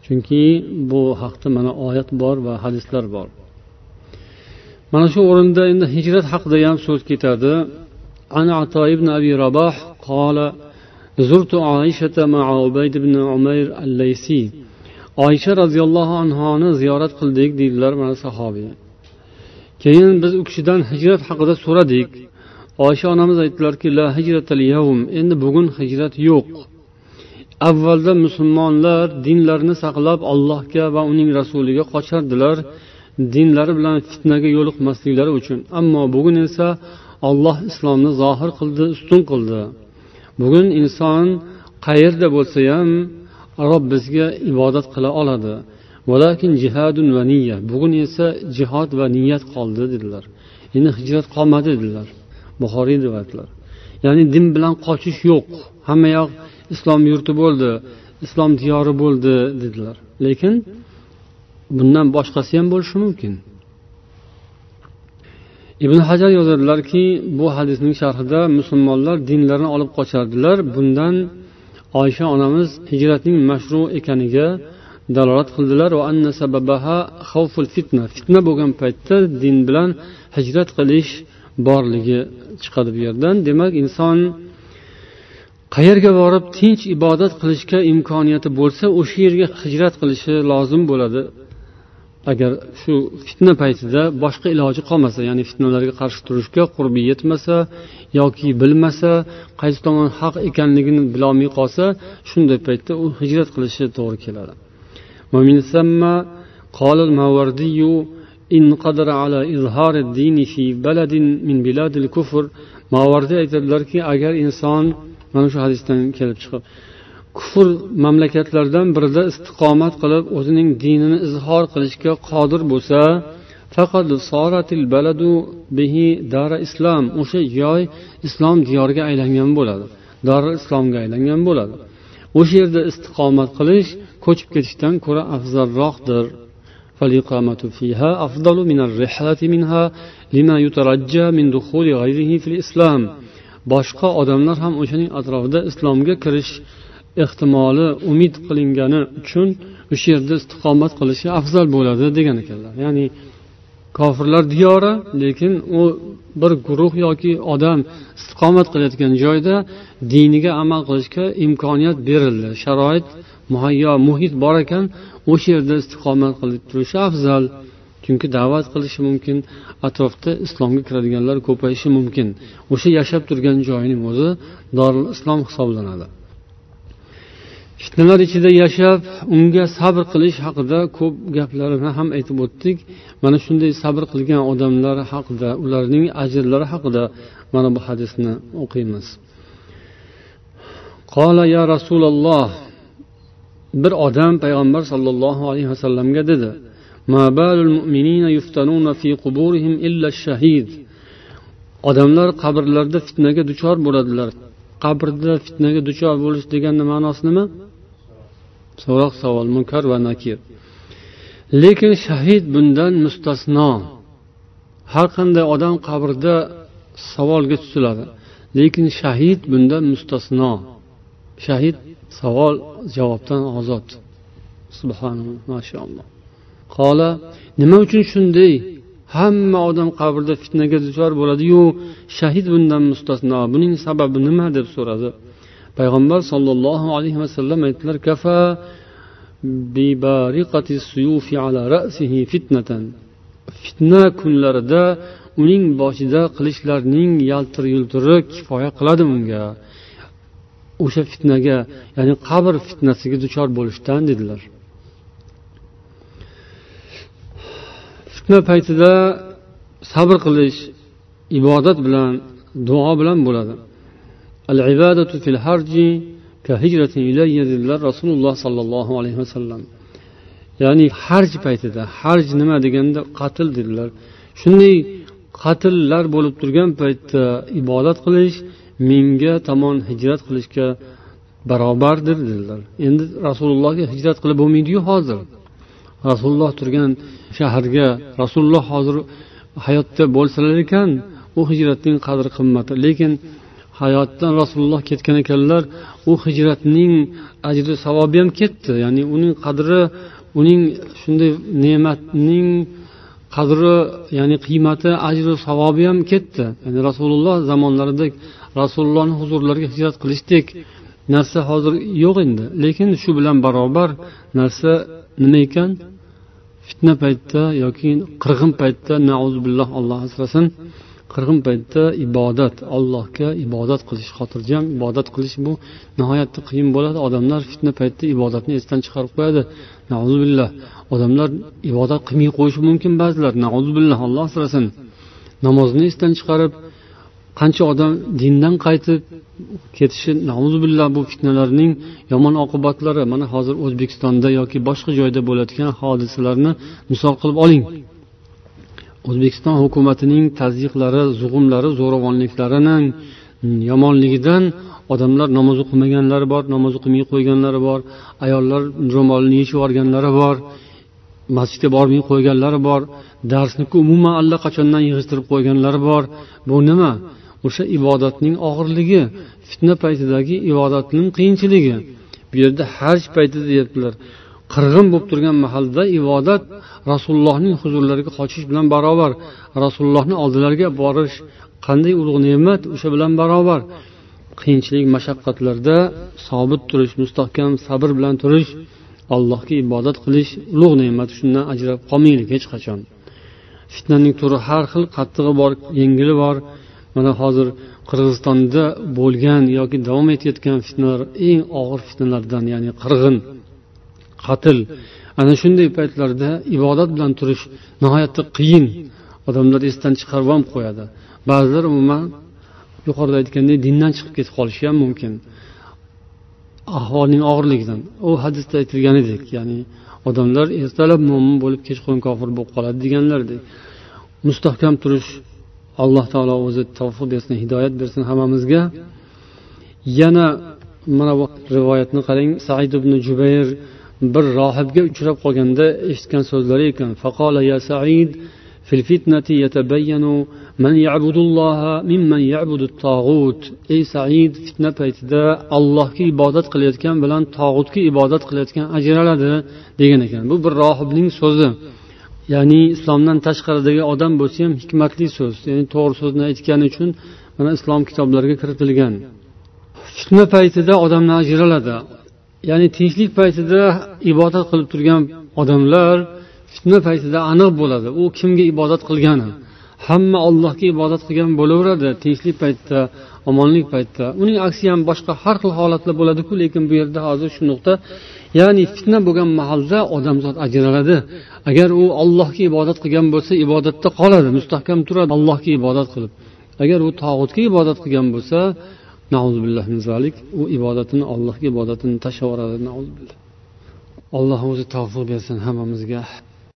chunki 0.06 0.44
bu 0.92 1.02
haqda 1.22 1.48
mana 1.58 1.72
oyat 1.88 2.10
bor 2.22 2.38
va 2.46 2.54
hadislar 2.64 3.04
bor 3.16 3.28
mana 4.94 5.08
shu 5.14 5.20
o'rinda 5.32 5.64
endi 5.72 5.86
hijrat 5.96 6.26
haqida 6.34 6.58
ham 6.68 6.78
so'z 6.88 7.02
ketadi 7.12 7.54
عن 8.38 8.48
عطاء 8.60 8.90
بن 9.02 9.08
أبي 9.18 9.32
رباح 9.44 9.76
قال 10.10 10.38
زرت 11.30 11.54
عائشة 11.70 12.18
مع 12.36 12.46
عبيد 12.64 12.94
بن 12.98 13.14
عمير 13.32 13.68
الليثي 13.84 14.44
oysha 15.18 15.52
roziyallohu 15.62 16.14
anhoni 16.24 16.70
ziyorat 16.82 17.12
qildik 17.20 17.52
deydilar 17.60 17.94
mana 18.02 18.16
sahobiy 18.26 18.70
keyin 19.84 20.12
biz 20.24 20.34
u 20.40 20.44
kishidan 20.48 20.80
hijrat 20.92 21.22
haqida 21.30 21.54
so'radik 21.66 22.10
Oysha 22.85 23.07
onamiz 23.15 23.39
aytdilarki 23.45 23.89
la 23.99 24.07
hijratal 24.17 24.63
yavm 24.75 25.01
endi 25.21 25.35
bugun 25.45 25.67
hijrat 25.79 26.15
yo'q. 26.29 26.49
Avvalda 27.69 28.13
musulmonlar 28.25 29.07
dinlarini 29.27 29.75
saqlab 29.85 30.21
allohga 30.33 30.85
va 30.95 31.03
uning 31.13 31.29
rasuliga 31.39 31.85
qochardilar 31.93 32.57
dinlari 33.35 33.73
bilan 33.79 33.97
fitnaga 34.11 34.49
yo'liqmasliklari 34.57 35.33
uchun. 35.41 35.59
Ammo 35.79 36.03
bugun 36.15 36.37
esa 36.47 36.69
olloh 37.29 37.57
islomni 37.71 38.11
zohir 38.23 38.51
qildi 38.59 38.85
ustun 38.95 39.21
qildi. 39.31 39.61
Bugun 40.41 40.67
inson 40.81 41.27
qayerda 41.87 42.27
bo'lsa 42.37 42.59
ham 42.73 42.91
robbisiga 43.71 44.27
ibodat 44.51 44.87
qila 44.95 45.11
oladi. 45.21 45.55
Jihadun 46.63 47.09
va 47.17 47.23
niya 47.33 47.57
bugun 47.71 47.93
esa 48.07 48.27
jihod 48.57 48.91
va 48.99 49.07
niyat 49.17 49.43
qoldi 49.55 49.85
dedilar. 49.93 50.25
Endi 50.77 50.91
hijrat 50.99 51.27
qolmadi 51.35 51.69
dedilar. 51.77 52.07
Buxoriy 52.61 52.99
rivoyatlar. 53.07 53.49
Ya'ni 54.05 54.25
din 54.35 54.47
bilan 54.55 54.75
qochish 54.87 55.21
yo'q. 55.31 55.47
Hamma 55.89 56.09
yoq 56.19 56.31
islom 56.75 57.01
yurti 57.11 57.33
bo'ldi 57.43 57.71
islom 58.27 58.51
diyori 58.63 58.93
bo'ldi 59.03 59.35
dedilar. 59.63 59.97
Lekin 60.25 60.55
bundan 61.77 62.07
boshqasi 62.17 62.53
ham 62.59 62.67
bo'lishi 62.73 62.97
mumkin. 63.05 63.33
Ibn 65.85 65.99
hajar 66.09 66.31
yozadilarki 66.39 67.05
bu 67.39 67.47
hadisning 67.57 67.95
sharhida 68.03 68.41
musulmonlar 68.59 69.17
dinlarini 69.31 69.71
olib 69.77 69.91
qochardilar. 69.99 70.57
Bundan 70.75 71.15
oysha 72.03 72.27
onamiz 72.35 72.69
hijratning 72.93 73.37
mashru 73.51 73.83
ekaniga 73.99 74.49
dalolat 75.17 75.49
qildilar. 75.57 75.91
Fitna. 77.75 78.05
Fitna 78.17 78.41
bo'lgan 78.49 78.73
paytda 78.81 79.17
din 79.43 79.57
bilan 79.69 79.91
hijrat 80.37 80.69
qilish 80.79 81.13
borligi 81.69 82.21
chiqadi 82.63 82.91
bu 82.97 83.01
yerdan. 83.07 83.35
Demak 83.49 83.73
inson 83.83 84.17
qayerga 85.77 86.13
borib 86.21 86.45
tinch 86.59 86.83
ibodat 86.97 87.33
qilishga 87.41 87.79
imkoniyati 87.93 88.49
bo'lsa 88.61 88.85
o'sha 89.01 89.19
yerga 89.27 89.47
hijrat 89.63 89.95
qilishi 90.01 90.33
lozim 90.51 90.83
bo'ladi. 90.91 91.23
Agar 92.33 92.51
shu 92.81 92.95
fitna 93.27 93.53
paytida 93.63 94.03
boshqa 94.25 94.47
iloji 94.55 94.83
qolmasa 94.91 95.21
ya'ni 95.29 95.43
fitnalarga 95.51 95.93
qarshi 96.01 96.21
turishga 96.29 96.63
qurbi 96.77 97.01
yetmasa 97.11 97.57
yoki 98.21 98.49
bilmasa 98.63 99.11
qaysi 99.61 99.81
tomon 99.87 100.09
haq 100.21 100.35
ekanligini 100.49 101.03
bilolmay 101.15 101.49
qolsa 101.59 101.85
shunday 102.31 102.59
paytda 102.69 102.93
u 103.03 103.07
hijrat 103.21 103.49
qilishi 103.55 103.85
to'g'ri 103.97 104.19
keladi. 104.25 104.53
إن 108.58 108.66
قدر 108.84 109.08
على 109.22 109.40
إظهار 109.56 109.94
الدين 110.06 110.38
في 110.54 110.64
بلد 110.88 111.14
من 111.48 111.58
بلاد 111.68 111.94
الكفر 112.04 112.46
mavardi 112.96 113.36
aytadilarki 113.44 114.00
agar 114.14 114.34
inson 114.46 114.84
mana 115.34 115.48
shu 115.54 115.60
hadisdan 115.66 116.00
kelib 116.18 116.38
chiqib 116.44 116.62
kufr 117.38 117.68
mamlakatlardan 118.06 118.88
birida 118.96 119.22
istiqomat 119.32 119.94
qilib 120.02 120.26
o'zining 120.38 120.70
dinini 120.84 121.18
izhor 121.28 121.64
qilishga 121.74 122.14
qodir 122.30 122.62
bo'lsa 122.72 123.00
faqat 123.76 124.06
dara 126.34 126.58
islom 126.68 127.04
o'sha 127.22 127.40
joy 127.60 127.82
islom 128.28 128.58
diyoriga 128.70 129.04
aylangan 129.10 129.50
bo'ladi 129.58 129.86
dori 130.30 130.50
islomga 130.60 130.98
aylangan 131.04 131.42
bo'ladi 131.48 131.76
o'sha 132.40 132.54
yerda 132.62 132.82
istiqomat 132.92 133.50
qilish 133.60 133.90
ko'chib 134.26 134.50
ketishdan 134.56 134.96
ko'ra 135.06 135.24
afzalroqdir 135.36 136.26
فالإقامة 136.98 137.62
فيها 137.80 138.10
أفضل 138.26 138.58
من 138.72 138.80
الرحلة 138.88 139.42
منها 139.54 139.84
لما 140.34 140.56
يترجى 140.66 141.26
من 141.38 141.46
دخول 141.58 141.88
غيره 142.02 142.32
في 142.42 142.48
الإسلام 142.52 143.02
boshqa 143.74 144.10
odamlar 144.22 144.58
ham 144.64 144.74
o'shaning 144.82 145.10
atrofida 145.20 145.60
islomga 145.70 146.16
kirish 146.24 146.52
ehtimoli 147.24 147.88
umid 148.12 148.34
qilingani 148.48 149.02
uchun 149.20 149.48
o'sha 149.94 150.08
yerda 150.14 150.34
istiqomat 150.42 150.92
qilishi 151.00 151.28
afzal 151.40 151.68
bo'ladi 151.76 152.06
degan 152.18 152.38
ekanlar 152.44 152.74
ya'ni 152.86 153.06
kofirlar 154.00 154.44
diyori 154.54 154.94
lekin 155.24 155.54
u 155.80 155.82
bir 156.42 156.52
guruh 156.68 156.94
yoki 157.06 157.32
odam 157.54 157.80
istiqomat 158.20 158.68
qilayotgan 158.74 159.14
joyda 159.24 159.56
diniga 160.14 160.52
amal 160.64 160.82
qilishga 160.90 161.26
imkoniyat 161.46 161.98
berildi 162.10 162.50
sharoit 162.64 163.08
muhayyo 163.54 163.92
muhit 164.08 164.34
bor 164.44 164.56
ekan 164.64 164.84
o'sha 165.33 165.49
yerda 165.55 165.75
istiqomat 165.83 166.35
qilib 166.41 166.63
turishi 166.71 166.97
afzal 167.09 167.45
chunki 168.05 168.27
da'vat 168.37 168.67
qilishi 168.75 169.01
mumkin 169.09 169.37
atrofda 169.87 170.31
islomga 170.47 170.83
kiradiganlar 170.89 171.37
ko'payishi 171.49 171.89
mumkin. 171.99 172.29
O'sha 172.75 172.89
yashab 172.99 173.23
turgan 173.29 173.57
joyining 173.69 174.01
o'zi 174.11 174.29
dorul 174.79 175.07
islom 175.15 175.41
hisoblanadi. 175.49 176.07
Fitnalar 177.83 178.19
ichida 178.27 178.51
yashab 178.63 179.01
unga 179.37 179.65
sabr 179.79 180.05
qilish 180.13 180.39
haqida 180.47 180.79
ko'p 180.99 181.15
gaplarni 181.37 181.91
ham 181.99 182.09
aytib 182.17 182.39
o'tdik. 182.45 182.77
Mana 183.23 183.37
shunday 183.45 183.71
sabr 183.83 184.03
qilgan 184.13 184.43
odamlar 184.53 184.97
haqida 185.13 185.49
ularning 185.65 186.05
ajrlari 186.23 186.67
haqida 186.73 187.03
mana 187.55 187.69
bu 187.75 187.81
hadisni 187.87 188.33
o'qiymiz. 188.63 189.07
Qola 191.15 191.45
ya 191.57 191.63
rasululloh 191.75 192.49
bir 193.83 193.93
odam 194.07 194.35
payg'ambar 194.45 194.83
sollallohu 194.93 195.43
alayhi 195.51 195.69
vasallamga 195.75 196.23
dedi 196.33 196.51
odamlar 201.91 202.29
qabrlarda 202.43 202.99
fitnaga 203.07 203.43
duchor 203.51 203.77
bo'ladilar. 203.87 204.29
Qabrda 204.85 205.33
fitnaga 205.47 205.81
duchor 205.89 206.15
bo'lish 206.25 206.47
deganni 206.55 206.85
ma'nosi 206.93 207.23
nima? 207.29 207.45
So'roq 208.83 209.13
savol 209.23 209.47
munkar 209.57 209.85
va 209.93 209.99
nakir. 210.09 210.39
Lekin 211.63 211.93
shahid 212.07 212.45
bundan 212.55 212.93
mustasno. 213.05 213.71
Har 214.93 215.07
qanday 215.17 215.45
odam 215.55 215.75
qabrda 215.89 216.35
savolga 217.13 217.57
tutiladi 217.63 218.05
lekin 218.59 218.87
shahid 219.01 219.41
bundan 219.53 219.85
mustasno. 219.93 220.53
Shahid 221.45 221.77
savol 222.19 222.55
javobdan 222.97 223.43
ozod. 223.59 223.87
Subhanalloh 224.81 225.41
mashaalloh 225.55 226.07
qola 226.77 227.09
nima 227.61 227.77
uchun 227.85 228.03
shunday? 228.13 228.55
Hamma 229.17 229.59
odam 229.71 229.89
qabrda 230.01 230.35
fitnaga 230.43 230.79
duchor 230.87 231.13
bo'ladiyu 231.21 231.63
shahid 232.19 232.47
bundan 232.55 232.83
mustasno. 232.93 233.39
Buning 233.55 233.75
sababi 233.87 234.19
nima? 234.29 234.47
deb 234.57 234.67
so'radi. 234.75 235.09
Payg'ambar 235.79 236.21
sollallohu 236.33 236.89
alayhi 236.97 237.19
vasallam 237.25 237.61
aytdilar 237.69 237.97
kafa 238.09 238.39
fitna 243.63 244.03
kunlarida 244.21 244.83
uning 245.43 245.65
boshida 245.81 246.23
qilichlarning 246.37 247.13
yaltir 247.33 247.65
yultiri 247.75 248.17
kifoya 248.33 248.71
qiladi 248.79 249.05
unga 249.15 249.45
o'sha 250.85 251.03
fitnaga 251.13 251.57
ya'ni 251.97 252.15
qabr 252.29 252.55
fitnasiga 252.69 253.17
duchor 253.25 253.49
bo'lishdan 253.59 254.01
dedilar. 254.11 254.41
Fitna 258.15 258.39
paytida 258.51 258.91
sabr 259.93 260.17
qilish 260.27 260.59
ibodat 261.39 261.79
bilan 261.87 262.11
duo 262.69 262.93
bilan 263.01 263.19
bo'ladi. 263.27 263.55
Al 264.51 264.59
ibadatu 264.75 265.15
fil 265.25 265.39
harji 265.47 265.89
ka 266.47 266.55
hijrati 266.63 266.99
ilayya 267.11 267.45
dedilar 267.53 267.79
rasululloh 267.89 268.35
sollallohu 268.45 268.93
alayhi 269.01 269.19
vasallam 269.23 269.63
ya'ni 270.63 270.87
harj 271.05 271.33
paytida 271.47 271.83
harj 272.01 272.27
nima 272.41 272.57
deganda 272.67 273.01
qatl 273.19 273.47
dedilar. 273.59 273.89
Shunday 274.41 274.77
qatllar 275.43 276.05
bo'lib 276.15 276.35
turgan 276.41 276.71
paytda 276.81 277.23
ibodat 277.61 277.99
qilish 278.05 278.37
menga 278.91 279.35
tomon 279.49 279.77
hijrat 279.91 280.21
qilishga 280.27 280.67
barobardir 281.51 282.19
dedilar. 282.29 282.61
Endi 282.87 283.05
rasulullohga 283.29 283.85
hijrat 283.93 284.17
qilib 284.23 284.37
bo'lmaydiyu 284.43 284.81
hozir. 284.89 285.19
Rasululloh 286.11 286.51
turgan 286.59 286.91
shaharga 287.39 287.89
rasululloh 288.23 288.65
hozir 288.73 288.97
hayotda 289.67 290.05
bo'lsalar 290.17 290.57
ekan 290.65 290.91
u 291.39 291.43
hijratning 291.51 291.97
qadri 292.07 292.29
qimmati. 292.37 292.73
Lekin 292.85 293.13
hayotdan 293.81 294.33
rasululloh 294.41 294.81
ketgan 294.91 295.17
ekanlar 295.23 295.63
u 296.11 296.13
hijratning 296.25 296.93
ajri 297.51 297.75
savobi 297.85 298.17
ham 298.23 298.31
ketdi. 298.41 298.73
Ya'ni 298.85 299.03
uning 299.15 299.35
qadri 299.45 299.81
uning 300.41 300.63
shunday 301.01 301.33
ne'matning 301.63 302.49
qadri 303.37 303.75
ya'ni 304.19 304.37
qiymati 304.47 304.91
ajri 305.11 305.33
savobi 305.47 305.85
ham 305.91 305.99
ketdi. 306.11 306.45
Ya'ni 306.65 306.81
rasululloh 306.89 307.35
zamonlarida 307.51 308.07
rasulullohni 308.61 309.15
huzurlariga 309.21 309.69
hijrat 309.73 309.97
qilishdek 310.03 310.47
narsa 311.15 311.39
hozir 311.51 311.75
yo'q 312.05 312.17
endi. 312.25 312.45
Lekin 312.65 312.89
shu 313.03 313.11
bilan 313.19 313.37
barobar 313.47 313.91
narsa 314.41 314.73
nima 315.23 315.39
ekan? 315.47 315.71
Fitna 316.67 316.95
paytda 317.03 317.43
yoki 317.65 317.91
qirg'in 318.23 318.53
paytda 318.61 318.95
nauzubilloh 319.11 319.69
alloh 319.79 319.99
asrasin. 320.07 320.47
Qirg'in 321.13 321.39
paytda 321.47 321.83
ibodat 322.07 322.57
allohga 322.77 323.29
ibodat 323.45 323.81
qilish 323.89 324.11
xotirjam 324.19 324.65
ibodat 324.77 325.07
qilish 325.15 325.37
bu 325.45 325.53
nihoyatda 325.99 326.41
qiyin 326.49 326.69
bo'ladi. 326.77 326.99
Odamlar 327.07 327.41
fitna 327.51 327.73
paytida 327.81 328.07
ibodatni 328.15 328.53
esdan 328.61 328.79
chiqarib 328.85 329.13
qo'yadi. 329.19 329.43
Nauzubilloh 329.93 330.49
odamlar 330.95 331.29
ibodat 331.71 332.03
qilmay 332.09 332.31
qo'yishi 332.39 332.61
mumkin 332.69 332.93
ba'zilar. 333.03 333.33
Billah 333.77 333.99
alloh 334.07 334.25
asrasin. 334.31 334.65
Namozni 335.47 335.85
esdan 335.91 336.13
chiqarib 336.19 336.53
qancha 337.41 337.63
odam 337.73 337.93
dindan 338.21 338.55
qaytib 338.67 339.01
ketishi 339.79 340.11
billah 340.65 340.87
bu 340.97 341.01
fitnalarning 341.11 341.71
yomon 342.13 342.35
oqibatlari. 342.45 343.03
Mana 343.13 343.27
hozir 343.35 343.55
o'zbekistonda 343.65 344.29
yoki 344.39 344.59
boshqa 344.69 344.91
joyda 344.99 345.21
bo'layotgan 345.29 345.71
hodisalarni 345.81 346.53
misol 346.93 347.15
qilib 347.21 347.39
oling. 347.45 347.63
O'zbekiston 349.09 349.55
hukumatining 349.63 350.25
tazyiqlari 350.41 351.03
zug'umlari 351.21 351.69
zo'ravonliklarining 351.81 352.85
yomonligidan 353.71 354.43
odamlar 354.95 355.29
namoz 355.39 355.57
o'qimaganlari 355.65 356.27
bor 356.33 356.43
namoz 356.55 356.73
o'qimay 356.79 357.05
qo'yganlari 357.13 357.61
bor 357.69 357.81
ayollar 358.27 358.63
ro'molini 358.95 359.37
yechib 359.41 359.55
yuborganlari 359.57 360.11
bor. 360.21 360.37
Masjidga 361.37 361.69
bormay 361.77 362.03
qo'yganlari 362.11 362.59
bor 362.69 362.81
darsni 363.33 363.65
umuman 363.83 364.15
allaqachondan 364.21 364.83
yig'ishtirib 364.89 365.27
qo'yganlari 365.33 365.81
bor. 365.89 366.03
Bu 366.49 366.57
nima? 366.69 366.93
O'sha 367.47 367.65
ibodatning 367.79 368.35
og'irligi 368.49 369.03
fitna 369.49 369.75
paytidagi 369.85 370.37
ibodatning 370.51 371.07
qiyinchiligi. 371.17 371.75
Bu 372.31 372.35
yerda 372.43 372.65
haj 372.79 373.01
payti 373.15 373.39
deyaptilar. 373.51 373.93
Qirg'in 374.55 374.87
bo'lib 374.93 375.07
turgan 375.11 375.37
mahalda 375.45 375.83
ibodat 375.99 376.43
rasulullohning 376.93 377.55
huzurlariga 377.63 378.11
qochish 378.19 378.45
bilan 378.51 378.67
barobar. 378.75 379.13
Rasulullohni 379.65 380.15
oldilariga 380.23 380.69
borish 380.83 381.15
qanday 381.67 381.95
ulug' 382.01 382.21
ne'mat? 382.27 382.61
O'sha 382.75 382.89
bilan 382.95 383.13
barobar. 383.21 383.61
Qiyinchilik 384.41 384.87
mashaqqatlarda 384.97 385.77
sobit 386.29 386.63
turish 386.71 386.95
mustahkam 387.03 387.51
sabr 387.67 387.89
bilan 387.99 388.15
turish. 388.23 388.51
Allohga 389.15 389.55
ibodat 389.65 389.97
qilish 390.05 390.31
ulug' 390.55 390.77
ne'mat 390.83 391.11
shundan 391.17 391.45
ajrab 391.53 391.79
qolmaylik 391.91 392.29
hech 392.35 392.47
qachon. 392.53 392.81
Fitnaning 393.75 394.15
turi 394.21 394.39
har 394.47 394.65
xil 394.73 394.85
qattig'i 394.97 395.33
bor 395.41 395.53
yengili 395.81 396.15
bor. 396.23 396.37
Mana 396.97 397.13
hozir 397.21 397.49
qirg'izistonda 397.89 398.63
bo'lgan 398.99 399.43
yoki 399.59 399.79
davom 399.89 400.09
etayotgan 400.15 400.59
fitnalar 400.67 401.01
eng 401.29 401.41
og'ir 401.61 401.81
fitnalardan 401.89 402.45
ya'ni 402.53 402.71
qirg'in 402.83 403.17
qatl. 404.27 404.59
Ana 405.21 405.35
shunday 405.41 405.69
paytlarda 405.79 406.31
ibodat 406.57 406.89
bilan 406.95 407.13
turish 407.19 407.43
nihoyatda 407.83 408.23
qiyin. 408.37 408.67
Odamlar 409.29 409.61
esdan 409.71 409.93
chiqarib 410.01 410.29
ham 410.35 410.43
qo'yadi. 410.53 410.85
Ba'zilar 411.31 411.65
umuman 411.73 412.03
yuqorida 412.89 413.17
aytgandek 413.23 413.59
dindan 413.67 413.91
chiqib 413.97 414.13
ketib 414.19 414.33
qolishi 414.39 414.63
ham 414.69 414.77
mumkin. 414.85 415.13
Ahvolning 416.79 417.23
og'irligidan. 417.31 417.81
U 418.09 418.11
hadisda 418.25 418.55
aytilganidek 418.63 419.23
ya'ni 419.37 419.59
odamlar 420.09 420.47
ertalab 420.63 421.01
mo'min 421.11 421.37
bo'lib 421.45 421.63
kechqurun 421.69 422.01
kofir 422.07 422.29
bo'lib 422.37 422.51
qoladi 422.57 422.79
deganlardek 422.85 423.41
mustahkam 424.29 424.75
turish 424.83 425.09
alloh 425.83 426.07
taolo 426.13 426.35
o'zi 426.47 426.63
tavfiq 426.79 427.07
bersin 427.13 427.35
hidoyat 427.43 427.75
bersin 427.81 428.03
hammamizga. 428.09 428.63
Yana 430.01 430.27
mana 430.99 431.15
bu 431.21 431.27
rivoyatni 431.57 432.01
qarang 432.09 432.31
said 432.47 432.73
ibn 432.79 432.93
jubayr 433.07 433.47
bir 434.15 434.25
rohibga 434.41 434.83
uchrab 434.91 435.17
qolganda 435.25 435.67
eshitgan 435.93 436.23
so'zlari 436.31 436.65
ekan. 436.73 436.91
Faqola 437.03 437.41
ya 437.51 437.59
said 437.71 438.11
fil 438.69 438.83
fitnati 438.89 439.35
yatabayyanu 439.45 440.15
man 440.65 440.75
ya'budulloha 440.87 441.73
mimman 441.91 442.23
ya'budu 442.35 442.67
tog'ut 442.85 443.41
ey 443.75 443.83
said 443.93 444.33
fitna 444.47 444.71
paytida 444.81 445.23
allohga 445.57 446.05
ibodat 446.13 446.47
qilayotgan 446.53 446.97
bilan 447.05 447.23
tog'utga 447.39 447.81
ibodat 447.91 448.23
qilayotgan 448.29 448.67
ajraladi 448.79 449.33
degan 449.81 450.01
ekan. 450.07 450.23
Bu 450.31 450.37
bir 450.45 450.53
rohibning 450.63 451.09
so'zi. 451.21 451.49
Ya'ni 452.35 452.61
islomdan 452.77 453.19
tashqaridagi 453.27 453.83
odam 453.93 454.13
bo'lsa 454.21 454.39
ham 454.45 454.53
hikmatli 454.63 455.07
so'z 455.19 455.35
ya'ni 455.49 455.65
to'g'ri 455.75 455.95
so'zni 456.03 456.23
aytgani 456.31 456.65
uchun 456.71 456.89
mana 457.37 457.51
islom 457.59 457.83
kitoblariga 457.89 458.37
kiritilgan. 458.43 458.93
Fitna 459.97 460.25
paytida 460.35 460.75
odamlar 460.85 461.17
ajraladi. 461.25 461.77
Ya'ni 462.51 462.67
tinchlik 462.77 463.11
paytida 463.21 463.61
ibodat 464.13 464.45
qilib 464.51 464.69
turgan 464.73 465.03
odamlar 465.43 465.97
fitna 466.55 466.79
paytida 466.89 467.19
aniq 467.33 467.51
bo'ladi. 467.61 467.89
U 468.01 468.05
kimga 468.19 468.45
ibodat 468.53 468.83
qilgani? 468.89 469.29
Hamma 469.87 470.19
ollohga 470.29 470.67
ibodat 470.75 471.03
qilgan 471.09 471.31
bo'laveradi. 471.41 471.89
Tinchlik 472.03 472.37
paytda 472.43 472.79
omonlik 473.31 473.67
paytda 473.75 474.05
uning 474.23 474.39
aksi 474.47 474.65
ham 474.73 474.81
boshqa 474.91 475.13
har 475.23 475.37
xil 475.43 475.53
holatlar 475.59 475.95
bo'ladiku 476.01 476.33
lekin 476.43 476.63
bu 476.69 476.75
yerda 476.81 477.01
hozir 477.09 477.29
shu 477.37 477.43
nuqta 477.51 477.73
ya'ni 478.41 478.65
fitna 478.75 478.99
bo'lgan 479.07 479.31
mahalda 479.41 479.79
odamzod 479.97 480.37
ajraladi. 480.45 480.97
Agar 481.51 481.69
u 481.83 481.85
ollohga 482.03 482.43
ibodat 482.51 482.79
qilgan 482.85 483.07
bo'lsa 483.15 483.33
ibodatda 483.45 483.89
qoladi 484.01 484.29
mustahkam 484.39 484.79
turadi 484.89 485.11
allohga 485.17 485.51
ibodat 485.61 485.89
qilib. 485.95 486.13
Agar 486.65 486.79
u 486.87 486.89
tog'utga 487.03 487.41
ibodat 487.51 487.79
qilgan 487.85 488.07
bo'lsa 488.15 488.39
u 490.41 490.43
ibodatini 490.59 491.05
allohga 491.15 491.47
ibodatini 491.53 491.97
tashlab 492.05 492.29
yuboradi 492.31 492.57
alloh 494.19 494.41
o'zi 494.51 494.65
tavfiq 494.75 495.05
bersin 495.13 495.37
hammamizga. 495.47 496.03